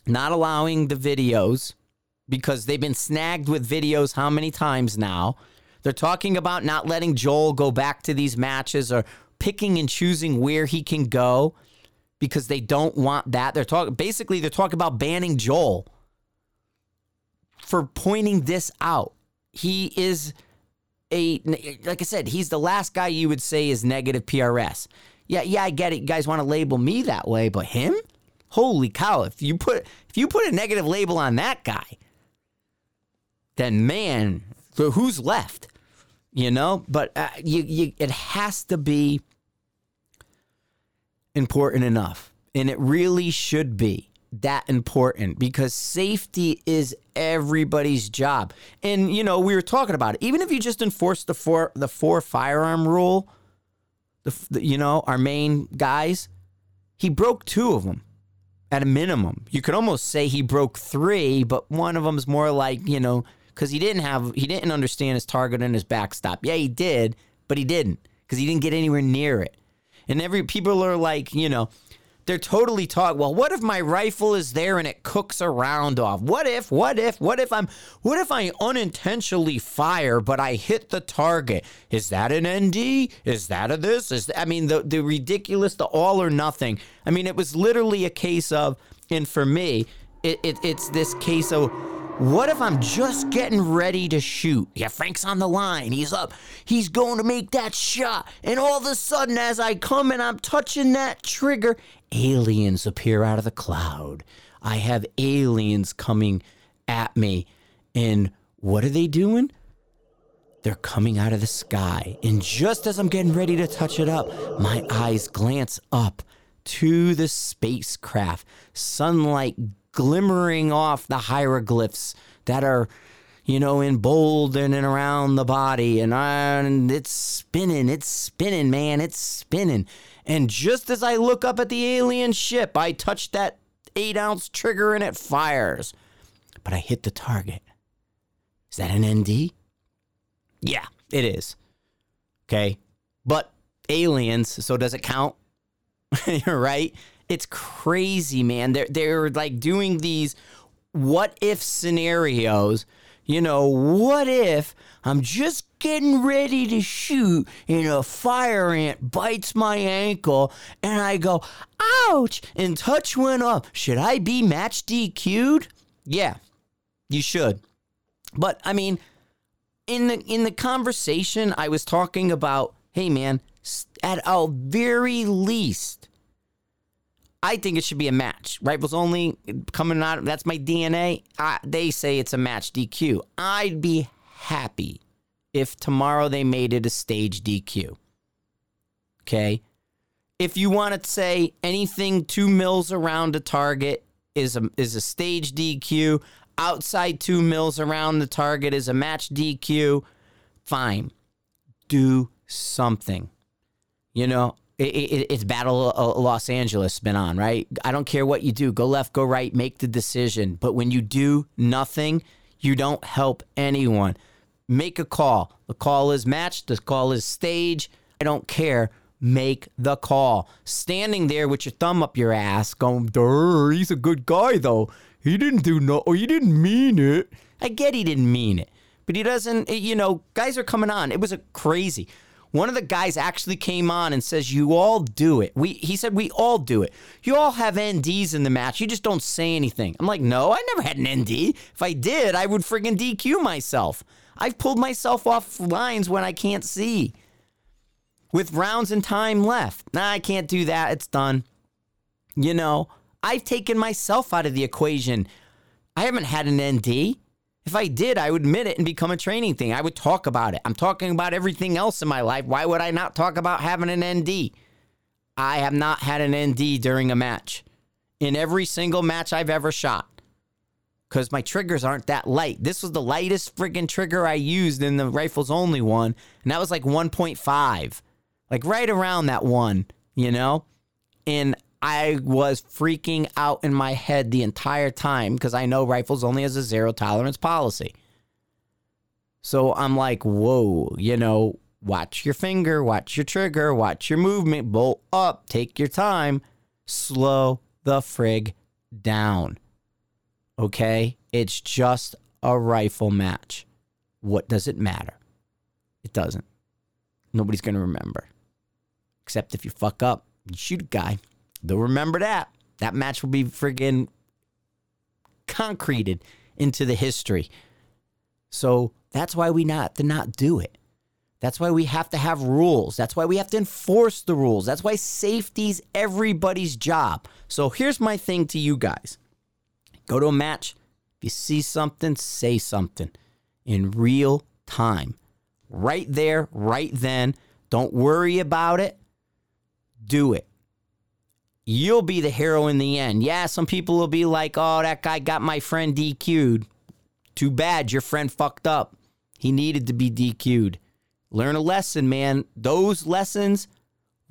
not 0.05 0.31
allowing 0.31 0.87
the 0.87 0.95
videos 0.95 1.73
because 2.27 2.65
they've 2.65 2.79
been 2.79 2.93
snagged 2.93 3.49
with 3.49 3.67
videos 3.67 4.13
how 4.13 4.29
many 4.29 4.51
times 4.51 4.97
now? 4.97 5.35
They're 5.83 5.93
talking 5.93 6.37
about 6.37 6.63
not 6.63 6.87
letting 6.87 7.15
Joel 7.15 7.53
go 7.53 7.71
back 7.71 8.03
to 8.03 8.13
these 8.13 8.37
matches 8.37 8.91
or 8.91 9.05
picking 9.39 9.77
and 9.79 9.87
choosing 9.87 10.39
where 10.39 10.65
he 10.65 10.83
can 10.83 11.05
go 11.05 11.55
because 12.19 12.47
they 12.47 12.59
don't 12.59 12.95
want 12.95 13.31
that. 13.31 13.53
They're 13.53 13.65
talking 13.65 13.93
basically 13.93 14.39
they're 14.39 14.49
talking 14.49 14.75
about 14.75 14.97
banning 14.97 15.37
Joel 15.37 15.87
for 17.65 17.83
pointing 17.83 18.41
this 18.41 18.71
out. 18.81 19.13
He 19.51 19.93
is 19.95 20.33
a 21.11 21.41
like 21.83 22.01
I 22.01 22.05
said, 22.05 22.27
he's 22.27 22.49
the 22.49 22.59
last 22.59 22.93
guy 22.93 23.07
you 23.07 23.29
would 23.29 23.41
say 23.41 23.69
is 23.69 23.85
negative 23.85 24.25
PRS. 24.25 24.87
Yeah, 25.27 25.43
yeah, 25.43 25.63
I 25.63 25.69
get 25.69 25.93
it. 25.93 26.01
You 26.01 26.07
guys 26.07 26.27
want 26.27 26.39
to 26.39 26.47
label 26.47 26.77
me 26.77 27.03
that 27.03 27.27
way, 27.27 27.49
but 27.49 27.65
him? 27.65 27.95
Holy 28.49 28.89
cow, 28.89 29.23
if 29.23 29.41
you 29.41 29.57
put 29.57 29.85
if 30.09 30.17
you 30.17 30.27
put 30.27 30.45
a 30.45 30.51
negative 30.51 30.85
label 30.85 31.17
on 31.17 31.35
that 31.35 31.63
guy, 31.63 31.85
then 33.55 33.85
man, 33.85 34.43
who's 34.91 35.19
left? 35.19 35.67
You 36.31 36.51
know, 36.51 36.85
but 36.87 37.11
uh, 37.15 37.29
you, 37.43 37.63
you, 37.63 37.93
it 37.97 38.11
has 38.11 38.63
to 38.65 38.77
be 38.77 39.21
important 41.33 41.83
enough, 41.83 42.31
and 42.53 42.69
it 42.69 42.79
really 42.79 43.31
should 43.31 43.77
be 43.77 44.09
that 44.31 44.69
important 44.69 45.39
because 45.39 45.73
safety 45.73 46.61
is 46.65 46.95
everybody's 47.15 48.09
job. 48.09 48.53
And 48.83 49.13
you 49.15 49.23
know, 49.23 49.39
we 49.39 49.55
were 49.55 49.61
talking 49.61 49.95
about 49.95 50.15
it. 50.15 50.23
Even 50.23 50.41
if 50.41 50.51
you 50.51 50.59
just 50.59 50.81
enforce 50.81 51.23
the 51.23 51.33
four 51.33 51.71
the 51.75 51.87
four 51.87 52.21
firearm 52.21 52.87
rule, 52.87 53.29
the, 54.23 54.35
the 54.51 54.65
you 54.65 54.77
know 54.77 55.03
our 55.07 55.17
main 55.17 55.67
guys, 55.75 56.29
he 56.97 57.09
broke 57.09 57.45
two 57.45 57.73
of 57.73 57.83
them 57.83 58.03
at 58.71 58.83
a 58.83 58.85
minimum. 58.85 59.45
You 59.49 59.61
could 59.61 59.73
almost 59.73 60.05
say 60.05 60.27
he 60.27 60.41
broke 60.41 60.77
three, 60.77 61.43
but 61.43 61.69
one 61.71 61.97
of 61.97 62.03
them's 62.03 62.27
more 62.27 62.51
like 62.51 62.87
you 62.87 62.99
know 62.99 63.23
because 63.59 63.71
he 63.71 63.79
didn't 63.79 64.03
have 64.03 64.33
he 64.35 64.47
didn't 64.47 64.71
understand 64.71 65.15
his 65.15 65.25
target 65.25 65.61
and 65.61 65.73
his 65.73 65.83
backstop. 65.83 66.39
Yeah, 66.45 66.53
he 66.53 66.69
did, 66.69 67.17
but 67.49 67.57
he 67.57 67.65
didn't 67.65 67.99
because 68.21 68.37
he 68.37 68.45
didn't 68.45 68.61
get 68.61 68.73
anywhere 68.73 69.01
near 69.01 69.41
it. 69.41 69.57
And 70.07 70.21
every 70.21 70.43
people 70.43 70.81
are 70.81 70.95
like, 70.95 71.33
you 71.33 71.49
know, 71.49 71.67
they're 72.25 72.37
totally 72.37 72.87
taught. 72.87 73.17
Well, 73.17 73.35
what 73.35 73.51
if 73.51 73.61
my 73.61 73.81
rifle 73.81 74.33
is 74.33 74.53
there 74.53 74.79
and 74.79 74.87
it 74.87 75.03
cooks 75.03 75.41
a 75.41 75.49
round 75.49 75.99
off? 75.99 76.21
What 76.21 76.47
if? 76.47 76.71
What 76.71 76.97
if? 76.97 77.19
What 77.19 77.41
if 77.41 77.51
I'm? 77.51 77.67
What 78.01 78.17
if 78.17 78.31
I 78.31 78.49
unintentionally 78.61 79.57
fire 79.57 80.21
but 80.21 80.39
I 80.39 80.53
hit 80.53 80.89
the 80.89 81.01
target? 81.01 81.65
Is 81.89 82.07
that 82.09 82.31
an 82.31 82.47
ND? 82.47 83.11
Is 83.25 83.49
that 83.49 83.71
a 83.71 83.75
this? 83.77 84.09
Is 84.09 84.27
that, 84.27 84.39
I 84.39 84.45
mean 84.45 84.67
the 84.67 84.83
the 84.83 85.01
ridiculous, 85.01 85.75
the 85.75 85.83
all 85.83 86.21
or 86.21 86.29
nothing. 86.29 86.79
I 87.05 87.11
mean, 87.11 87.27
it 87.27 87.35
was 87.35 87.57
literally 87.57 88.05
a 88.05 88.09
case 88.09 88.53
of, 88.53 88.77
and 89.11 89.27
for 89.27 89.45
me, 89.45 89.85
it, 90.23 90.39
it 90.43 90.57
it's 90.63 90.87
this 90.91 91.13
case 91.15 91.51
of 91.51 91.69
what 92.19 92.49
if 92.49 92.61
I'm 92.61 92.81
just 92.81 93.29
getting 93.29 93.61
ready 93.61 94.09
to 94.09 94.19
shoot? 94.19 94.67
Yeah, 94.75 94.89
Frank's 94.89 95.23
on 95.23 95.39
the 95.39 95.47
line. 95.47 95.93
He's 95.93 96.11
up. 96.11 96.33
He's 96.65 96.89
going 96.89 97.17
to 97.17 97.23
make 97.23 97.51
that 97.51 97.73
shot. 97.73 98.27
And 98.43 98.59
all 98.59 98.77
of 98.77 98.85
a 98.85 98.95
sudden, 98.95 99.37
as 99.37 99.57
I 99.57 99.75
come 99.75 100.11
and 100.11 100.21
I'm 100.21 100.37
touching 100.37 100.91
that 100.93 101.23
trigger, 101.23 101.77
aliens 102.11 102.85
appear 102.85 103.23
out 103.23 103.37
of 103.37 103.45
the 103.45 103.51
cloud. 103.51 104.25
I 104.61 104.77
have 104.77 105.05
aliens 105.17 105.93
coming 105.93 106.43
at 106.89 107.15
me. 107.15 107.45
And 107.95 108.31
what 108.57 108.83
are 108.83 108.89
they 108.89 109.07
doing? 109.07 109.49
They're 110.63 110.75
coming 110.75 111.17
out 111.17 111.31
of 111.31 111.39
the 111.39 111.47
sky. 111.47 112.17
And 112.21 112.41
just 112.41 112.85
as 112.85 112.99
I'm 112.99 113.07
getting 113.07 113.33
ready 113.33 113.55
to 113.55 113.67
touch 113.67 113.97
it 113.97 114.09
up, 114.09 114.59
my 114.59 114.85
eyes 114.91 115.29
glance 115.29 115.79
up 115.93 116.21
to 116.65 117.15
the 117.15 117.29
spacecraft. 117.29 118.45
Sunlight 118.73 119.55
glimmering 119.99 120.71
off 120.71 121.05
the 121.07 121.17
hieroglyphs 121.17 122.15
that 122.45 122.63
are 122.63 122.87
you 123.43 123.59
know, 123.59 123.81
in 123.81 123.97
bold 123.97 124.55
and, 124.55 124.73
around 124.73 125.35
the 125.35 125.43
body. 125.43 125.99
And, 125.99 126.13
I, 126.13 126.59
and 126.59 126.89
it's 126.89 127.09
spinning, 127.09 127.89
it's 127.89 128.07
spinning, 128.07 128.69
man, 128.69 129.01
it's 129.01 129.17
spinning. 129.17 129.87
And 130.25 130.49
just 130.49 130.89
as 130.89 131.03
I 131.03 131.15
look 131.15 131.43
up 131.43 131.59
at 131.59 131.67
the 131.67 131.97
alien 131.97 132.31
ship, 132.31 132.77
I 132.77 132.93
touch 132.93 133.31
that 133.31 133.57
eight 133.95 134.15
ounce 134.15 134.47
trigger 134.47 134.93
and 134.93 135.03
it 135.03 135.17
fires. 135.17 135.93
But 136.63 136.73
I 136.73 136.77
hit 136.77 137.03
the 137.03 137.11
target. 137.11 137.63
Is 138.71 138.77
that 138.77 138.91
an 138.91 139.21
ND? 139.21 139.51
Yeah, 140.61 140.85
it 141.11 141.25
is. 141.25 141.57
Okay. 142.47 142.77
But 143.25 143.51
aliens, 143.89 144.63
so 144.63 144.77
does 144.77 144.93
it 144.93 145.01
count? 145.01 145.35
You're 146.25 146.59
right? 146.59 146.93
It's 147.29 147.45
crazy, 147.45 148.43
man. 148.43 148.73
They're 148.73 148.87
they're 148.89 149.29
like 149.29 149.59
doing 149.59 149.99
these 149.99 150.35
what 150.91 151.37
if 151.41 151.61
scenarios. 151.61 152.85
You 153.25 153.41
know, 153.41 153.67
what 153.67 154.27
if 154.27 154.75
I'm 155.03 155.21
just 155.21 155.65
getting 155.77 156.23
ready 156.23 156.65
to 156.65 156.81
shoot 156.81 157.47
and 157.67 157.87
a 157.87 158.01
fire 158.01 158.71
ant 158.71 159.11
bites 159.11 159.53
my 159.53 159.75
ankle 159.77 160.51
and 160.81 160.99
I 160.99 161.17
go, 161.17 161.43
ouch, 162.09 162.41
and 162.55 162.75
touch 162.75 163.15
one 163.15 163.43
up. 163.43 163.67
Should 163.71 163.99
I 163.99 164.17
be 164.17 164.41
match 164.41 164.85
DQ'd? 164.87 165.67
Yeah, 166.05 166.37
you 167.07 167.21
should. 167.21 167.59
But 168.33 168.59
I 168.63 168.73
mean, 168.73 168.97
in 169.85 170.07
the 170.07 170.19
in 170.21 170.43
the 170.43 170.51
conversation, 170.51 171.53
I 171.55 171.67
was 171.67 171.85
talking 171.85 172.31
about, 172.31 172.73
hey 172.93 173.09
man, 173.09 173.41
at 174.01 174.25
our 174.27 174.47
very 174.47 175.25
least, 175.25 176.08
I 177.41 177.57
think 177.57 177.77
it 177.77 177.83
should 177.83 177.97
be 177.97 178.07
a 178.07 178.13
match. 178.13 178.59
Rifles 178.61 178.93
only 178.93 179.37
coming 179.71 180.01
out. 180.03 180.25
That's 180.25 180.45
my 180.45 180.57
DNA. 180.57 181.23
I, 181.37 181.59
they 181.65 181.91
say 181.91 182.19
it's 182.19 182.33
a 182.33 182.37
match 182.37 182.73
DQ. 182.73 183.21
I'd 183.37 183.79
be 183.79 184.09
happy 184.35 185.01
if 185.53 185.75
tomorrow 185.77 186.27
they 186.27 186.43
made 186.43 186.73
it 186.73 186.85
a 186.85 186.89
stage 186.89 187.41
DQ. 187.41 187.95
Okay. 189.23 189.61
If 190.37 190.57
you 190.57 190.69
want 190.69 191.01
to 191.01 191.09
say 191.09 191.53
anything 191.63 192.25
two 192.25 192.49
mils 192.49 192.91
around 192.91 193.35
a 193.35 193.39
target 193.39 194.05
is 194.35 194.55
a 194.55 194.69
is 194.77 194.95
a 194.95 195.01
stage 195.01 195.53
DQ, 195.53 196.21
outside 196.57 197.19
two 197.19 197.41
mils 197.41 197.79
around 197.79 198.19
the 198.19 198.27
target 198.27 198.73
is 198.73 198.87
a 198.87 198.93
match 198.93 199.29
DQ, 199.29 200.03
fine. 200.65 201.11
Do 201.87 202.29
something. 202.47 203.29
You 204.13 204.27
know, 204.27 204.55
it, 204.79 204.95
it, 204.95 205.27
it's 205.29 205.43
Battle 205.43 205.93
Los 206.17 206.49
Angeles 206.49 206.99
been 206.99 207.17
on, 207.17 207.35
right? 207.35 207.67
I 207.83 207.91
don't 207.91 208.05
care 208.05 208.25
what 208.25 208.43
you 208.43 208.53
do. 208.53 208.71
Go 208.71 208.85
left, 208.85 209.11
go 209.11 209.25
right, 209.25 209.53
make 209.53 209.79
the 209.79 209.87
decision. 209.87 210.55
But 210.55 210.73
when 210.73 210.89
you 210.89 211.01
do 211.01 211.47
nothing, 211.57 212.23
you 212.59 212.77
don't 212.77 213.03
help 213.03 213.43
anyone. 213.57 214.15
Make 214.69 214.97
a 214.97 215.05
call. 215.05 215.59
The 215.67 215.73
call 215.73 216.11
is 216.11 216.25
matched, 216.25 216.67
the 216.67 216.77
call 216.77 217.11
is 217.11 217.25
stage. 217.25 217.91
I 218.21 218.23
don't 218.23 218.47
care. 218.47 218.89
Make 219.19 219.67
the 219.77 219.97
call. 219.97 220.49
Standing 220.63 221.27
there 221.27 221.49
with 221.49 221.65
your 221.65 221.73
thumb 221.73 222.01
up 222.01 222.15
your 222.15 222.31
ass, 222.31 222.73
going, 222.73 223.09
he's 223.73 223.91
a 223.91 223.97
good 223.97 224.25
guy, 224.25 224.57
though. 224.57 224.89
He 225.19 225.37
didn't 225.37 225.63
do 225.63 225.81
no, 225.81 225.97
or 225.99 226.15
he 226.15 226.25
didn't 226.25 226.59
mean 226.61 226.99
it. 226.99 227.33
I 227.61 227.67
get 227.67 227.93
he 227.93 228.05
didn't 228.05 228.31
mean 228.31 228.59
it, 228.59 228.69
but 229.05 229.17
he 229.17 229.23
doesn't, 229.23 229.69
you 229.69 229.93
know, 229.93 230.21
guys 230.33 230.57
are 230.57 230.63
coming 230.63 230.89
on. 230.89 231.11
It 231.11 231.19
was 231.19 231.33
a 231.33 231.39
crazy 231.51 232.07
One 232.51 232.67
of 232.67 232.75
the 232.75 232.81
guys 232.81 233.15
actually 233.15 233.57
came 233.57 233.91
on 233.91 234.11
and 234.11 234.23
says, 234.23 234.51
"You 234.51 234.73
all 234.73 235.01
do 235.01 235.41
it." 235.41 235.51
We 235.55 235.73
he 235.73 235.95
said, 235.95 236.15
"We 236.15 236.31
all 236.31 236.57
do 236.57 236.81
it. 236.81 236.93
You 237.23 237.35
all 237.35 237.51
have 237.51 237.77
NDs 237.77 238.33
in 238.33 238.43
the 238.43 238.49
match. 238.49 238.79
You 238.81 238.87
just 238.87 239.03
don't 239.03 239.21
say 239.21 239.55
anything." 239.55 239.95
I'm 239.99 240.07
like, 240.07 240.21
"No, 240.21 240.51
I 240.51 240.63
never 240.69 240.87
had 240.87 240.97
an 240.97 241.07
ND. 241.07 241.55
If 241.73 241.81
I 241.81 241.93
did, 241.93 242.33
I 242.33 242.47
would 242.47 242.61
friggin' 242.61 242.97
DQ 242.97 243.41
myself. 243.41 244.03
I've 244.37 244.57
pulled 244.57 244.79
myself 244.79 245.27
off 245.27 245.59
lines 245.59 246.09
when 246.09 246.23
I 246.23 246.31
can't 246.31 246.63
see." 246.63 247.13
With 248.31 248.53
rounds 248.53 248.91
and 248.91 249.03
time 249.03 249.43
left. 249.43 249.93
Nah, 249.93 250.09
I 250.09 250.19
can't 250.19 250.47
do 250.47 250.65
that. 250.65 250.91
It's 250.91 251.07
done. 251.07 251.43
You 252.35 252.53
know, 252.53 252.87
I've 253.21 253.43
taken 253.43 253.77
myself 253.77 254.33
out 254.33 254.45
of 254.45 254.53
the 254.53 254.63
equation. 254.63 255.27
I 255.95 256.03
haven't 256.03 256.25
had 256.25 256.47
an 256.47 256.59
ND. 256.59 257.17
If 257.69 257.75
I 257.75 257.85
did, 257.85 258.17
I 258.17 258.31
would 258.31 258.41
admit 258.41 258.65
it 258.65 258.79
and 258.79 258.85
become 258.85 259.11
a 259.11 259.15
training 259.15 259.53
thing. 259.53 259.73
I 259.73 259.81
would 259.81 259.95
talk 259.95 260.25
about 260.25 260.55
it. 260.55 260.61
I'm 260.65 260.73
talking 260.73 261.11
about 261.11 261.35
everything 261.35 261.77
else 261.77 262.01
in 262.01 262.07
my 262.07 262.21
life. 262.21 262.45
Why 262.45 262.65
would 262.65 262.81
I 262.81 262.89
not 262.89 263.15
talk 263.15 263.37
about 263.37 263.59
having 263.59 263.91
an 263.91 264.19
ND? 264.21 264.49
I 265.37 265.59
have 265.59 265.73
not 265.73 265.99
had 265.99 266.19
an 266.19 266.35
ND 266.49 266.81
during 266.81 267.11
a 267.11 267.15
match 267.15 267.63
in 268.19 268.35
every 268.35 268.65
single 268.65 269.03
match 269.03 269.33
I've 269.33 269.51
ever 269.51 269.71
shot 269.71 270.09
because 271.07 271.31
my 271.31 271.43
triggers 271.43 271.83
aren't 271.83 272.07
that 272.07 272.25
light. 272.25 272.57
This 272.59 272.81
was 272.81 272.91
the 272.91 273.03
lightest 273.03 273.55
friggin' 273.55 273.87
trigger 273.87 274.25
I 274.25 274.33
used 274.33 274.81
in 274.81 274.97
the 274.97 275.07
rifles 275.07 275.51
only 275.51 275.79
one, 275.79 276.15
and 276.41 276.51
that 276.51 276.59
was 276.59 276.71
like 276.71 276.81
1.5, 276.81 278.01
like 278.49 278.65
right 278.65 278.89
around 278.89 279.27
that 279.27 279.45
one, 279.45 279.85
you 280.15 280.31
know? 280.31 280.65
And 281.27 281.55
I 281.81 282.19
was 282.21 282.61
freaking 282.61 283.31
out 283.37 283.63
in 283.63 283.73
my 283.73 283.93
head 283.93 284.31
the 284.31 284.43
entire 284.43 284.91
time 284.91 285.35
because 285.35 285.53
I 285.53 285.65
know 285.65 285.85
rifles 285.85 286.23
only 286.23 286.43
has 286.43 286.55
a 286.55 286.61
zero 286.61 286.91
tolerance 286.91 287.37
policy. 287.37 287.95
So 289.41 289.73
I'm 289.73 289.95
like, 289.95 290.25
whoa, 290.25 290.93
you 290.97 291.15
know, 291.15 291.59
watch 291.81 292.25
your 292.25 292.33
finger, 292.33 292.83
watch 292.83 293.15
your 293.15 293.23
trigger, 293.23 293.73
watch 293.73 294.09
your 294.09 294.19
movement, 294.19 294.71
bolt 294.71 295.01
up, 295.13 295.47
take 295.47 295.79
your 295.79 295.87
time, 295.87 296.41
slow 296.85 297.61
the 297.83 298.01
frig 298.01 298.53
down. 299.01 299.57
Okay? 300.57 301.17
It's 301.31 301.61
just 301.61 302.15
a 302.43 302.59
rifle 302.59 303.11
match. 303.11 303.65
What 304.19 304.49
does 304.49 304.67
it 304.67 304.77
matter? 304.77 305.13
It 306.03 306.11
doesn't. 306.11 306.45
Nobody's 307.31 307.61
going 307.61 307.75
to 307.75 307.81
remember. 307.81 308.25
Except 309.23 309.55
if 309.55 309.63
you 309.63 309.71
fuck 309.71 310.03
up, 310.03 310.25
you 310.49 310.57
shoot 310.57 310.81
a 310.81 310.85
guy. 310.85 311.19
They'll 311.63 311.77
remember 311.77 312.19
that. 312.19 312.49
That 312.79 312.93
match 312.93 313.21
will 313.21 313.29
be 313.29 313.43
friggin' 313.43 314.07
concreted 315.47 316.23
into 316.57 316.85
the 316.85 316.95
history. 316.95 317.49
So 318.49 318.93
that's 319.11 319.35
why 319.35 319.51
we 319.51 319.65
not 319.65 319.95
to 319.95 320.03
not 320.03 320.31
do 320.31 320.59
it. 320.59 320.77
That's 321.41 321.59
why 321.59 321.71
we 321.71 321.85
have 321.85 322.09
to 322.09 322.17
have 322.17 322.41
rules. 322.41 322.97
That's 322.97 323.15
why 323.15 323.25
we 323.25 323.37
have 323.37 323.49
to 323.51 323.57
enforce 323.57 324.21
the 324.21 324.35
rules. 324.35 324.65
That's 324.65 324.83
why 324.83 324.95
safety's 324.95 325.81
everybody's 325.95 326.75
job. 326.75 327.27
So 327.47 327.69
here's 327.69 327.99
my 327.99 328.17
thing 328.17 328.45
to 328.47 328.59
you 328.59 328.75
guys. 328.75 329.17
Go 330.07 330.19
to 330.19 330.27
a 330.27 330.31
match. 330.31 330.75
If 331.17 331.23
you 331.23 331.29
see 331.29 331.61
something, 331.61 332.15
say 332.15 332.57
something 332.57 333.11
in 333.65 333.91
real 333.91 334.43
time. 334.65 335.15
Right 335.69 336.07
there, 336.09 336.49
right 336.51 336.91
then. 336.93 337.35
Don't 337.69 337.93
worry 337.93 338.39
about 338.39 338.79
it. 338.79 338.97
Do 340.03 340.33
it 340.33 340.48
you'll 341.69 342.01
be 342.01 342.19
the 342.19 342.31
hero 342.31 342.65
in 342.65 342.79
the 342.79 342.97
end. 342.97 343.21
Yeah, 343.21 343.45
some 343.45 343.67
people 343.67 343.99
will 343.99 344.07
be 344.07 344.25
like, 344.25 344.55
oh, 344.57 344.81
that 344.81 345.03
guy 345.03 345.19
got 345.19 345.43
my 345.43 345.59
friend 345.59 345.95
DQ'd. 345.95 346.65
Too 347.35 347.51
bad 347.51 347.91
your 347.91 348.01
friend 348.01 348.31
fucked 348.31 348.65
up. 348.65 348.95
He 349.37 349.51
needed 349.51 349.85
to 349.85 349.93
be 349.93 350.09
DQ'd. 350.09 350.79
Learn 351.29 351.55
a 351.55 351.59
lesson, 351.59 352.09
man. 352.09 352.45
Those 352.55 353.05
lessons 353.05 353.67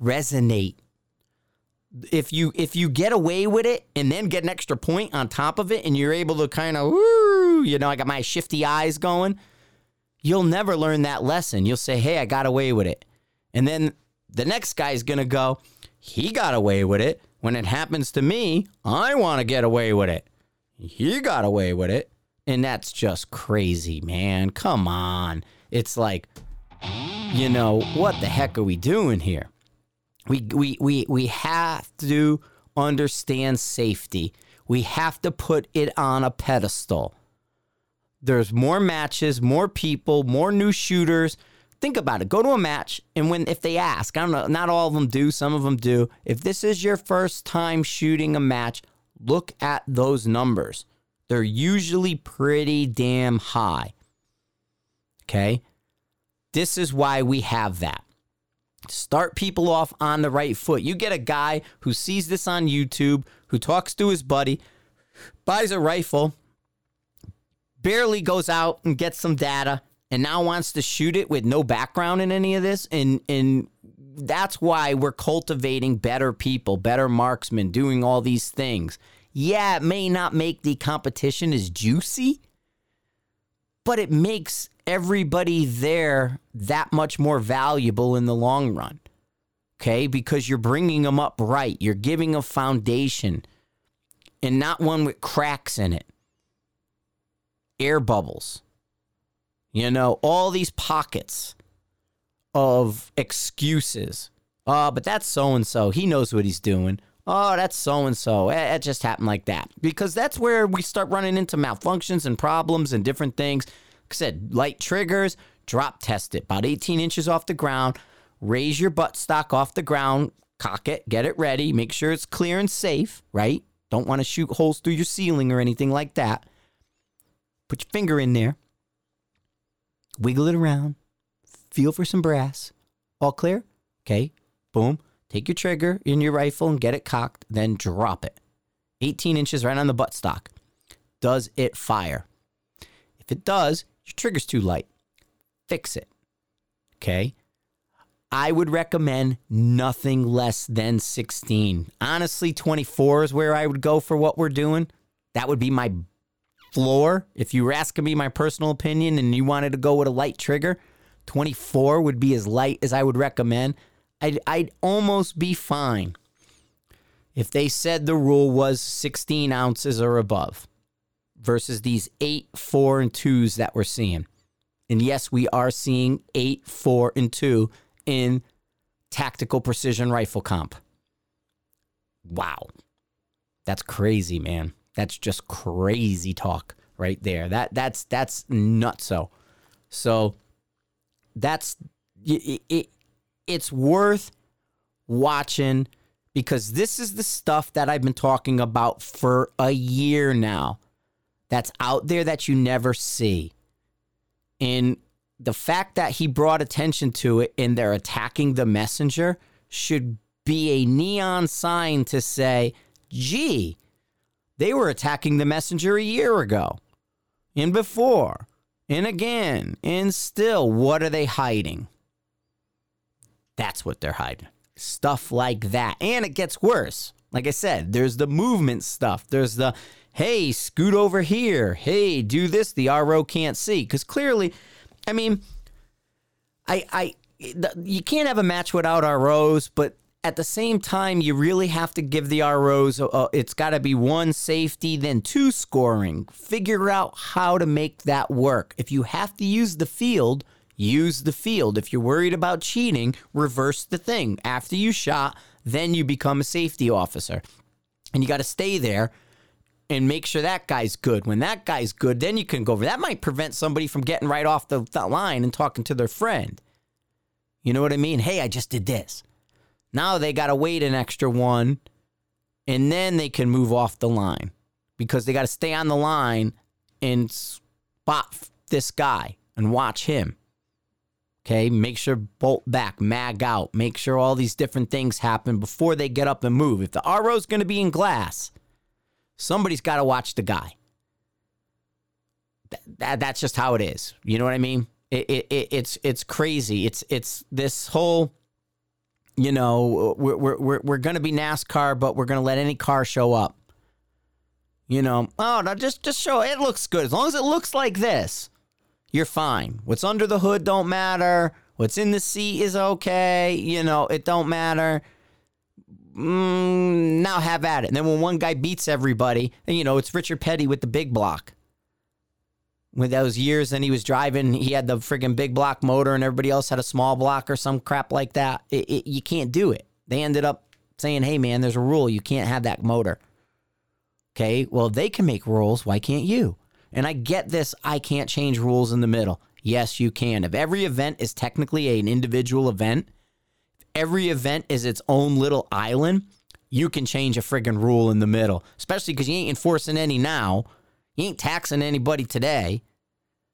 resonate. 0.01 0.75
If 2.11 2.33
you 2.33 2.51
if 2.55 2.75
you 2.75 2.89
get 2.89 3.13
away 3.13 3.47
with 3.47 3.65
it 3.65 3.87
and 3.95 4.11
then 4.11 4.25
get 4.25 4.43
an 4.43 4.49
extra 4.49 4.75
point 4.75 5.13
on 5.13 5.29
top 5.29 5.59
of 5.59 5.71
it 5.71 5.85
and 5.85 5.97
you're 5.97 6.13
able 6.13 6.35
to 6.39 6.47
kind 6.49 6.75
of 6.75 6.91
you 7.65 7.79
know, 7.79 7.89
I 7.89 7.95
got 7.95 8.05
my 8.05 8.19
shifty 8.19 8.65
eyes 8.65 8.97
going, 8.97 9.39
you'll 10.19 10.43
never 10.43 10.75
learn 10.75 11.03
that 11.03 11.23
lesson. 11.23 11.65
You'll 11.65 11.77
say, 11.77 11.99
"Hey, 11.99 12.19
I 12.19 12.25
got 12.25 12.45
away 12.45 12.73
with 12.73 12.85
it." 12.85 13.05
And 13.53 13.65
then 13.65 13.93
the 14.29 14.45
next 14.45 14.73
guy's 14.73 15.03
going 15.03 15.17
to 15.17 15.25
go, 15.25 15.59
"He 15.99 16.31
got 16.31 16.53
away 16.53 16.83
with 16.83 16.99
it." 17.01 17.21
When 17.41 17.55
it 17.55 17.65
happens 17.65 18.11
to 18.13 18.21
me, 18.21 18.67
I 18.83 19.15
want 19.15 19.39
to 19.39 19.45
get 19.45 19.63
away 19.63 19.93
with 19.93 20.09
it. 20.09 20.27
He 20.77 21.19
got 21.19 21.45
away 21.45 21.73
with 21.73 21.89
it. 21.89 22.11
And 22.45 22.63
that's 22.63 22.91
just 22.91 23.31
crazy, 23.31 24.01
man. 24.01 24.49
Come 24.49 24.87
on. 24.87 25.43
It's 25.71 25.97
like, 25.97 26.27
you 27.31 27.47
know, 27.47 27.81
what 27.93 28.19
the 28.21 28.27
heck 28.27 28.57
are 28.57 28.63
we 28.63 28.75
doing 28.75 29.19
here? 29.19 29.49
We, 30.27 30.41
we, 30.41 30.77
we, 30.79 31.05
we 31.07 31.27
have 31.27 31.95
to 31.97 32.41
understand 32.75 33.59
safety. 33.59 34.33
We 34.67 34.81
have 34.83 35.21
to 35.21 35.31
put 35.31 35.67
it 35.73 35.97
on 35.97 36.23
a 36.23 36.31
pedestal. 36.31 37.13
There's 38.21 38.51
more 38.51 38.79
matches, 38.79 39.41
more 39.41 39.67
people, 39.67 40.23
more 40.23 40.51
new 40.51 40.71
shooters 40.71 41.37
think 41.81 41.97
about 41.97 42.21
it. 42.21 42.29
Go 42.29 42.41
to 42.41 42.49
a 42.49 42.57
match, 42.57 43.01
and 43.15 43.29
when 43.29 43.47
if 43.47 43.61
they 43.61 43.77
ask, 43.77 44.15
I 44.17 44.21
don't 44.21 44.31
know, 44.31 44.47
not 44.47 44.69
all 44.69 44.87
of 44.87 44.93
them 44.93 45.07
do, 45.07 45.31
some 45.31 45.53
of 45.53 45.63
them 45.63 45.77
do. 45.77 46.09
If 46.25 46.41
this 46.41 46.63
is 46.63 46.83
your 46.83 46.97
first 46.97 47.45
time 47.45 47.83
shooting 47.83 48.35
a 48.35 48.39
match, 48.39 48.81
look 49.19 49.53
at 49.61 49.83
those 49.87 50.27
numbers. 50.27 50.85
They're 51.27 51.43
usually 51.43 52.15
pretty 52.15 52.85
damn 52.85 53.39
high. 53.39 53.93
Okay? 55.23 55.61
This 56.53 56.77
is 56.77 56.93
why 56.93 57.21
we 57.21 57.41
have 57.41 57.79
that. 57.79 58.03
Start 58.87 59.35
people 59.35 59.69
off 59.69 59.93
on 59.99 60.21
the 60.21 60.31
right 60.31 60.57
foot. 60.57 60.81
You 60.81 60.95
get 60.95 61.11
a 61.11 61.17
guy 61.17 61.61
who 61.81 61.93
sees 61.93 62.27
this 62.27 62.47
on 62.47 62.67
YouTube, 62.67 63.25
who 63.47 63.59
talks 63.59 63.93
to 63.95 64.09
his 64.09 64.23
buddy, 64.23 64.59
buys 65.45 65.71
a 65.71 65.79
rifle, 65.79 66.33
barely 67.81 68.21
goes 68.21 68.49
out 68.49 68.79
and 68.83 68.97
gets 68.97 69.19
some 69.19 69.35
data, 69.35 69.81
and 70.11 70.23
now 70.23 70.43
wants 70.43 70.73
to 70.73 70.81
shoot 70.81 71.15
it 71.15 71.29
with 71.29 71.45
no 71.45 71.63
background 71.63 72.21
in 72.21 72.31
any 72.31 72.55
of 72.55 72.63
this 72.63 72.87
and 72.91 73.21
and 73.29 73.67
that's 74.21 74.61
why 74.61 74.93
we're 74.93 75.11
cultivating 75.11 75.95
better 75.97 76.33
people, 76.33 76.77
better 76.77 77.07
marksmen, 77.07 77.71
doing 77.71 78.03
all 78.03 78.21
these 78.21 78.49
things. 78.49 78.99
Yeah, 79.31 79.77
it 79.77 79.83
may 79.83 80.09
not 80.09 80.33
make 80.33 80.61
the 80.61 80.75
competition 80.75 81.53
as 81.53 81.69
juicy, 81.69 82.41
but 83.85 83.99
it 83.99 84.11
makes 84.11 84.69
everybody 84.85 85.65
there 85.65 86.39
that 86.53 86.91
much 86.91 87.19
more 87.19 87.39
valuable 87.39 88.15
in 88.15 88.25
the 88.25 88.35
long 88.35 88.75
run. 88.75 88.99
Okay? 89.79 90.07
Because 90.07 90.49
you're 90.49 90.57
bringing 90.57 91.03
them 91.03 91.19
up 91.19 91.35
right. 91.39 91.77
You're 91.79 91.93
giving 91.93 92.35
a 92.35 92.41
foundation 92.41 93.45
and 94.41 94.59
not 94.59 94.81
one 94.81 95.05
with 95.05 95.21
cracks 95.21 95.77
in 95.77 95.93
it, 95.93 96.05
air 97.79 97.99
bubbles. 97.99 98.61
You 99.71 99.91
know, 99.91 100.19
all 100.23 100.51
these 100.51 100.71
pockets 100.71 101.55
of 102.53 103.11
excuses. 103.15 104.31
Oh, 104.65 104.91
but 104.91 105.03
that's 105.03 105.27
so 105.27 105.55
and 105.55 105.65
so. 105.65 105.91
He 105.91 106.05
knows 106.05 106.33
what 106.33 106.45
he's 106.45 106.59
doing. 106.59 106.99
Oh, 107.27 107.55
that's 107.55 107.75
so 107.75 108.07
and 108.07 108.17
so. 108.17 108.49
It 108.49 108.81
just 108.81 109.03
happened 109.03 109.27
like 109.27 109.45
that. 109.45 109.69
Because 109.79 110.13
that's 110.13 110.39
where 110.39 110.65
we 110.65 110.81
start 110.81 111.09
running 111.09 111.37
into 111.37 111.57
malfunctions 111.57 112.25
and 112.25 112.37
problems 112.37 112.91
and 112.91 113.05
different 113.05 113.37
things. 113.37 113.65
Like 113.67 114.11
I 114.11 114.15
said, 114.15 114.55
light 114.55 114.79
triggers, 114.79 115.37
drop 115.67 116.01
test 116.01 116.33
it 116.33 116.43
about 116.43 116.65
18 116.65 116.99
inches 116.99 117.27
off 117.27 117.45
the 117.45 117.53
ground. 117.53 117.97
Raise 118.41 118.79
your 118.79 118.89
butt 118.89 119.15
stock 119.15 119.53
off 119.53 119.75
the 119.75 119.83
ground, 119.83 120.31
cock 120.57 120.87
it, 120.87 121.07
get 121.07 121.25
it 121.25 121.37
ready, 121.37 121.71
make 121.73 121.91
sure 121.91 122.11
it's 122.11 122.25
clear 122.25 122.57
and 122.57 122.69
safe, 122.69 123.21
right? 123.33 123.63
Don't 123.91 124.07
want 124.07 124.21
to 124.21 124.23
shoot 124.23 124.51
holes 124.51 124.79
through 124.79 124.93
your 124.93 125.05
ceiling 125.05 125.51
or 125.51 125.59
anything 125.59 125.91
like 125.91 126.15
that. 126.15 126.45
Put 127.67 127.83
your 127.83 127.89
finger 127.91 128.19
in 128.19 128.33
there 128.33 128.55
wiggle 130.19 130.47
it 130.47 130.55
around, 130.55 130.95
feel 131.71 131.91
for 131.91 132.05
some 132.05 132.21
brass. 132.21 132.71
All 133.21 133.31
clear? 133.31 133.63
Okay, 134.05 134.31
boom. 134.73 134.99
Take 135.29 135.47
your 135.47 135.55
trigger 135.55 135.99
in 136.05 136.21
your 136.21 136.31
rifle 136.31 136.69
and 136.69 136.81
get 136.81 136.95
it 136.95 137.05
cocked, 137.05 137.45
then 137.49 137.75
drop 137.75 138.25
it. 138.25 138.39
18 139.01 139.37
inches 139.37 139.63
right 139.63 139.77
on 139.77 139.87
the 139.87 139.95
buttstock. 139.95 140.47
Does 141.21 141.49
it 141.55 141.77
fire? 141.77 142.25
If 143.19 143.31
it 143.31 143.45
does, 143.45 143.85
your 144.05 144.13
trigger's 144.15 144.45
too 144.45 144.61
light. 144.61 144.87
Fix 145.67 145.95
it. 145.95 146.07
Okay? 146.97 147.35
I 148.31 148.51
would 148.51 148.69
recommend 148.69 149.37
nothing 149.49 150.23
less 150.23 150.67
than 150.67 150.99
16. 150.99 151.91
Honestly, 151.99 152.53
24 152.53 153.23
is 153.23 153.33
where 153.33 153.55
I 153.55 153.65
would 153.65 153.81
go 153.81 153.99
for 153.99 154.17
what 154.17 154.37
we're 154.37 154.49
doing. 154.49 154.87
That 155.33 155.47
would 155.47 155.59
be 155.59 155.71
my 155.71 155.93
floor, 156.71 157.27
if 157.35 157.53
you 157.53 157.63
were 157.63 157.73
asking 157.73 158.03
me 158.03 158.15
my 158.15 158.29
personal 158.29 158.71
opinion 158.71 159.17
and 159.17 159.33
you 159.35 159.43
wanted 159.43 159.71
to 159.71 159.77
go 159.77 159.95
with 159.95 160.07
a 160.07 160.11
light 160.11 160.37
trigger, 160.37 160.79
24 161.25 162.01
would 162.01 162.19
be 162.19 162.33
as 162.33 162.47
light 162.47 162.79
as 162.81 162.93
I 162.93 163.03
would 163.03 163.17
recommend. 163.17 163.75
I'd, 164.21 164.39
I'd 164.47 164.71
almost 164.81 165.39
be 165.39 165.53
fine 165.53 166.15
if 167.35 167.51
they 167.51 167.67
said 167.67 168.05
the 168.05 168.15
rule 168.15 168.51
was 168.51 168.81
16 168.81 169.51
ounces 169.51 170.01
or 170.01 170.17
above 170.17 170.67
versus 171.39 171.81
these 171.81 172.09
8, 172.19 172.49
4, 172.55 173.01
and 173.01 173.13
2s 173.13 173.55
that 173.55 173.73
we're 173.73 173.83
seeing. 173.83 174.27
And 174.89 175.01
yes, 175.01 175.31
we 175.31 175.47
are 175.49 175.71
seeing 175.71 176.21
8, 176.35 176.65
4, 176.65 177.13
and 177.15 177.31
2 177.31 177.69
in 178.05 178.43
tactical 179.09 179.61
precision 179.61 180.11
rifle 180.11 180.41
comp. 180.41 180.75
Wow. 182.27 182.67
That's 183.65 183.83
crazy, 183.83 184.39
man. 184.39 184.73
That's 184.95 185.17
just 185.17 185.47
crazy 185.47 186.33
talk 186.33 186.75
right 186.97 187.21
there. 187.21 187.47
That 187.49 187.73
that's 187.73 188.03
that's 188.05 188.43
nutso. 188.43 189.29
So 189.89 190.35
that's 191.35 191.77
it, 192.25 192.61
it 192.69 192.89
it's 193.47 193.71
worth 193.71 194.31
watching 195.07 195.87
because 196.33 196.73
this 196.73 196.99
is 196.99 197.15
the 197.15 197.23
stuff 197.23 197.73
that 197.73 197.89
I've 197.89 198.01
been 198.01 198.13
talking 198.13 198.59
about 198.59 199.01
for 199.01 199.49
a 199.57 199.71
year 199.71 200.33
now. 200.33 200.79
That's 201.49 201.71
out 201.79 202.07
there 202.07 202.23
that 202.23 202.47
you 202.47 202.55
never 202.55 202.93
see. 202.93 203.51
And 204.61 204.97
the 205.39 205.53
fact 205.53 205.95
that 205.95 206.11
he 206.11 206.27
brought 206.27 206.61
attention 206.61 207.11
to 207.13 207.39
it 207.39 207.53
and 207.57 207.77
they're 207.77 207.93
attacking 207.93 208.53
the 208.53 208.65
messenger 208.65 209.39
should 209.67 210.17
be 210.45 210.71
a 210.71 210.85
neon 210.85 211.47
sign 211.47 212.05
to 212.05 212.21
say, 212.21 212.73
gee, 213.09 213.77
they 214.59 214.73
were 214.73 214.89
attacking 214.89 215.37
the 215.37 215.45
messenger 215.45 215.97
a 215.97 216.03
year 216.03 216.39
ago 216.41 216.77
and 217.55 217.73
before 217.73 218.47
and 218.89 219.07
again 219.07 219.77
and 219.83 220.13
still. 220.13 220.69
What 220.69 221.01
are 221.01 221.09
they 221.09 221.25
hiding? 221.25 221.87
That's 223.55 223.85
what 223.85 224.01
they're 224.01 224.11
hiding. 224.13 224.49
Stuff 224.75 225.31
like 225.31 225.71
that. 225.71 225.95
And 226.01 226.25
it 226.25 226.29
gets 226.29 226.61
worse. 226.61 227.13
Like 227.31 227.47
I 227.47 227.51
said, 227.51 227.93
there's 227.93 228.17
the 228.17 228.27
movement 228.27 228.83
stuff. 228.83 229.27
There's 229.27 229.55
the, 229.55 229.73
hey, 230.13 230.51
scoot 230.51 230.93
over 230.93 231.21
here. 231.21 231.75
Hey, 231.75 232.21
do 232.21 232.47
this. 232.47 232.73
The 232.73 232.89
RO 232.89 233.23
can't 233.23 233.55
see. 233.55 233.83
Because 233.83 234.03
clearly, 234.03 234.53
I 235.07 235.13
mean, 235.13 235.41
I, 236.67 236.85
I, 236.91 237.15
you 237.81 238.01
can't 238.01 238.27
have 238.27 238.37
a 238.37 238.43
match 238.43 238.73
without 238.73 239.03
ROs, 239.03 239.69
but 239.69 239.95
at 240.23 240.35
the 240.35 240.43
same 240.43 240.79
time, 240.79 241.21
you 241.21 241.33
really 241.33 241.67
have 241.67 241.93
to 241.93 242.01
give 242.01 242.27
the 242.27 242.41
ROs, 242.41 242.99
uh, 242.99 243.27
it's 243.31 243.53
got 243.53 243.69
to 243.69 243.79
be 243.79 243.95
one 243.95 244.33
safety, 244.33 244.97
then 244.97 245.21
two 245.21 245.49
scoring. 245.51 246.25
Figure 246.31 246.89
out 246.89 247.17
how 247.17 247.57
to 247.57 247.65
make 247.65 248.03
that 248.03 248.29
work. 248.29 248.73
If 248.77 248.91
you 248.91 249.03
have 249.03 249.35
to 249.37 249.45
use 249.45 249.77
the 249.77 249.85
field, 249.85 250.43
use 250.75 251.23
the 251.23 251.31
field. 251.31 251.77
If 251.77 251.93
you're 251.93 252.01
worried 252.01 252.33
about 252.33 252.61
cheating, 252.61 253.15
reverse 253.33 253.85
the 253.85 253.97
thing. 253.97 254.39
After 254.43 254.75
you 254.75 254.91
shot, 254.91 255.37
then 255.63 255.93
you 255.93 256.03
become 256.03 256.41
a 256.41 256.45
safety 256.45 256.89
officer. 256.89 257.41
And 258.13 258.21
you 258.21 258.27
got 258.27 258.37
to 258.37 258.43
stay 258.43 258.77
there 258.77 259.11
and 259.89 260.07
make 260.07 260.25
sure 260.25 260.41
that 260.41 260.67
guy's 260.67 260.97
good. 260.97 261.27
When 261.27 261.39
that 261.39 261.65
guy's 261.65 261.93
good, 261.93 262.19
then 262.19 262.37
you 262.37 262.45
can 262.45 262.65
go 262.65 262.73
over. 262.73 262.83
That 262.83 262.99
might 262.99 263.21
prevent 263.21 263.55
somebody 263.55 263.87
from 263.87 264.01
getting 264.01 264.27
right 264.27 264.45
off 264.45 264.67
the, 264.67 264.81
the 264.81 265.07
line 265.07 265.45
and 265.45 265.53
talking 265.53 265.85
to 265.85 265.95
their 265.95 266.09
friend. 266.09 266.61
You 267.63 267.71
know 267.71 267.81
what 267.81 267.93
I 267.93 267.97
mean? 267.97 268.19
Hey, 268.19 268.41
I 268.41 268.49
just 268.49 268.69
did 268.69 268.85
this. 268.85 269.23
Now 269.93 270.17
they 270.17 270.33
got 270.33 270.47
to 270.47 270.55
wait 270.55 270.83
an 270.83 270.93
extra 270.93 271.29
one 271.29 271.79
and 272.67 272.91
then 272.91 273.17
they 273.17 273.29
can 273.29 273.49
move 273.49 273.73
off 273.73 273.97
the 273.97 274.09
line 274.09 274.51
because 274.97 275.25
they 275.25 275.33
got 275.33 275.41
to 275.41 275.47
stay 275.47 275.73
on 275.73 275.87
the 275.87 275.95
line 275.95 276.53
and 277.01 277.31
spot 277.31 278.49
this 278.69 278.91
guy 278.91 279.37
and 279.57 279.71
watch 279.71 280.05
him. 280.05 280.35
Okay, 281.45 281.69
make 281.69 281.97
sure 281.97 282.15
bolt 282.15 282.63
back, 282.67 283.01
mag 283.01 283.41
out, 283.41 283.73
make 283.73 283.97
sure 283.97 284.19
all 284.19 284.35
these 284.35 284.53
different 284.53 284.91
things 284.91 285.19
happen 285.19 285.57
before 285.57 285.95
they 285.95 286.09
get 286.09 286.27
up 286.27 286.43
and 286.43 286.53
move. 286.53 286.83
If 286.83 286.91
the 286.91 287.01
RO 287.03 287.35
is 287.35 287.47
going 287.47 287.61
to 287.61 287.65
be 287.65 287.81
in 287.81 287.89
glass, 287.89 288.51
somebody's 289.37 289.81
got 289.81 289.95
to 289.95 290.03
watch 290.03 290.35
the 290.35 290.43
guy. 290.43 290.75
That, 292.69 292.81
that, 292.99 293.19
that's 293.19 293.39
just 293.39 293.55
how 293.55 293.73
it 293.73 293.81
is. 293.81 294.13
You 294.23 294.37
know 294.37 294.45
what 294.45 294.53
I 294.53 294.59
mean? 294.59 294.85
It, 295.09 295.27
it, 295.27 295.47
it, 295.49 295.67
it's 295.71 295.97
it's 296.03 296.23
crazy. 296.23 296.85
It's 296.85 297.03
it's 297.09 297.43
this 297.51 297.87
whole 297.87 298.31
you 299.39 299.53
know, 299.53 300.15
we're, 300.17 300.57
we're, 300.57 300.79
we're 300.81 300.97
going 300.97 301.13
to 301.13 301.21
be 301.21 301.31
NASCAR, 301.31 301.97
but 301.97 302.15
we're 302.15 302.25
going 302.25 302.39
to 302.39 302.45
let 302.45 302.57
any 302.57 302.75
car 302.75 303.05
show 303.05 303.33
up. 303.33 303.55
You 304.87 305.01
know, 305.01 305.29
oh, 305.37 305.61
no, 305.63 305.75
just, 305.75 306.03
just 306.03 306.19
show 306.19 306.41
it 306.41 306.59
looks 306.59 306.87
good. 306.87 307.05
As 307.05 307.13
long 307.13 307.27
as 307.27 307.35
it 307.35 307.43
looks 307.43 307.73
like 307.73 307.99
this, 307.99 308.49
you're 309.11 309.25
fine. 309.25 309.79
What's 309.85 310.03
under 310.03 310.27
the 310.27 310.39
hood 310.39 310.63
don't 310.63 310.89
matter. 310.89 311.53
What's 311.77 311.97
in 311.97 312.11
the 312.11 312.19
seat 312.19 312.61
is 312.61 312.75
okay. 312.75 313.55
You 313.55 313.83
know, 313.83 314.07
it 314.07 314.25
don't 314.25 314.49
matter. 314.49 315.01
Mm, 316.17 317.21
now 317.21 317.39
have 317.39 317.63
at 317.63 317.85
it. 317.85 317.87
And 317.87 317.95
then 317.95 318.05
when 318.05 318.19
one 318.19 318.39
guy 318.39 318.55
beats 318.55 318.87
everybody, 318.87 319.53
and 319.67 319.77
you 319.77 319.85
know, 319.85 319.97
it's 319.97 320.13
Richard 320.13 320.41
Petty 320.41 320.67
with 320.67 320.81
the 320.81 320.87
big 320.87 321.13
block 321.13 321.53
with 322.95 323.11
those 323.11 323.37
years 323.37 323.71
and 323.71 323.83
he 323.83 323.91
was 323.91 324.03
driving 324.03 324.53
he 324.53 324.73
had 324.73 324.87
the 324.87 324.97
friggin' 324.97 325.35
big 325.35 325.53
block 325.53 325.83
motor 325.83 326.15
and 326.15 326.23
everybody 326.23 326.49
else 326.49 326.69
had 326.69 326.79
a 326.79 326.83
small 326.83 327.15
block 327.15 327.49
or 327.49 327.55
some 327.55 327.79
crap 327.79 328.11
like 328.11 328.33
that. 328.33 328.63
It, 328.69 328.89
it, 328.89 329.09
you 329.09 329.21
can't 329.21 329.51
do 329.51 329.71
it. 329.71 329.85
They 330.07 330.23
ended 330.23 330.45
up 330.45 330.63
saying 330.97 331.23
hey 331.23 331.37
man 331.37 331.61
there's 331.61 331.75
a 331.75 331.81
rule. 331.81 332.09
You 332.09 332.21
can't 332.21 332.47
have 332.47 332.63
that 332.63 332.83
motor. 332.83 333.19
Okay 334.35 334.67
well 334.69 334.89
they 334.89 335.09
can 335.09 335.25
make 335.25 335.45
rules 335.45 335.85
why 335.85 335.99
can't 335.99 336.25
you? 336.25 336.55
And 336.91 337.05
i 337.05 337.13
get 337.13 337.49
this 337.49 337.75
i 337.83 337.99
can't 337.99 338.29
change 338.29 338.57
rules 338.57 338.91
in 338.91 339.01
the 339.01 339.07
middle. 339.07 339.39
Yes 339.61 339.99
you 339.99 340.09
can. 340.09 340.43
If 340.43 340.55
every 340.55 340.85
event 340.85 341.17
is 341.19 341.33
technically 341.33 341.99
an 341.99 342.07
individual 342.07 342.69
event 342.69 343.07
every 343.93 344.29
event 344.29 344.65
is 344.69 344.85
its 344.85 345.01
own 345.07 345.35
little 345.35 345.67
island 345.71 346.23
you 346.71 346.89
can 346.89 347.05
change 347.05 347.37
a 347.37 347.41
friggin' 347.41 347.81
rule 347.81 348.11
in 348.11 348.19
the 348.19 348.27
middle 348.27 348.63
especially 348.77 349.13
because 349.13 349.29
you 349.29 349.35
ain't 349.35 349.49
enforcing 349.49 349.97
any 349.97 350.17
now 350.17 350.65
he 351.19 351.27
ain't 351.27 351.37
taxing 351.37 351.81
anybody 351.81 352.23
today. 352.23 352.81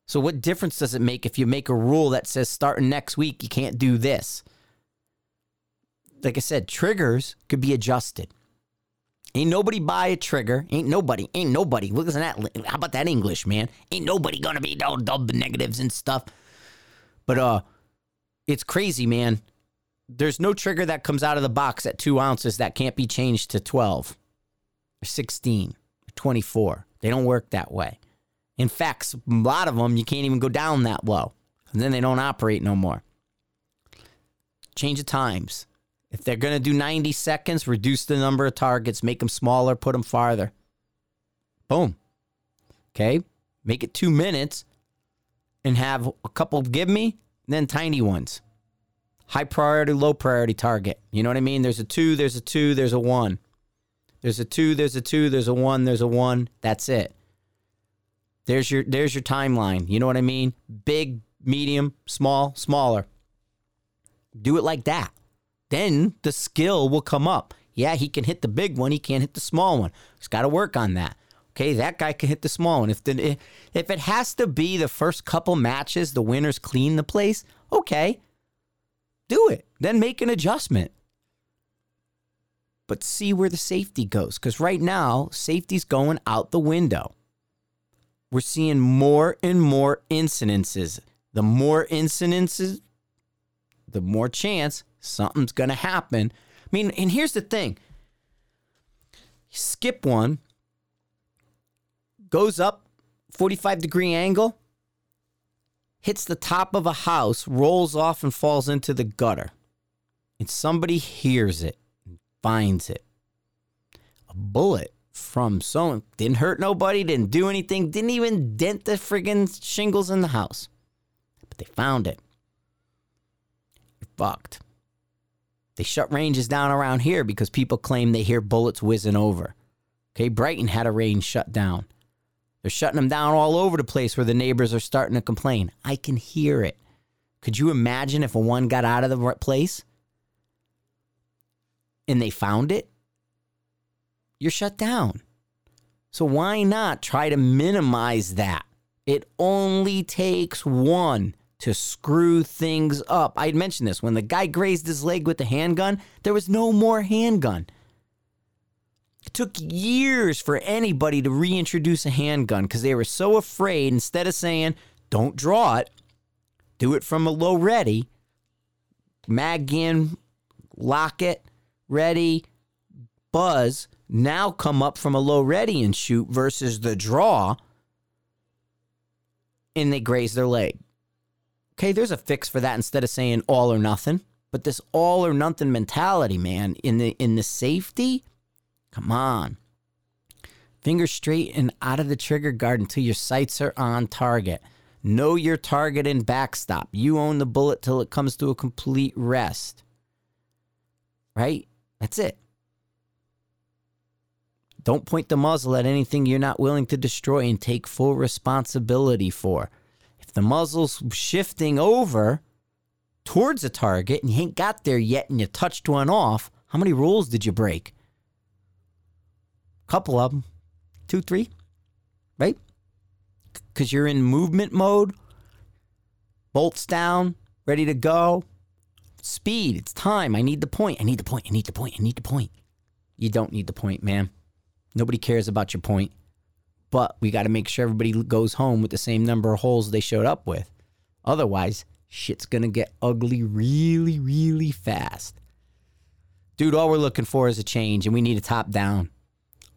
So 0.06 0.20
what 0.20 0.40
difference 0.40 0.78
does 0.78 0.94
it 0.94 1.02
make 1.02 1.26
if 1.26 1.40
you 1.40 1.48
make 1.48 1.68
a 1.68 1.74
rule 1.74 2.12
that 2.12 2.28
says 2.28 2.48
starting 2.48 2.90
next 2.90 3.18
week 3.18 3.42
you 3.42 3.50
can't 3.50 3.80
do 3.80 3.98
this? 3.98 4.44
Like 6.24 6.38
I 6.38 6.42
said, 6.42 6.68
triggers 6.68 7.36
could 7.50 7.62
be 7.62 7.74
adjusted. 7.74 8.30
Ain't 9.34 9.50
nobody 9.50 9.80
buy 9.80 10.08
a 10.08 10.16
trigger. 10.16 10.68
Ain't 10.70 10.88
nobody. 10.88 11.28
Ain't 11.34 11.50
nobody. 11.50 11.90
Look 11.90 12.08
at 12.08 12.14
that. 12.14 12.68
How 12.68 12.76
about 12.76 12.92
that 12.92 13.08
English, 13.08 13.48
man? 13.48 13.68
Ain't 13.92 14.06
nobody 14.06 14.40
gonna 14.40 14.62
be 14.62 14.76
no 14.76 14.96
double 14.98 15.26
the 15.26 15.34
negatives 15.34 15.80
and 15.80 15.92
stuff. 15.92 16.26
But 17.26 17.40
uh, 17.40 17.62
it's 18.46 18.64
crazy, 18.64 19.08
man. 19.08 19.42
There's 20.08 20.40
no 20.40 20.54
trigger 20.54 20.86
that 20.86 21.04
comes 21.04 21.24
out 21.24 21.38
of 21.38 21.42
the 21.42 21.50
box 21.50 21.88
at 21.88 21.98
two 21.98 22.20
ounces 22.20 22.58
that 22.58 22.76
can't 22.76 22.96
be 22.96 23.08
changed 23.08 23.50
to 23.52 23.60
12 23.60 24.16
or 25.02 25.06
16 25.06 25.72
or 25.72 26.12
24. 26.14 26.86
They 27.06 27.12
don't 27.12 27.26
work 27.26 27.52
that 27.52 27.72
way. 27.72 28.00
In 28.58 28.68
fact, 28.68 29.14
a 29.14 29.20
lot 29.28 29.68
of 29.68 29.76
them 29.76 29.96
you 29.96 30.04
can't 30.04 30.26
even 30.26 30.40
go 30.40 30.50
down 30.50 30.82
that 30.84 31.06
low. 31.06 31.34
And 31.72 31.80
then 31.80 31.92
they 31.92 32.02
don't 32.02 32.18
operate 32.18 32.64
no 32.64 32.76
more. 32.76 33.04
Change 34.76 34.98
the 34.98 35.04
times. 35.04 35.68
If 36.10 36.24
they're 36.24 36.36
going 36.36 36.56
to 36.56 36.60
do 36.60 36.74
90 36.74 37.12
seconds, 37.12 37.68
reduce 37.68 38.06
the 38.06 38.18
number 38.18 38.48
of 38.48 38.56
targets, 38.56 39.04
make 39.04 39.20
them 39.20 39.30
smaller, 39.30 39.76
put 39.76 39.92
them 39.92 40.02
farther. 40.02 40.52
Boom. 41.68 41.96
Okay? 42.96 43.22
Make 43.64 43.84
it 43.84 43.94
2 43.94 44.10
minutes 44.10 44.66
and 45.64 45.78
have 45.78 46.08
a 46.08 46.30
couple 46.30 46.64
give 46.64 46.90
me, 46.90 47.18
then 47.48 47.68
tiny 47.68 48.02
ones. 48.02 48.42
High 49.28 49.44
priority, 49.44 49.94
low 49.94 50.16
priority 50.16 50.56
target. 50.56 51.00
You 51.12 51.22
know 51.22 51.30
what 51.30 51.38
I 51.38 51.42
mean? 51.42 51.62
There's 51.62 51.80
a 51.80 51.84
2, 51.84 52.16
there's 52.16 52.36
a 52.36 52.42
2, 52.42 52.74
there's 52.74 52.94
a 52.94 53.00
1. 53.00 53.38
There's 54.26 54.40
a 54.40 54.44
two, 54.44 54.74
there's 54.74 54.96
a 54.96 55.02
two, 55.02 55.30
there's 55.30 55.48
a 55.48 55.54
one, 55.54 55.86
there's 55.86 56.02
a 56.02 56.08
one. 56.08 56.50
That's 56.62 56.90
it. 56.90 57.14
There's 58.48 58.72
your 58.72 58.84
there's 58.84 59.14
your 59.14 59.22
timeline. 59.22 59.88
You 59.88 60.00
know 60.00 60.08
what 60.08 60.18
I 60.18 60.22
mean? 60.22 60.56
Big, 60.84 61.20
medium, 61.44 61.94
small, 62.08 62.56
smaller. 62.56 63.06
Do 64.42 64.58
it 64.58 64.64
like 64.64 64.86
that. 64.86 65.12
Then 65.70 66.16
the 66.24 66.32
skill 66.32 66.90
will 66.90 67.02
come 67.02 67.28
up. 67.28 67.54
Yeah, 67.76 67.94
he 67.94 68.10
can 68.10 68.24
hit 68.24 68.42
the 68.42 68.48
big 68.48 68.80
one, 68.80 68.92
he 68.92 68.98
can't 68.98 69.22
hit 69.22 69.36
the 69.36 69.40
small 69.40 69.78
one. 69.78 69.92
He's 70.18 70.28
got 70.28 70.42
to 70.42 70.50
work 70.50 70.76
on 70.76 70.96
that. 70.96 71.16
Okay, 71.52 71.74
that 71.74 72.00
guy 72.00 72.12
can 72.12 72.28
hit 72.28 72.42
the 72.42 72.50
small 72.50 72.80
one. 72.80 72.90
If 72.90 73.04
the 73.04 73.38
if 73.76 73.92
it 73.92 74.00
has 74.00 74.34
to 74.34 74.48
be 74.48 74.76
the 74.78 74.88
first 74.88 75.26
couple 75.26 75.56
matches, 75.56 76.14
the 76.14 76.24
winners 76.24 76.58
clean 76.58 76.96
the 76.96 77.04
place. 77.04 77.44
Okay, 77.72 78.22
do 79.30 79.50
it. 79.50 79.68
Then 79.80 80.00
make 80.00 80.20
an 80.20 80.32
adjustment 80.32 80.90
but 82.88 83.04
see 83.04 83.34
where 83.34 83.50
the 83.50 83.58
safety 83.58 84.06
goes. 84.06 84.38
Because 84.38 84.60
right 84.60 84.82
now, 84.82 85.30
safety's 85.32 85.84
going 85.84 86.20
out 86.28 86.52
the 86.52 86.60
window. 86.60 87.16
We're 88.32 88.42
seeing 88.42 88.80
more 88.80 89.38
and 89.42 89.62
more 89.62 90.02
incidences. 90.10 91.00
The 91.34 91.44
more 91.44 91.86
incidences, 91.88 92.82
the 93.88 94.02
more 94.02 94.30
chance 94.30 94.84
something's 95.00 95.52
going 95.52 95.70
to 95.70 95.76
happen. 95.76 96.32
I 96.34 96.68
mean, 96.72 96.92
and 96.92 97.12
here's 97.12 97.34
the 97.34 97.42
thing 97.42 97.78
skip 99.50 100.06
one, 100.06 100.40
goes 102.30 102.60
up 102.60 102.88
45 103.32 103.80
degree 103.80 104.14
angle, 104.14 104.58
hits 106.00 106.26
the 106.26 106.36
top 106.36 106.76
of 106.76 106.86
a 106.86 106.94
house, 106.94 107.48
rolls 107.48 107.96
off, 107.96 108.24
and 108.24 108.34
falls 108.34 108.68
into 108.70 108.94
the 108.94 109.04
gutter. 109.04 109.52
And 110.40 110.50
somebody 110.50 110.98
hears 110.98 111.64
it 111.64 111.78
finds 112.46 112.92
it. 112.92 113.04
A 114.30 114.36
bullet 114.36 114.94
from 115.12 115.62
someone 115.62 116.04
didn't 116.16 116.38
hurt 116.38 116.60
nobody, 116.60 117.04
didn't 117.04 117.32
do 117.32 117.50
anything, 117.50 117.90
didn't 117.90 118.12
even 118.12 118.56
dent 118.56 118.86
the 118.86 118.92
friggin' 118.92 119.50
shingles 119.64 120.12
in 120.12 120.22
the 120.22 120.28
house. 120.28 120.70
But 121.50 121.58
they 121.58 121.66
found 121.66 122.06
it. 122.06 122.20
If 124.00 124.10
fucked. 124.16 124.60
They 125.76 125.84
shut 125.84 126.14
ranges 126.14 126.48
down 126.48 126.70
around 126.70 127.00
here 127.00 127.24
because 127.24 127.50
people 127.50 127.80
claim 127.80 128.12
they 128.12 128.22
hear 128.22 128.42
bullets 128.42 128.84
whizzing 128.84 129.16
over. 129.16 129.56
Okay, 130.16 130.30
Brighton 130.30 130.68
had 130.68 130.86
a 130.86 130.92
range 130.92 131.24
shut 131.24 131.52
down. 131.52 131.88
They're 132.62 132.70
shutting 132.70 132.98
them 132.98 133.10
down 133.10 133.34
all 133.34 133.58
over 133.58 133.76
the 133.76 133.84
place 133.84 134.16
where 134.16 134.24
the 134.24 134.36
neighbors 134.36 134.72
are 134.72 134.80
starting 134.80 135.16
to 135.16 135.22
complain. 135.22 135.72
I 135.84 135.96
can 135.96 136.16
hear 136.16 136.62
it. 136.62 136.78
Could 137.42 137.58
you 137.58 137.72
imagine 137.72 138.22
if 138.22 138.36
one 138.36 138.68
got 138.68 138.86
out 138.86 139.04
of 139.04 139.10
the 139.10 139.36
place 139.42 139.84
and 142.08 142.22
they 142.22 142.30
found 142.30 142.72
it? 142.72 142.90
You're 144.40 144.52
shut 144.52 144.78
down. 144.78 145.22
So 146.12 146.26
why 146.26 146.64
not 146.64 147.02
try 147.02 147.30
to 147.30 147.38
minimize 147.38 148.36
that? 148.36 148.66
It 149.06 149.30
only 149.38 150.04
takes 150.04 150.66
one 150.66 151.36
to 151.60 151.74
screw 151.74 152.44
things 152.44 153.02
up. 153.08 153.34
I 153.38 153.52
mentioned 153.52 153.88
this 153.88 154.04
when 154.04 154.14
the 154.14 154.22
guy 154.22 154.46
grazed 154.46 154.88
his 154.88 155.04
leg 155.04 155.28
with 155.28 155.38
the 155.38 155.46
handgun, 155.46 156.02
there 156.24 156.34
was 156.34 156.50
no 156.50 156.72
more 156.72 157.02
handgun. 157.02 157.68
It 159.26 159.34
took 159.34 159.52
years 159.58 160.40
for 160.40 160.58
anybody 160.58 161.22
to 161.22 161.32
reintroduce 161.32 162.06
a 162.06 162.12
handgun 162.12 162.64
because 162.64 162.84
they 162.84 162.94
were 162.94 163.04
so 163.04 163.38
afraid. 163.38 163.94
Instead 163.94 164.28
of 164.28 164.36
saying, 164.36 164.76
don't 165.10 165.36
draw 165.36 165.78
it, 165.78 165.90
do 166.78 166.94
it 166.94 167.04
from 167.04 167.26
a 167.26 167.32
low 167.32 167.56
ready, 167.56 168.08
mag 169.28 169.74
in, 169.74 170.18
lock 170.78 171.22
it, 171.22 171.44
ready, 171.88 172.44
buzz, 173.32 173.88
now 174.08 174.52
come 174.52 174.84
up 174.84 174.98
from 174.98 175.16
a 175.16 175.20
low 175.20 175.42
ready 175.42 175.84
and 175.84 175.96
shoot 175.96 176.28
versus 176.30 176.80
the 176.80 176.96
draw, 176.96 177.56
and 179.76 179.92
they 179.92 180.00
graze 180.00 180.34
their 180.34 180.48
leg. 180.48 180.78
Okay, 181.74 181.92
there's 181.92 182.12
a 182.12 182.18
fix 182.18 182.48
for 182.48 182.60
that 182.60 182.76
instead 182.76 183.04
of 183.04 183.10
saying 183.10 183.44
all 183.48 183.72
or 183.72 183.80
nothing. 183.80 184.22
But 184.52 184.64
this 184.64 184.80
all 184.94 185.26
or 185.26 185.34
nothing 185.34 185.72
mentality, 185.72 186.38
man, 186.38 186.76
in 186.76 186.98
the 186.98 187.10
in 187.20 187.36
the 187.36 187.44
safety, 187.44 188.24
Come 188.96 189.12
on. 189.12 189.58
Finger 190.82 191.06
straight 191.06 191.52
and 191.54 191.74
out 191.82 192.00
of 192.00 192.08
the 192.08 192.16
trigger 192.16 192.54
guard 192.54 192.80
until 192.80 193.04
your 193.04 193.14
sights 193.14 193.60
are 193.60 193.74
on 193.76 194.08
target. 194.08 194.62
Know 195.04 195.36
your 195.36 195.58
target 195.58 196.08
and 196.08 196.26
backstop. 196.26 196.88
You 196.94 197.20
own 197.20 197.38
the 197.38 197.46
bullet 197.46 197.82
till 197.82 198.00
it 198.00 198.10
comes 198.10 198.38
to 198.38 198.52
a 198.52 198.56
complete 198.56 199.12
rest. 199.18 199.84
Right? 201.36 201.68
That's 202.00 202.20
it. 202.20 202.38
Don't 204.84 205.06
point 205.06 205.30
the 205.30 205.38
muzzle 205.38 205.76
at 205.76 205.88
anything 205.88 206.26
you're 206.26 206.38
not 206.38 206.60
willing 206.60 206.86
to 206.88 206.98
destroy 206.98 207.46
and 207.50 207.60
take 207.60 207.88
full 207.88 208.16
responsibility 208.16 209.32
for. 209.32 209.72
If 210.20 210.32
the 210.32 210.44
muzzle's 210.44 211.02
shifting 211.12 211.80
over 211.80 212.42
towards 213.24 213.64
a 213.64 213.70
target 213.70 214.22
and 214.22 214.32
you 214.32 214.44
ain't 214.44 214.56
got 214.56 214.84
there 214.84 215.00
yet 215.00 215.30
and 215.30 215.42
you 215.42 215.48
touched 215.48 215.90
one 215.90 216.10
off, 216.10 216.52
how 216.68 216.78
many 216.78 216.94
rules 216.94 217.30
did 217.30 217.46
you 217.46 217.52
break? 217.52 217.96
A 219.88 219.92
couple 219.92 220.20
of 220.20 220.32
them, 220.32 220.44
two, 221.08 221.22
three, 221.22 221.50
right? 222.38 222.58
Because 223.74 223.92
you're 223.92 224.08
in 224.08 224.22
movement 224.22 224.72
mode, 224.72 225.14
bolts 226.54 226.86
down, 226.86 227.36
ready 227.66 227.86
to 227.86 227.94
go. 227.96 228.44
Speed, 229.26 229.76
it's 229.76 229.92
time. 229.92 230.36
I 230.36 230.44
need 230.44 230.62
the 230.62 230.68
point. 230.68 231.02
I 231.02 231.04
need 231.04 231.18
the 231.18 231.24
point. 231.24 231.48
I 231.50 231.52
need 231.52 231.66
the 231.66 231.72
point. 231.72 231.96
I 232.00 232.04
need 232.04 232.16
the 232.16 232.22
point. 232.22 232.52
You 233.18 233.30
don't 233.30 233.52
need 233.52 233.66
the 233.66 233.74
point, 233.74 234.04
man. 234.04 234.30
Nobody 234.94 235.18
cares 235.18 235.48
about 235.48 235.74
your 235.74 235.82
point. 235.82 236.12
But 236.92 237.18
we 237.22 237.32
got 237.32 237.42
to 237.42 237.50
make 237.50 237.68
sure 237.68 237.86
everybody 237.86 238.12
goes 238.12 238.54
home 238.54 238.84
with 238.84 238.92
the 238.92 239.00
same 239.00 239.26
number 239.26 239.52
of 239.52 239.62
holes 239.62 239.90
they 239.90 240.00
showed 240.00 240.28
up 240.28 240.46
with. 240.46 240.70
Otherwise, 241.26 241.86
shit's 242.08 242.46
going 242.46 242.62
to 242.62 242.68
get 242.68 242.94
ugly 243.02 243.42
really, 243.42 244.20
really 244.20 244.70
fast. 244.70 245.42
Dude, 246.56 246.76
all 246.76 246.88
we're 246.88 246.98
looking 246.98 247.26
for 247.26 247.48
is 247.48 247.58
a 247.58 247.64
change, 247.64 248.06
and 248.06 248.14
we 248.14 248.22
need 248.22 248.38
a 248.38 248.42
top 248.42 248.70
down. 248.70 249.10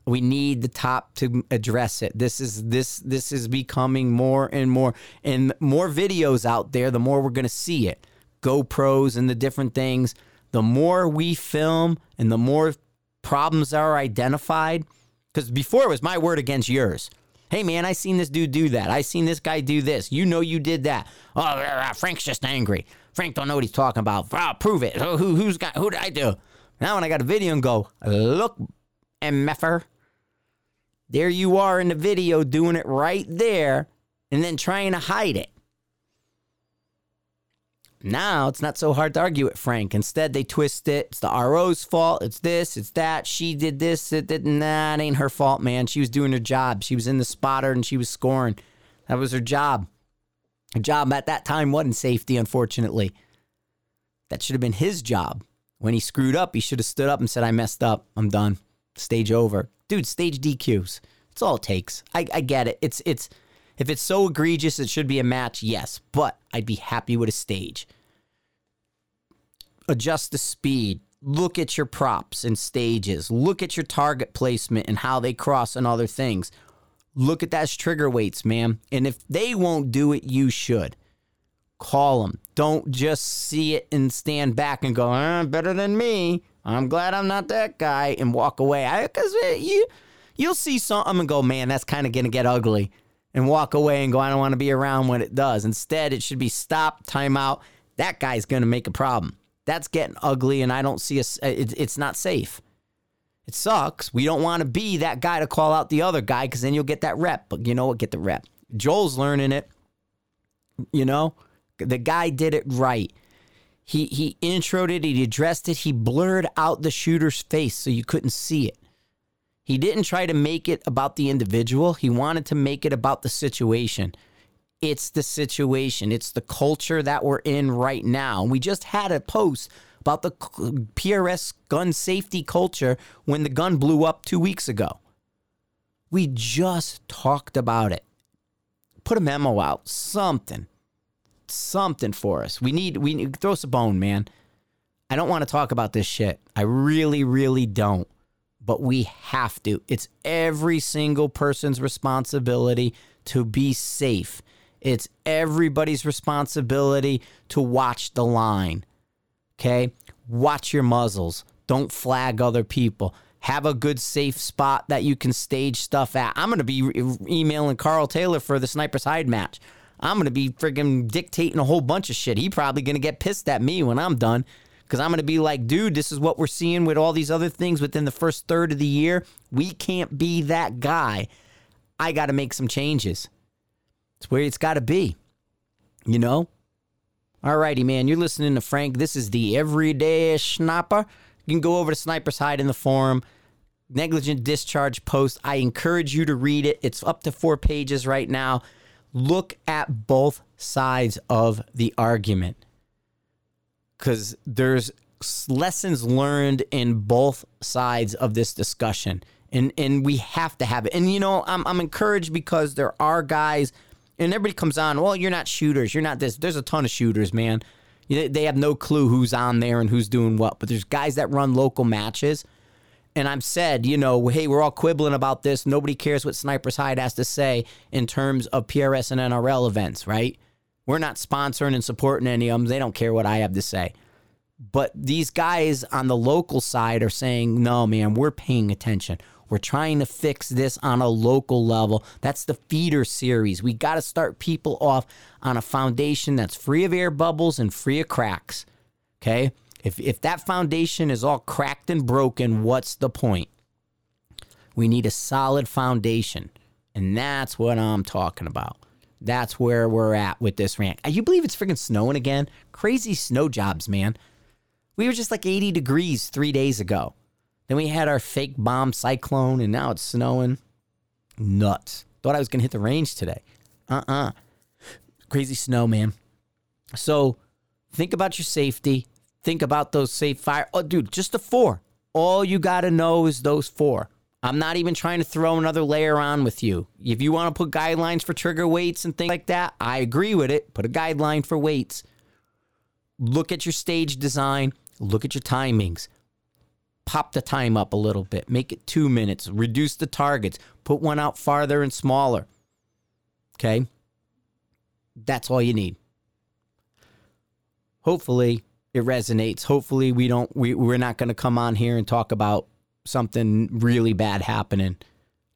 We 0.06 0.20
need 0.20 0.60
the 0.60 0.68
top 0.68 1.14
to 1.16 1.42
address 1.50 2.02
it. 2.02 2.12
This 2.14 2.38
is 2.38 2.64
this 2.64 2.98
this 2.98 3.32
is 3.32 3.48
becoming 3.48 4.10
more 4.10 4.50
and 4.52 4.70
more 4.70 4.92
and 5.24 5.54
more 5.58 5.88
videos 5.88 6.44
out 6.44 6.72
there, 6.72 6.90
the 6.90 7.00
more 7.00 7.22
we're 7.22 7.30
going 7.30 7.46
to 7.46 7.48
see 7.48 7.88
it. 7.88 8.06
GoPros 8.40 9.16
and 9.16 9.28
the 9.28 9.34
different 9.34 9.74
things, 9.74 10.14
the 10.52 10.62
more 10.62 11.08
we 11.08 11.34
film 11.34 11.98
and 12.16 12.30
the 12.30 12.38
more 12.38 12.74
problems 13.22 13.74
are 13.74 13.96
identified 13.96 14.84
cuz 15.34 15.50
before 15.50 15.82
it 15.82 15.88
was 15.88 16.02
my 16.02 16.16
word 16.18 16.38
against 16.38 16.68
yours. 16.68 17.10
Hey 17.50 17.62
man, 17.62 17.84
I 17.84 17.92
seen 17.92 18.18
this 18.18 18.28
dude 18.28 18.50
do 18.50 18.68
that. 18.70 18.90
I 18.90 19.00
seen 19.02 19.24
this 19.24 19.40
guy 19.40 19.60
do 19.60 19.80
this. 19.80 20.12
You 20.12 20.26
know 20.26 20.40
you 20.40 20.60
did 20.60 20.84
that. 20.84 21.06
Oh, 21.34 21.92
Frank's 21.96 22.22
just 22.22 22.44
angry. 22.44 22.86
Frank 23.12 23.34
don't 23.34 23.48
know 23.48 23.54
what 23.54 23.64
he's 23.64 23.72
talking 23.72 24.00
about. 24.00 24.26
Oh, 24.32 24.52
prove 24.60 24.82
it. 24.82 24.96
Who, 24.96 25.16
who's 25.16 25.56
got? 25.56 25.76
Who 25.76 25.90
did 25.90 26.00
I 26.00 26.10
do? 26.10 26.34
Now 26.80 26.94
when 26.94 27.04
I 27.04 27.08
got 27.08 27.20
a 27.20 27.24
video 27.24 27.52
and 27.52 27.62
go, 27.62 27.88
look, 28.04 28.56
mf'er, 29.22 29.82
there 31.08 31.28
you 31.28 31.56
are 31.56 31.80
in 31.80 31.88
the 31.88 31.94
video 31.94 32.44
doing 32.44 32.76
it 32.76 32.86
right 32.86 33.26
there 33.28 33.88
and 34.30 34.44
then 34.44 34.56
trying 34.56 34.92
to 34.92 34.98
hide 34.98 35.36
it. 35.36 35.50
Now 38.02 38.48
it's 38.48 38.62
not 38.62 38.78
so 38.78 38.92
hard 38.92 39.14
to 39.14 39.20
argue 39.20 39.46
with 39.46 39.58
Frank. 39.58 39.94
Instead, 39.94 40.32
they 40.32 40.44
twist 40.44 40.86
it. 40.86 41.06
It's 41.06 41.20
the 41.20 41.28
RO's 41.28 41.84
fault. 41.84 42.22
It's 42.22 42.38
this, 42.38 42.76
it's 42.76 42.90
that. 42.90 43.26
She 43.26 43.54
did 43.54 43.78
this. 43.78 44.12
It 44.12 44.28
did 44.28 44.46
nah, 44.46 44.96
ain't 44.96 45.16
her 45.16 45.28
fault, 45.28 45.60
man. 45.60 45.86
She 45.86 46.00
was 46.00 46.08
doing 46.08 46.32
her 46.32 46.38
job. 46.38 46.84
She 46.84 46.94
was 46.94 47.06
in 47.06 47.18
the 47.18 47.24
spotter 47.24 47.72
and 47.72 47.84
she 47.84 47.96
was 47.96 48.08
scoring. 48.08 48.56
That 49.08 49.18
was 49.18 49.32
her 49.32 49.40
job. 49.40 49.88
Her 50.74 50.80
job 50.80 51.12
at 51.12 51.26
that 51.26 51.44
time 51.44 51.72
wasn't 51.72 51.96
safety, 51.96 52.36
unfortunately. 52.36 53.12
That 54.30 54.42
should 54.42 54.54
have 54.54 54.60
been 54.60 54.72
his 54.74 55.02
job. 55.02 55.42
When 55.78 55.94
he 55.94 56.00
screwed 56.00 56.36
up, 56.36 56.54
he 56.54 56.60
should 56.60 56.78
have 56.78 56.86
stood 56.86 57.08
up 57.08 57.20
and 57.20 57.28
said, 57.28 57.44
I 57.44 57.50
messed 57.50 57.82
up. 57.82 58.06
I'm 58.16 58.28
done. 58.28 58.58
Stage 58.96 59.32
over 59.32 59.70
dude, 59.88 60.06
stage 60.06 60.38
DQs. 60.38 61.00
That's 61.30 61.42
all 61.42 61.56
it 61.56 61.62
takes. 61.62 62.04
I, 62.14 62.26
I 62.32 62.40
get 62.42 62.68
it. 62.68 62.78
It's 62.80 63.02
it's 63.04 63.28
if 63.78 63.88
it's 63.88 64.02
so 64.02 64.26
egregious 64.26 64.78
it 64.78 64.90
should 64.90 65.06
be 65.06 65.18
a 65.18 65.24
match, 65.24 65.62
yes. 65.62 66.00
But 66.12 66.38
I'd 66.52 66.66
be 66.66 66.74
happy 66.74 67.16
with 67.16 67.28
a 67.28 67.32
stage. 67.32 67.86
Adjust 69.88 70.32
the 70.32 70.38
speed. 70.38 71.00
Look 71.22 71.58
at 71.58 71.76
your 71.76 71.86
props 71.86 72.44
and 72.44 72.58
stages. 72.58 73.30
Look 73.30 73.62
at 73.62 73.76
your 73.76 73.84
target 73.84 74.34
placement 74.34 74.86
and 74.88 74.98
how 74.98 75.18
they 75.18 75.32
cross 75.32 75.74
and 75.74 75.86
other 75.86 76.06
things. 76.06 76.52
Look 77.14 77.42
at 77.42 77.50
those 77.50 77.76
trigger 77.76 78.08
weights, 78.08 78.44
man. 78.44 78.78
And 78.92 79.06
if 79.06 79.26
they 79.28 79.54
won't 79.54 79.90
do 79.90 80.12
it, 80.12 80.24
you 80.24 80.50
should. 80.50 80.94
Call 81.78 82.22
them. 82.22 82.38
Don't 82.54 82.90
just 82.90 83.24
see 83.24 83.74
it 83.74 83.88
and 83.90 84.12
stand 84.12 84.54
back 84.54 84.84
and 84.84 84.94
go, 84.94 85.12
uh, 85.12 85.44
better 85.44 85.72
than 85.72 85.96
me. 85.96 86.42
I'm 86.64 86.88
glad 86.88 87.14
I'm 87.14 87.26
not 87.26 87.48
that 87.48 87.78
guy 87.78 88.14
and 88.18 88.34
walk 88.34 88.60
away. 88.60 88.88
Because 89.02 89.32
you, 89.60 89.86
you'll 90.36 90.54
see 90.54 90.78
something 90.78 91.18
and 91.18 91.28
go, 91.28 91.42
man, 91.42 91.68
that's 91.68 91.84
kind 91.84 92.06
of 92.06 92.12
going 92.12 92.24
to 92.24 92.30
get 92.30 92.46
ugly. 92.46 92.92
And 93.38 93.46
walk 93.46 93.74
away 93.74 94.02
and 94.02 94.12
go, 94.12 94.18
I 94.18 94.30
don't 94.30 94.40
want 94.40 94.50
to 94.50 94.56
be 94.58 94.72
around 94.72 95.06
when 95.06 95.22
it 95.22 95.32
does. 95.32 95.64
Instead, 95.64 96.12
it 96.12 96.24
should 96.24 96.40
be 96.40 96.48
stop, 96.48 97.06
timeout. 97.06 97.60
That 97.96 98.18
guy's 98.18 98.44
going 98.46 98.62
to 98.62 98.66
make 98.66 98.88
a 98.88 98.90
problem. 98.90 99.36
That's 99.64 99.86
getting 99.86 100.16
ugly, 100.22 100.62
and 100.62 100.72
I 100.72 100.82
don't 100.82 101.00
see 101.00 101.18
a, 101.18 101.22
uh, 101.22 101.46
it, 101.46 101.72
it's 101.76 101.96
not 101.96 102.16
safe. 102.16 102.60
It 103.46 103.54
sucks. 103.54 104.12
We 104.12 104.24
don't 104.24 104.42
want 104.42 104.62
to 104.62 104.68
be 104.68 104.96
that 104.96 105.20
guy 105.20 105.38
to 105.38 105.46
call 105.46 105.72
out 105.72 105.88
the 105.88 106.02
other 106.02 106.20
guy 106.20 106.46
because 106.46 106.62
then 106.62 106.74
you'll 106.74 106.82
get 106.82 107.02
that 107.02 107.16
rep. 107.16 107.48
But 107.48 107.64
you 107.64 107.76
know 107.76 107.86
what? 107.86 107.98
Get 107.98 108.10
the 108.10 108.18
rep. 108.18 108.44
Joel's 108.76 109.16
learning 109.16 109.52
it. 109.52 109.70
You 110.92 111.04
know, 111.04 111.34
the 111.78 111.98
guy 111.98 112.30
did 112.30 112.54
it 112.54 112.64
right. 112.66 113.12
He 113.84 114.06
he 114.06 114.36
introed 114.42 114.90
it, 114.90 115.04
he 115.04 115.22
addressed 115.22 115.68
it, 115.68 115.76
he 115.76 115.92
blurred 115.92 116.48
out 116.56 116.82
the 116.82 116.90
shooter's 116.90 117.42
face 117.42 117.76
so 117.76 117.88
you 117.88 118.02
couldn't 118.02 118.30
see 118.30 118.66
it. 118.66 118.78
He 119.68 119.76
didn't 119.76 120.04
try 120.04 120.24
to 120.24 120.32
make 120.32 120.66
it 120.66 120.82
about 120.86 121.16
the 121.16 121.28
individual. 121.28 121.92
He 121.92 122.08
wanted 122.08 122.46
to 122.46 122.54
make 122.54 122.86
it 122.86 122.92
about 122.94 123.20
the 123.20 123.28
situation. 123.28 124.14
It's 124.80 125.10
the 125.10 125.22
situation. 125.22 126.10
It's 126.10 126.32
the 126.32 126.40
culture 126.40 127.02
that 127.02 127.22
we're 127.22 127.40
in 127.40 127.70
right 127.70 128.02
now. 128.02 128.44
We 128.44 128.60
just 128.60 128.84
had 128.84 129.12
a 129.12 129.20
post 129.20 129.70
about 130.00 130.22
the 130.22 130.30
PRS 130.30 131.52
gun 131.68 131.92
safety 131.92 132.42
culture 132.42 132.96
when 133.26 133.42
the 133.42 133.50
gun 133.50 133.76
blew 133.76 134.04
up 134.04 134.24
two 134.24 134.40
weeks 134.40 134.70
ago. 134.70 135.00
We 136.10 136.28
just 136.32 137.06
talked 137.06 137.58
about 137.58 137.92
it. 137.92 138.04
Put 139.04 139.18
a 139.18 139.20
memo 139.20 139.60
out, 139.60 139.86
something 139.86 140.66
something 141.50 142.12
for 142.12 142.42
us. 142.42 142.60
We 142.60 142.72
need 142.72 142.96
we 142.96 143.14
need, 143.14 143.36
throw 143.36 143.52
us 143.52 143.64
a 143.64 143.68
bone, 143.68 143.98
man. 143.98 144.28
I 145.10 145.16
don't 145.16 145.28
want 145.28 145.42
to 145.42 145.50
talk 145.50 145.72
about 145.72 145.92
this 145.92 146.06
shit. 146.06 146.40
I 146.54 146.62
really, 146.62 147.24
really 147.24 147.66
don't. 147.66 148.08
But 148.68 148.82
we 148.82 149.04
have 149.04 149.62
to. 149.62 149.80
It's 149.88 150.08
every 150.26 150.78
single 150.78 151.30
person's 151.30 151.80
responsibility 151.80 152.92
to 153.24 153.46
be 153.46 153.72
safe. 153.72 154.42
It's 154.82 155.08
everybody's 155.24 156.04
responsibility 156.04 157.22
to 157.48 157.62
watch 157.62 158.12
the 158.12 158.26
line. 158.26 158.84
Okay? 159.58 159.94
Watch 160.28 160.74
your 160.74 160.82
muzzles. 160.82 161.46
Don't 161.66 161.90
flag 161.90 162.42
other 162.42 162.62
people. 162.62 163.14
Have 163.40 163.64
a 163.64 163.72
good 163.72 163.98
safe 163.98 164.36
spot 164.36 164.84
that 164.88 165.02
you 165.02 165.16
can 165.16 165.32
stage 165.32 165.76
stuff 165.76 166.14
at. 166.14 166.34
I'm 166.36 166.50
going 166.50 166.58
to 166.58 166.64
be 166.64 166.92
emailing 167.26 167.78
Carl 167.78 168.06
Taylor 168.06 168.38
for 168.38 168.58
the 168.58 168.66
Sniper's 168.66 169.04
Hide 169.04 169.28
match. 169.28 169.60
I'm 169.98 170.18
going 170.18 170.26
to 170.26 170.30
be 170.30 170.50
friggin' 170.50 171.10
dictating 171.10 171.58
a 171.58 171.64
whole 171.64 171.80
bunch 171.80 172.10
of 172.10 172.16
shit. 172.16 172.36
He 172.36 172.50
probably 172.50 172.82
going 172.82 172.96
to 172.96 173.00
get 173.00 173.18
pissed 173.18 173.48
at 173.48 173.62
me 173.62 173.82
when 173.82 173.98
I'm 173.98 174.16
done 174.16 174.44
because 174.88 175.00
I'm 175.00 175.10
going 175.10 175.18
to 175.18 175.24
be 175.24 175.38
like, 175.38 175.66
dude, 175.66 175.94
this 175.94 176.10
is 176.10 176.18
what 176.18 176.38
we're 176.38 176.46
seeing 176.46 176.86
with 176.86 176.96
all 176.96 177.12
these 177.12 177.30
other 177.30 177.50
things 177.50 177.82
within 177.82 178.06
the 178.06 178.10
first 178.10 178.48
third 178.48 178.72
of 178.72 178.78
the 178.78 178.86
year. 178.86 179.26
We 179.52 179.72
can't 179.72 180.16
be 180.16 180.40
that 180.42 180.80
guy. 180.80 181.28
I 182.00 182.12
got 182.12 182.26
to 182.26 182.32
make 182.32 182.54
some 182.54 182.68
changes. 182.68 183.28
It's 184.16 184.30
where 184.30 184.40
it's 184.40 184.56
got 184.56 184.74
to 184.74 184.80
be, 184.80 185.14
you 186.06 186.18
know? 186.18 186.48
All 187.44 187.58
righty, 187.58 187.84
man. 187.84 188.08
You're 188.08 188.16
listening 188.16 188.54
to 188.54 188.62
Frank. 188.62 188.96
This 188.96 189.14
is 189.14 189.28
the 189.28 189.58
Everyday 189.58 190.38
Sniper. 190.38 191.04
You 191.44 191.54
can 191.54 191.60
go 191.60 191.78
over 191.78 191.92
to 191.92 191.96
Sniper's 191.96 192.38
Hide 192.38 192.58
in 192.58 192.66
the 192.66 192.74
forum. 192.74 193.22
Negligent 193.90 194.42
discharge 194.42 195.04
post. 195.04 195.38
I 195.44 195.56
encourage 195.56 196.14
you 196.14 196.24
to 196.24 196.34
read 196.34 196.64
it. 196.64 196.78
It's 196.82 197.02
up 197.02 197.22
to 197.24 197.32
four 197.32 197.58
pages 197.58 198.06
right 198.06 198.28
now. 198.28 198.62
Look 199.12 199.58
at 199.68 200.06
both 200.06 200.40
sides 200.56 201.18
of 201.28 201.62
the 201.74 201.92
argument 201.98 202.64
because 203.98 204.36
there's 204.46 204.90
lessons 205.48 206.04
learned 206.04 206.62
in 206.70 207.00
both 207.00 207.44
sides 207.60 208.14
of 208.14 208.34
this 208.34 208.54
discussion. 208.54 209.22
And, 209.50 209.72
and 209.78 210.04
we 210.04 210.18
have 210.18 210.56
to 210.58 210.64
have 210.64 210.86
it. 210.86 210.94
And, 210.94 211.12
you 211.12 211.20
know, 211.20 211.42
I'm, 211.46 211.66
I'm 211.66 211.80
encouraged 211.80 212.32
because 212.32 212.74
there 212.74 212.94
are 213.00 213.22
guys, 213.22 213.72
and 214.18 214.32
everybody 214.32 214.54
comes 214.54 214.78
on, 214.78 215.00
well, 215.00 215.16
you're 215.16 215.30
not 215.30 215.48
shooters. 215.48 215.94
You're 215.94 216.02
not 216.02 216.18
this. 216.18 216.36
There's 216.36 216.56
a 216.56 216.62
ton 216.62 216.84
of 216.84 216.90
shooters, 216.90 217.32
man. 217.32 217.62
They 218.08 218.44
have 218.44 218.56
no 218.56 218.74
clue 218.74 219.08
who's 219.08 219.34
on 219.34 219.60
there 219.60 219.80
and 219.80 219.90
who's 219.90 220.08
doing 220.08 220.36
what. 220.36 220.58
But 220.58 220.68
there's 220.68 220.84
guys 220.84 221.16
that 221.16 221.30
run 221.30 221.54
local 221.54 221.84
matches. 221.84 222.44
And 223.14 223.26
I've 223.26 223.44
said, 223.44 223.84
you 223.84 223.96
know, 223.96 224.28
hey, 224.28 224.46
we're 224.46 224.62
all 224.62 224.70
quibbling 224.70 225.14
about 225.14 225.42
this. 225.42 225.66
Nobody 225.66 225.94
cares 225.94 226.24
what 226.24 226.36
Sniper's 226.36 226.76
Hide 226.76 226.98
has 226.98 227.14
to 227.14 227.24
say 227.24 227.64
in 227.90 228.06
terms 228.06 228.46
of 228.48 228.66
PRS 228.66 229.10
and 229.10 229.20
NRL 229.20 229.66
events, 229.66 230.06
right? 230.06 230.38
We're 230.88 230.98
not 230.98 231.16
sponsoring 231.16 231.74
and 231.74 231.84
supporting 231.84 232.26
any 232.26 232.48
of 232.48 232.58
them. 232.58 232.66
They 232.66 232.78
don't 232.78 232.94
care 232.94 233.12
what 233.12 233.26
I 233.26 233.36
have 233.36 233.52
to 233.52 233.60
say. 233.60 233.92
But 234.72 234.90
these 234.94 235.28
guys 235.28 235.84
on 235.84 236.06
the 236.06 236.16
local 236.16 236.62
side 236.62 237.02
are 237.02 237.10
saying, 237.10 237.62
no, 237.62 237.86
man, 237.86 238.14
we're 238.14 238.30
paying 238.30 238.70
attention. 238.70 239.18
We're 239.50 239.58
trying 239.58 239.98
to 239.98 240.06
fix 240.06 240.48
this 240.48 240.78
on 240.78 241.02
a 241.02 241.08
local 241.08 241.66
level. 241.66 242.02
That's 242.22 242.46
the 242.46 242.54
feeder 242.54 243.04
series. 243.04 243.62
We 243.62 243.74
got 243.74 243.96
to 243.96 244.02
start 244.02 244.38
people 244.38 244.78
off 244.80 245.06
on 245.42 245.58
a 245.58 245.62
foundation 245.62 246.36
that's 246.36 246.56
free 246.56 246.84
of 246.84 246.94
air 246.94 247.10
bubbles 247.10 247.58
and 247.58 247.72
free 247.72 248.00
of 248.00 248.08
cracks. 248.08 248.64
Okay? 249.20 249.52
If, 249.84 250.00
if 250.00 250.22
that 250.22 250.46
foundation 250.46 251.10
is 251.10 251.22
all 251.22 251.40
cracked 251.40 251.90
and 251.90 252.06
broken, 252.06 252.62
what's 252.62 252.94
the 252.94 253.10
point? 253.10 253.48
We 254.74 254.88
need 254.88 255.04
a 255.04 255.10
solid 255.10 255.68
foundation. 255.68 256.48
And 256.94 257.14
that's 257.14 257.58
what 257.58 257.78
I'm 257.78 258.04
talking 258.04 258.46
about. 258.46 258.78
That's 259.20 259.58
where 259.58 259.88
we're 259.88 260.14
at 260.14 260.40
with 260.40 260.56
this 260.56 260.78
rant. 260.78 261.00
You 261.06 261.22
believe 261.22 261.44
it's 261.44 261.56
freaking 261.56 261.78
snowing 261.78 262.16
again? 262.16 262.48
Crazy 262.72 263.14
snow 263.14 263.48
jobs, 263.48 263.88
man. 263.88 264.16
We 264.96 265.06
were 265.06 265.12
just 265.12 265.30
like 265.30 265.46
80 265.46 265.72
degrees 265.72 266.28
three 266.28 266.52
days 266.52 266.80
ago. 266.80 267.14
Then 267.66 267.76
we 267.76 267.88
had 267.88 268.08
our 268.08 268.18
fake 268.18 268.54
bomb 268.56 268.92
cyclone, 268.92 269.60
and 269.60 269.72
now 269.72 269.90
it's 269.90 270.02
snowing. 270.02 270.58
Nuts. 271.38 272.04
Thought 272.22 272.36
I 272.36 272.38
was 272.38 272.48
going 272.48 272.60
to 272.60 272.64
hit 272.64 272.72
the 272.72 272.78
range 272.78 273.14
today. 273.14 273.42
Uh 273.88 274.02
uh-uh. 274.08 274.28
uh 274.28 274.30
Crazy 275.28 275.54
snow, 275.54 275.86
man. 275.86 276.14
So 276.94 277.36
think 277.92 278.12
about 278.12 278.38
your 278.38 278.44
safety. 278.44 279.06
Think 279.42 279.62
about 279.62 279.92
those 279.92 280.10
safe 280.10 280.40
fire. 280.40 280.68
Oh, 280.72 280.82
dude, 280.82 281.12
just 281.12 281.32
the 281.32 281.38
four. 281.38 281.82
All 282.12 282.44
you 282.44 282.58
got 282.58 282.80
to 282.80 282.90
know 282.90 283.26
is 283.26 283.42
those 283.42 283.68
four. 283.68 284.08
I'm 284.42 284.58
not 284.58 284.76
even 284.76 284.94
trying 284.94 285.18
to 285.18 285.24
throw 285.24 285.58
another 285.58 285.82
layer 285.82 286.18
on 286.18 286.44
with 286.44 286.62
you. 286.62 286.86
If 287.02 287.20
you 287.20 287.32
want 287.32 287.54
to 287.54 287.58
put 287.58 287.72
guidelines 287.72 288.22
for 288.22 288.32
trigger 288.32 288.68
weights 288.68 289.04
and 289.04 289.16
things 289.16 289.28
like 289.28 289.46
that, 289.46 289.74
I 289.80 289.98
agree 289.98 290.34
with 290.34 290.50
it. 290.50 290.72
Put 290.74 290.86
a 290.86 290.88
guideline 290.88 291.44
for 291.44 291.58
weights. 291.58 292.04
Look 293.18 293.50
at 293.50 293.66
your 293.66 293.72
stage 293.72 294.16
design. 294.16 294.72
Look 295.00 295.24
at 295.24 295.34
your 295.34 295.42
timings. 295.42 296.06
Pop 297.04 297.32
the 297.32 297.42
time 297.42 297.76
up 297.76 297.92
a 297.92 297.96
little 297.96 298.24
bit. 298.24 298.48
Make 298.48 298.70
it 298.70 298.86
two 298.86 299.08
minutes. 299.08 299.48
Reduce 299.48 299.96
the 299.96 300.06
targets. 300.06 300.58
Put 300.84 301.00
one 301.00 301.18
out 301.18 301.36
farther 301.36 301.82
and 301.82 301.92
smaller. 301.92 302.46
Okay? 303.56 303.86
That's 305.16 305.50
all 305.50 305.60
you 305.60 305.74
need. 305.74 305.96
Hopefully 308.02 308.62
it 308.94 309.04
resonates. 309.04 309.64
Hopefully 309.64 310.12
we 310.12 310.28
don't 310.28 310.54
we, 310.56 310.74
we're 310.74 310.96
not 310.96 311.18
gonna 311.18 311.34
come 311.34 311.58
on 311.58 311.74
here 311.74 311.96
and 311.96 312.06
talk 312.06 312.30
about 312.30 312.66
something 313.08 313.68
really 313.72 314.12
bad 314.12 314.42
happening. 314.42 314.96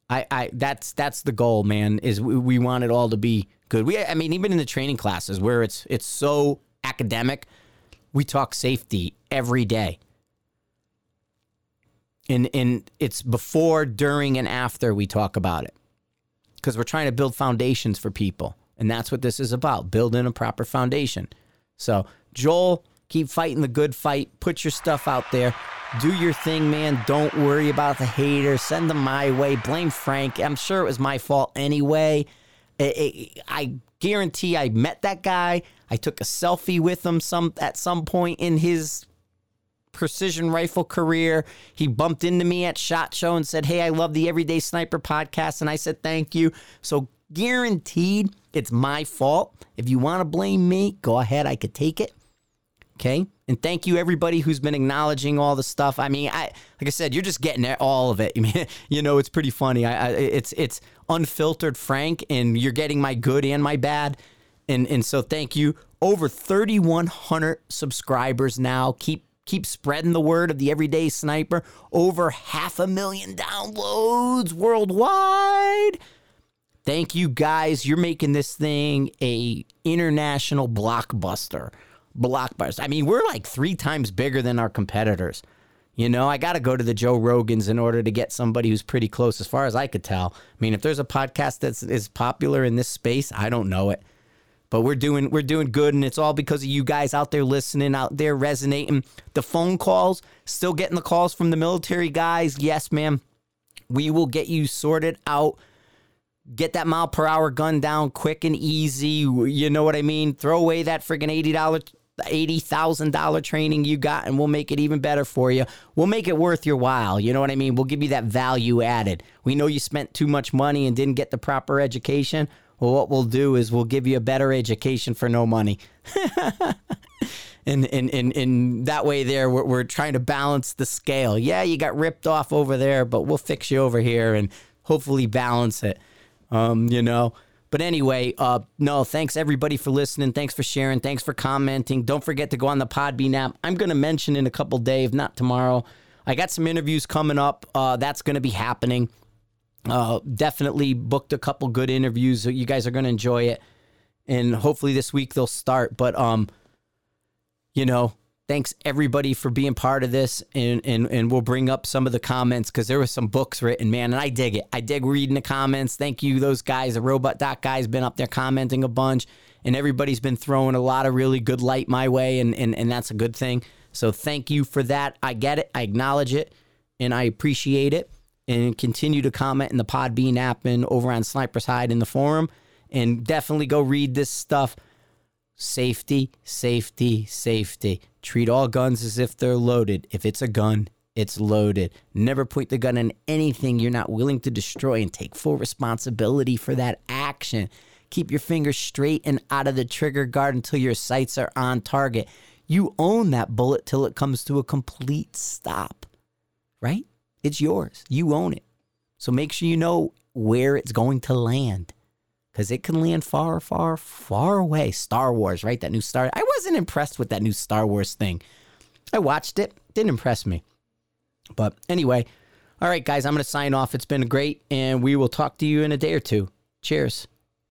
I, 0.09 0.25
I 0.29 0.49
that's 0.53 0.93
that's 0.93 1.21
the 1.23 1.31
goal, 1.31 1.63
man. 1.63 1.99
Is 1.99 2.19
we, 2.19 2.35
we 2.37 2.59
want 2.59 2.83
it 2.83 2.91
all 2.91 3.09
to 3.09 3.17
be 3.17 3.47
good. 3.69 3.85
We 3.85 3.97
I 3.97 4.13
mean 4.13 4.33
even 4.33 4.51
in 4.51 4.57
the 4.57 4.65
training 4.65 4.97
classes 4.97 5.39
where 5.39 5.63
it's 5.63 5.87
it's 5.89 6.05
so 6.05 6.59
academic, 6.83 7.47
we 8.11 8.23
talk 8.23 8.53
safety 8.53 9.15
every 9.31 9.65
day. 9.65 9.99
And, 12.29 12.49
and 12.53 12.89
it's 12.99 13.21
before, 13.21 13.85
during, 13.85 14.37
and 14.37 14.47
after 14.47 14.93
we 14.93 15.07
talk 15.07 15.35
about 15.35 15.65
it. 15.65 15.75
Because 16.55 16.77
we're 16.77 16.83
trying 16.83 17.07
to 17.07 17.11
build 17.11 17.35
foundations 17.35 17.99
for 17.99 18.11
people. 18.11 18.55
And 18.77 18.89
that's 18.89 19.11
what 19.11 19.21
this 19.21 19.39
is 19.39 19.51
about 19.51 19.91
building 19.91 20.25
a 20.25 20.31
proper 20.31 20.63
foundation. 20.63 21.27
So, 21.75 22.05
Joel, 22.33 22.85
keep 23.09 23.27
fighting 23.27 23.61
the 23.61 23.67
good 23.67 23.93
fight. 23.93 24.29
Put 24.39 24.63
your 24.63 24.71
stuff 24.71 25.07
out 25.07 25.25
there. 25.31 25.53
Do 26.01 26.11
your 26.11 26.33
thing, 26.33 26.71
man. 26.71 26.99
Don't 27.05 27.33
worry 27.35 27.69
about 27.69 27.99
the 27.99 28.05
haters. 28.05 28.63
Send 28.63 28.89
them 28.89 28.97
my 28.97 29.29
way. 29.29 29.55
Blame 29.55 29.91
Frank. 29.91 30.39
I'm 30.39 30.55
sure 30.55 30.81
it 30.81 30.85
was 30.85 30.99
my 30.99 31.19
fault 31.19 31.51
anyway. 31.55 32.25
It, 32.79 32.97
it, 32.97 33.43
I 33.47 33.75
guarantee 33.99 34.57
I 34.57 34.69
met 34.69 35.03
that 35.03 35.21
guy. 35.21 35.61
I 35.91 35.97
took 35.97 36.19
a 36.19 36.23
selfie 36.23 36.79
with 36.79 37.05
him 37.05 37.19
some 37.19 37.53
at 37.59 37.77
some 37.77 38.05
point 38.05 38.39
in 38.39 38.57
his 38.57 39.05
precision 39.91 40.49
rifle 40.49 40.83
career. 40.83 41.45
He 41.75 41.87
bumped 41.87 42.23
into 42.23 42.43
me 42.43 42.65
at 42.65 42.79
SHOT 42.79 43.13
Show 43.13 43.35
and 43.35 43.47
said, 43.47 43.67
Hey, 43.67 43.81
I 43.83 43.89
love 43.89 44.15
the 44.15 44.27
Everyday 44.27 44.59
Sniper 44.59 44.97
podcast. 44.97 45.61
And 45.61 45.69
I 45.69 45.75
said, 45.75 46.01
Thank 46.01 46.33
you. 46.33 46.51
So, 46.81 47.07
guaranteed 47.31 48.31
it's 48.51 48.71
my 48.71 49.03
fault. 49.03 49.53
If 49.77 49.87
you 49.89 49.99
want 49.99 50.21
to 50.21 50.25
blame 50.25 50.67
me, 50.67 50.97
go 51.03 51.19
ahead. 51.19 51.45
I 51.45 51.55
could 51.55 51.75
take 51.75 52.01
it. 52.01 52.13
Okay. 52.95 53.27
And 53.47 53.61
thank 53.61 53.85
you 53.85 53.97
everybody 53.97 54.39
who's 54.39 54.59
been 54.59 54.75
acknowledging 54.75 55.37
all 55.37 55.55
the 55.55 55.63
stuff. 55.63 55.99
I 55.99 56.07
mean, 56.07 56.29
I 56.31 56.43
like 56.43 56.87
I 56.87 56.89
said, 56.89 57.13
you're 57.13 57.23
just 57.23 57.41
getting 57.41 57.65
all 57.75 58.09
of 58.09 58.19
it. 58.19 58.31
I 58.37 58.39
mean, 58.39 58.67
you 58.89 59.01
know, 59.01 59.17
it's 59.17 59.29
pretty 59.29 59.49
funny. 59.49 59.85
I, 59.85 60.07
I 60.07 60.09
it's 60.11 60.53
it's 60.53 60.79
unfiltered, 61.09 61.77
Frank, 61.77 62.23
and 62.29 62.57
you're 62.57 62.71
getting 62.71 63.01
my 63.01 63.15
good 63.15 63.45
and 63.45 63.61
my 63.61 63.75
bad. 63.75 64.17
And 64.69 64.87
and 64.87 65.05
so 65.05 65.21
thank 65.21 65.55
you. 65.55 65.75
Over 66.01 66.27
3,100 66.27 67.59
subscribers 67.69 68.59
now. 68.59 68.95
Keep 68.99 69.25
keep 69.45 69.65
spreading 69.65 70.13
the 70.13 70.21
word 70.21 70.49
of 70.49 70.57
the 70.57 70.71
everyday 70.71 71.09
sniper. 71.09 71.63
Over 71.91 72.29
half 72.29 72.79
a 72.79 72.87
million 72.87 73.35
downloads 73.35 74.53
worldwide. 74.53 75.99
Thank 76.85 77.15
you 77.15 77.29
guys. 77.29 77.85
You're 77.85 77.97
making 77.97 78.33
this 78.33 78.55
thing 78.55 79.09
a 79.21 79.65
international 79.83 80.67
blockbuster 80.67 81.71
blockbusters. 82.17 82.83
I 82.83 82.87
mean, 82.87 83.05
we're 83.05 83.23
like 83.25 83.47
three 83.47 83.75
times 83.75 84.11
bigger 84.11 84.41
than 84.41 84.59
our 84.59 84.69
competitors. 84.69 85.41
You 85.95 86.09
know, 86.09 86.27
I 86.27 86.37
got 86.37 86.53
to 86.53 86.59
go 86.59 86.75
to 86.75 86.83
the 86.83 86.93
Joe 86.93 87.19
Rogans 87.19 87.69
in 87.69 87.77
order 87.77 88.01
to 88.01 88.09
get 88.09 88.31
somebody 88.31 88.69
who's 88.69 88.81
pretty 88.81 89.07
close, 89.07 89.39
as 89.39 89.45
far 89.45 89.67
as 89.67 89.75
I 89.75 89.85
could 89.85 90.03
tell. 90.03 90.33
I 90.35 90.55
mean, 90.59 90.73
if 90.73 90.81
there's 90.81 90.99
a 90.99 91.03
podcast 91.03 91.59
that's 91.59 91.83
is 91.83 92.07
popular 92.07 92.63
in 92.63 92.75
this 92.75 92.87
space, 92.87 93.31
I 93.31 93.49
don't 93.49 93.69
know 93.69 93.91
it, 93.91 94.01
but 94.71 94.81
we're 94.81 94.95
doing 94.95 95.29
we're 95.29 95.43
doing 95.43 95.69
good, 95.71 95.93
and 95.93 96.03
it's 96.03 96.17
all 96.17 96.33
because 96.33 96.63
of 96.63 96.69
you 96.69 96.83
guys 96.83 97.13
out 97.13 97.29
there 97.29 97.43
listening, 97.43 97.93
out 97.93 98.17
there 98.17 98.35
resonating. 98.35 99.03
The 99.35 99.43
phone 99.43 99.77
calls, 99.77 100.23
still 100.45 100.73
getting 100.73 100.95
the 100.95 101.01
calls 101.01 101.35
from 101.35 101.51
the 101.51 101.57
military 101.57 102.09
guys. 102.09 102.57
Yes, 102.57 102.91
ma'am, 102.91 103.21
we 103.87 104.09
will 104.09 104.25
get 104.25 104.47
you 104.47 104.65
sorted 104.65 105.19
out. 105.27 105.59
Get 106.55 106.73
that 106.73 106.87
mile 106.87 107.07
per 107.07 107.27
hour 107.27 107.51
gun 107.51 107.79
down 107.79 108.09
quick 108.09 108.43
and 108.43 108.55
easy. 108.55 109.07
You 109.27 109.69
know 109.69 109.83
what 109.83 109.95
I 109.95 110.01
mean? 110.01 110.33
Throw 110.33 110.57
away 110.57 110.81
that 110.83 111.01
friggin' 111.01 111.29
eighty 111.29 111.51
dollar 111.51 111.81
$80,000 112.21 113.43
training 113.43 113.85
you 113.85 113.97
got 113.97 114.27
and 114.27 114.37
we'll 114.37 114.47
make 114.47 114.71
it 114.71 114.79
even 114.79 114.99
better 114.99 115.25
for 115.25 115.51
you. 115.51 115.65
We'll 115.95 116.07
make 116.07 116.27
it 116.27 116.37
worth 116.37 116.65
your 116.65 116.77
while. 116.77 117.19
You 117.19 117.33
know 117.33 117.39
what 117.39 117.49
I 117.49 117.55
mean? 117.55 117.75
We'll 117.75 117.85
give 117.85 118.03
you 118.03 118.09
that 118.09 118.25
value 118.25 118.81
added. 118.81 119.23
We 119.43 119.55
know 119.55 119.65
you 119.65 119.79
spent 119.79 120.13
too 120.13 120.27
much 120.27 120.53
money 120.53 120.85
and 120.85 120.95
didn't 120.95 121.15
get 121.15 121.31
the 121.31 121.37
proper 121.37 121.79
education. 121.79 122.47
Well, 122.79 122.93
what 122.93 123.09
we'll 123.09 123.23
do 123.23 123.55
is 123.55 123.71
we'll 123.71 123.85
give 123.85 124.05
you 124.05 124.17
a 124.17 124.21
better 124.21 124.53
education 124.53 125.13
for 125.15 125.27
no 125.27 125.45
money. 125.47 125.79
and, 127.65 127.85
and, 127.85 128.13
and, 128.13 128.35
and 128.35 128.85
that 128.85 129.05
way 129.05 129.23
there, 129.23 129.49
we're, 129.49 129.63
we're 129.63 129.83
trying 129.83 130.13
to 130.13 130.19
balance 130.19 130.73
the 130.73 130.85
scale. 130.85 131.37
Yeah, 131.39 131.63
you 131.63 131.77
got 131.77 131.97
ripped 131.97 132.27
off 132.27 132.53
over 132.53 132.77
there, 132.77 133.05
but 133.05 133.21
we'll 133.21 133.37
fix 133.37 133.71
you 133.71 133.79
over 133.79 133.99
here 133.99 134.35
and 134.35 134.49
hopefully 134.83 135.25
balance 135.25 135.81
it. 135.81 135.97
Um, 136.51 136.89
you 136.89 137.01
know, 137.01 137.33
but 137.73 137.81
anyway, 137.81 138.35
uh, 138.37 138.59
no, 138.77 139.03
thanks 139.03 139.35
everybody 139.35 139.77
for 139.77 139.89
listening. 139.89 140.31
Thanks 140.31 140.53
for 140.53 140.61
sharing. 140.61 140.99
Thanks 140.99 141.23
for 141.23 141.33
commenting. 141.33 142.03
Don't 142.03 142.23
forget 142.23 142.51
to 142.51 142.57
go 142.57 142.67
on 142.67 142.77
the 142.77 142.85
Podbean 142.85 143.33
app. 143.33 143.57
I'm 143.63 143.73
going 143.73 143.89
to 143.89 143.95
mention 143.95 144.35
in 144.35 144.45
a 144.45 144.51
couple 144.51 144.77
days, 144.77 145.07
if 145.07 145.13
not 145.15 145.35
tomorrow. 145.35 145.83
I 146.27 146.35
got 146.35 146.51
some 146.51 146.67
interviews 146.67 147.07
coming 147.07 147.39
up. 147.39 147.65
Uh, 147.73 147.97
that's 147.97 148.21
going 148.21 148.35
to 148.35 148.41
be 148.41 148.51
happening. 148.51 149.09
Uh, 149.89 150.19
definitely 150.35 150.93
booked 150.93 151.33
a 151.33 151.39
couple 151.39 151.67
good 151.67 151.89
interviews. 151.89 152.45
You 152.45 152.67
guys 152.67 152.85
are 152.85 152.91
going 152.91 153.05
to 153.05 153.09
enjoy 153.09 153.45
it. 153.45 153.61
and 154.27 154.53
hopefully 154.53 154.93
this 154.93 155.11
week 155.11 155.33
they'll 155.33 155.47
start. 155.47 155.97
But 155.97 156.15
um, 156.15 156.49
you 157.73 157.87
know, 157.87 158.13
thanks 158.47 158.73
everybody 158.83 159.33
for 159.33 159.49
being 159.49 159.73
part 159.73 160.03
of 160.03 160.11
this, 160.11 160.43
and 160.53 160.81
and 160.85 161.09
and 161.09 161.31
we'll 161.31 161.41
bring 161.41 161.69
up 161.69 161.85
some 161.85 162.05
of 162.05 162.11
the 162.13 162.19
comments 162.19 162.69
because 162.69 162.87
there 162.87 162.99
was 162.99 163.11
some 163.11 163.27
books 163.27 163.61
written, 163.61 163.89
man, 163.91 164.13
and 164.13 164.21
I 164.21 164.29
dig 164.29 164.55
it. 164.55 164.65
I 164.73 164.81
dig 164.81 165.05
reading 165.05 165.35
the 165.35 165.41
comments. 165.41 165.95
Thank 165.95 166.23
you, 166.23 166.39
those 166.39 166.61
guys. 166.61 166.95
The 166.95 167.01
robot 167.01 167.39
doc 167.39 167.61
guys 167.61 167.87
been 167.87 168.03
up 168.03 168.17
there 168.17 168.27
commenting 168.27 168.83
a 168.83 168.87
bunch, 168.87 169.27
and 169.63 169.75
everybody's 169.75 170.19
been 170.19 170.35
throwing 170.35 170.75
a 170.75 170.81
lot 170.81 171.05
of 171.05 171.13
really 171.13 171.39
good 171.39 171.61
light 171.61 171.87
my 171.87 172.09
way, 172.09 172.39
and 172.39 172.55
and 172.55 172.75
and 172.75 172.91
that's 172.91 173.11
a 173.11 173.15
good 173.15 173.35
thing. 173.35 173.63
So 173.91 174.11
thank 174.11 174.49
you 174.49 174.63
for 174.63 174.83
that. 174.83 175.17
I 175.21 175.33
get 175.33 175.59
it. 175.59 175.69
I 175.75 175.83
acknowledge 175.83 176.33
it, 176.33 176.53
and 176.99 177.13
I 177.13 177.23
appreciate 177.23 177.93
it. 177.93 178.09
And 178.45 178.77
continue 178.77 179.21
to 179.21 179.31
comment 179.31 179.71
in 179.71 179.77
the 179.77 179.85
Podbean 179.85 180.35
app 180.35 180.65
and 180.65 180.83
over 180.85 181.09
on 181.13 181.23
Sniper's 181.23 181.65
Hide 181.65 181.93
in 181.93 181.99
the 181.99 182.05
forum, 182.05 182.49
and 182.91 183.23
definitely 183.25 183.67
go 183.67 183.79
read 183.79 184.15
this 184.15 184.29
stuff. 184.29 184.75
Safety, 185.55 186.29
safety, 186.43 187.25
safety. 187.25 188.01
Treat 188.23 188.47
all 188.49 188.69
guns 188.69 189.03
as 189.03 189.19
if 189.19 189.37
they're 189.37 189.57
loaded. 189.57 190.07
If 190.09 190.25
it's 190.25 190.41
a 190.41 190.47
gun, 190.47 190.87
it's 191.15 191.39
loaded. 191.39 191.93
Never 192.13 192.45
point 192.45 192.69
the 192.69 192.77
gun 192.77 192.97
at 192.97 193.15
anything 193.27 193.77
you're 193.77 193.91
not 193.91 194.09
willing 194.09 194.39
to 194.39 194.49
destroy 194.49 195.01
and 195.01 195.11
take 195.11 195.35
full 195.35 195.57
responsibility 195.57 196.55
for 196.55 196.73
that 196.73 197.01
action. 197.07 197.69
Keep 198.09 198.31
your 198.31 198.39
fingers 198.39 198.77
straight 198.77 199.21
and 199.25 199.43
out 199.51 199.67
of 199.67 199.75
the 199.75 199.85
trigger 199.85 200.25
guard 200.25 200.55
until 200.55 200.79
your 200.79 200.95
sights 200.95 201.37
are 201.37 201.51
on 201.55 201.81
target. 201.81 202.27
You 202.65 202.95
own 202.97 203.31
that 203.31 203.55
bullet 203.55 203.85
till 203.85 204.05
it 204.05 204.15
comes 204.15 204.45
to 204.45 204.57
a 204.57 204.63
complete 204.63 205.35
stop, 205.35 206.05
right? 206.81 207.05
It's 207.43 207.59
yours. 207.59 208.05
You 208.07 208.33
own 208.33 208.53
it. 208.53 208.63
So 209.17 209.31
make 209.31 209.51
sure 209.51 209.67
you 209.67 209.77
know 209.77 210.13
where 210.33 210.77
it's 210.77 210.93
going 210.93 211.19
to 211.21 211.33
land 211.33 211.93
because 212.53 212.69
it 212.69 212.83
can 212.83 213.01
land 213.01 213.23
far, 213.23 213.59
far, 213.59 213.97
far 213.97 214.59
away. 214.59 214.91
Star 214.91 215.33
Wars, 215.33 215.63
right? 215.63 215.81
That 215.81 215.91
new 215.91 216.01
Star. 216.01 216.29
I 216.33 216.43
wasn't 216.55 216.77
impressed 216.77 217.17
with 217.17 217.29
that 217.29 217.41
new 217.41 217.51
Star 217.51 217.85
Wars 217.85 218.13
thing. 218.13 218.41
I 219.11 219.19
watched 219.19 219.59
it, 219.59 219.73
didn't 219.93 220.09
impress 220.09 220.45
me. 220.45 220.63
But 221.55 221.75
anyway, 221.89 222.25
all 222.79 222.89
right, 222.89 223.03
guys, 223.03 223.25
I'm 223.25 223.33
going 223.33 223.43
to 223.43 223.49
sign 223.49 223.73
off. 223.73 223.95
It's 223.95 224.05
been 224.05 224.27
great, 224.27 224.61
and 224.69 225.01
we 225.01 225.15
will 225.15 225.29
talk 225.29 225.57
to 225.57 225.65
you 225.65 225.81
in 225.81 225.91
a 225.91 225.97
day 225.97 226.13
or 226.13 226.19
two. 226.19 226.49
Cheers. 226.81 227.27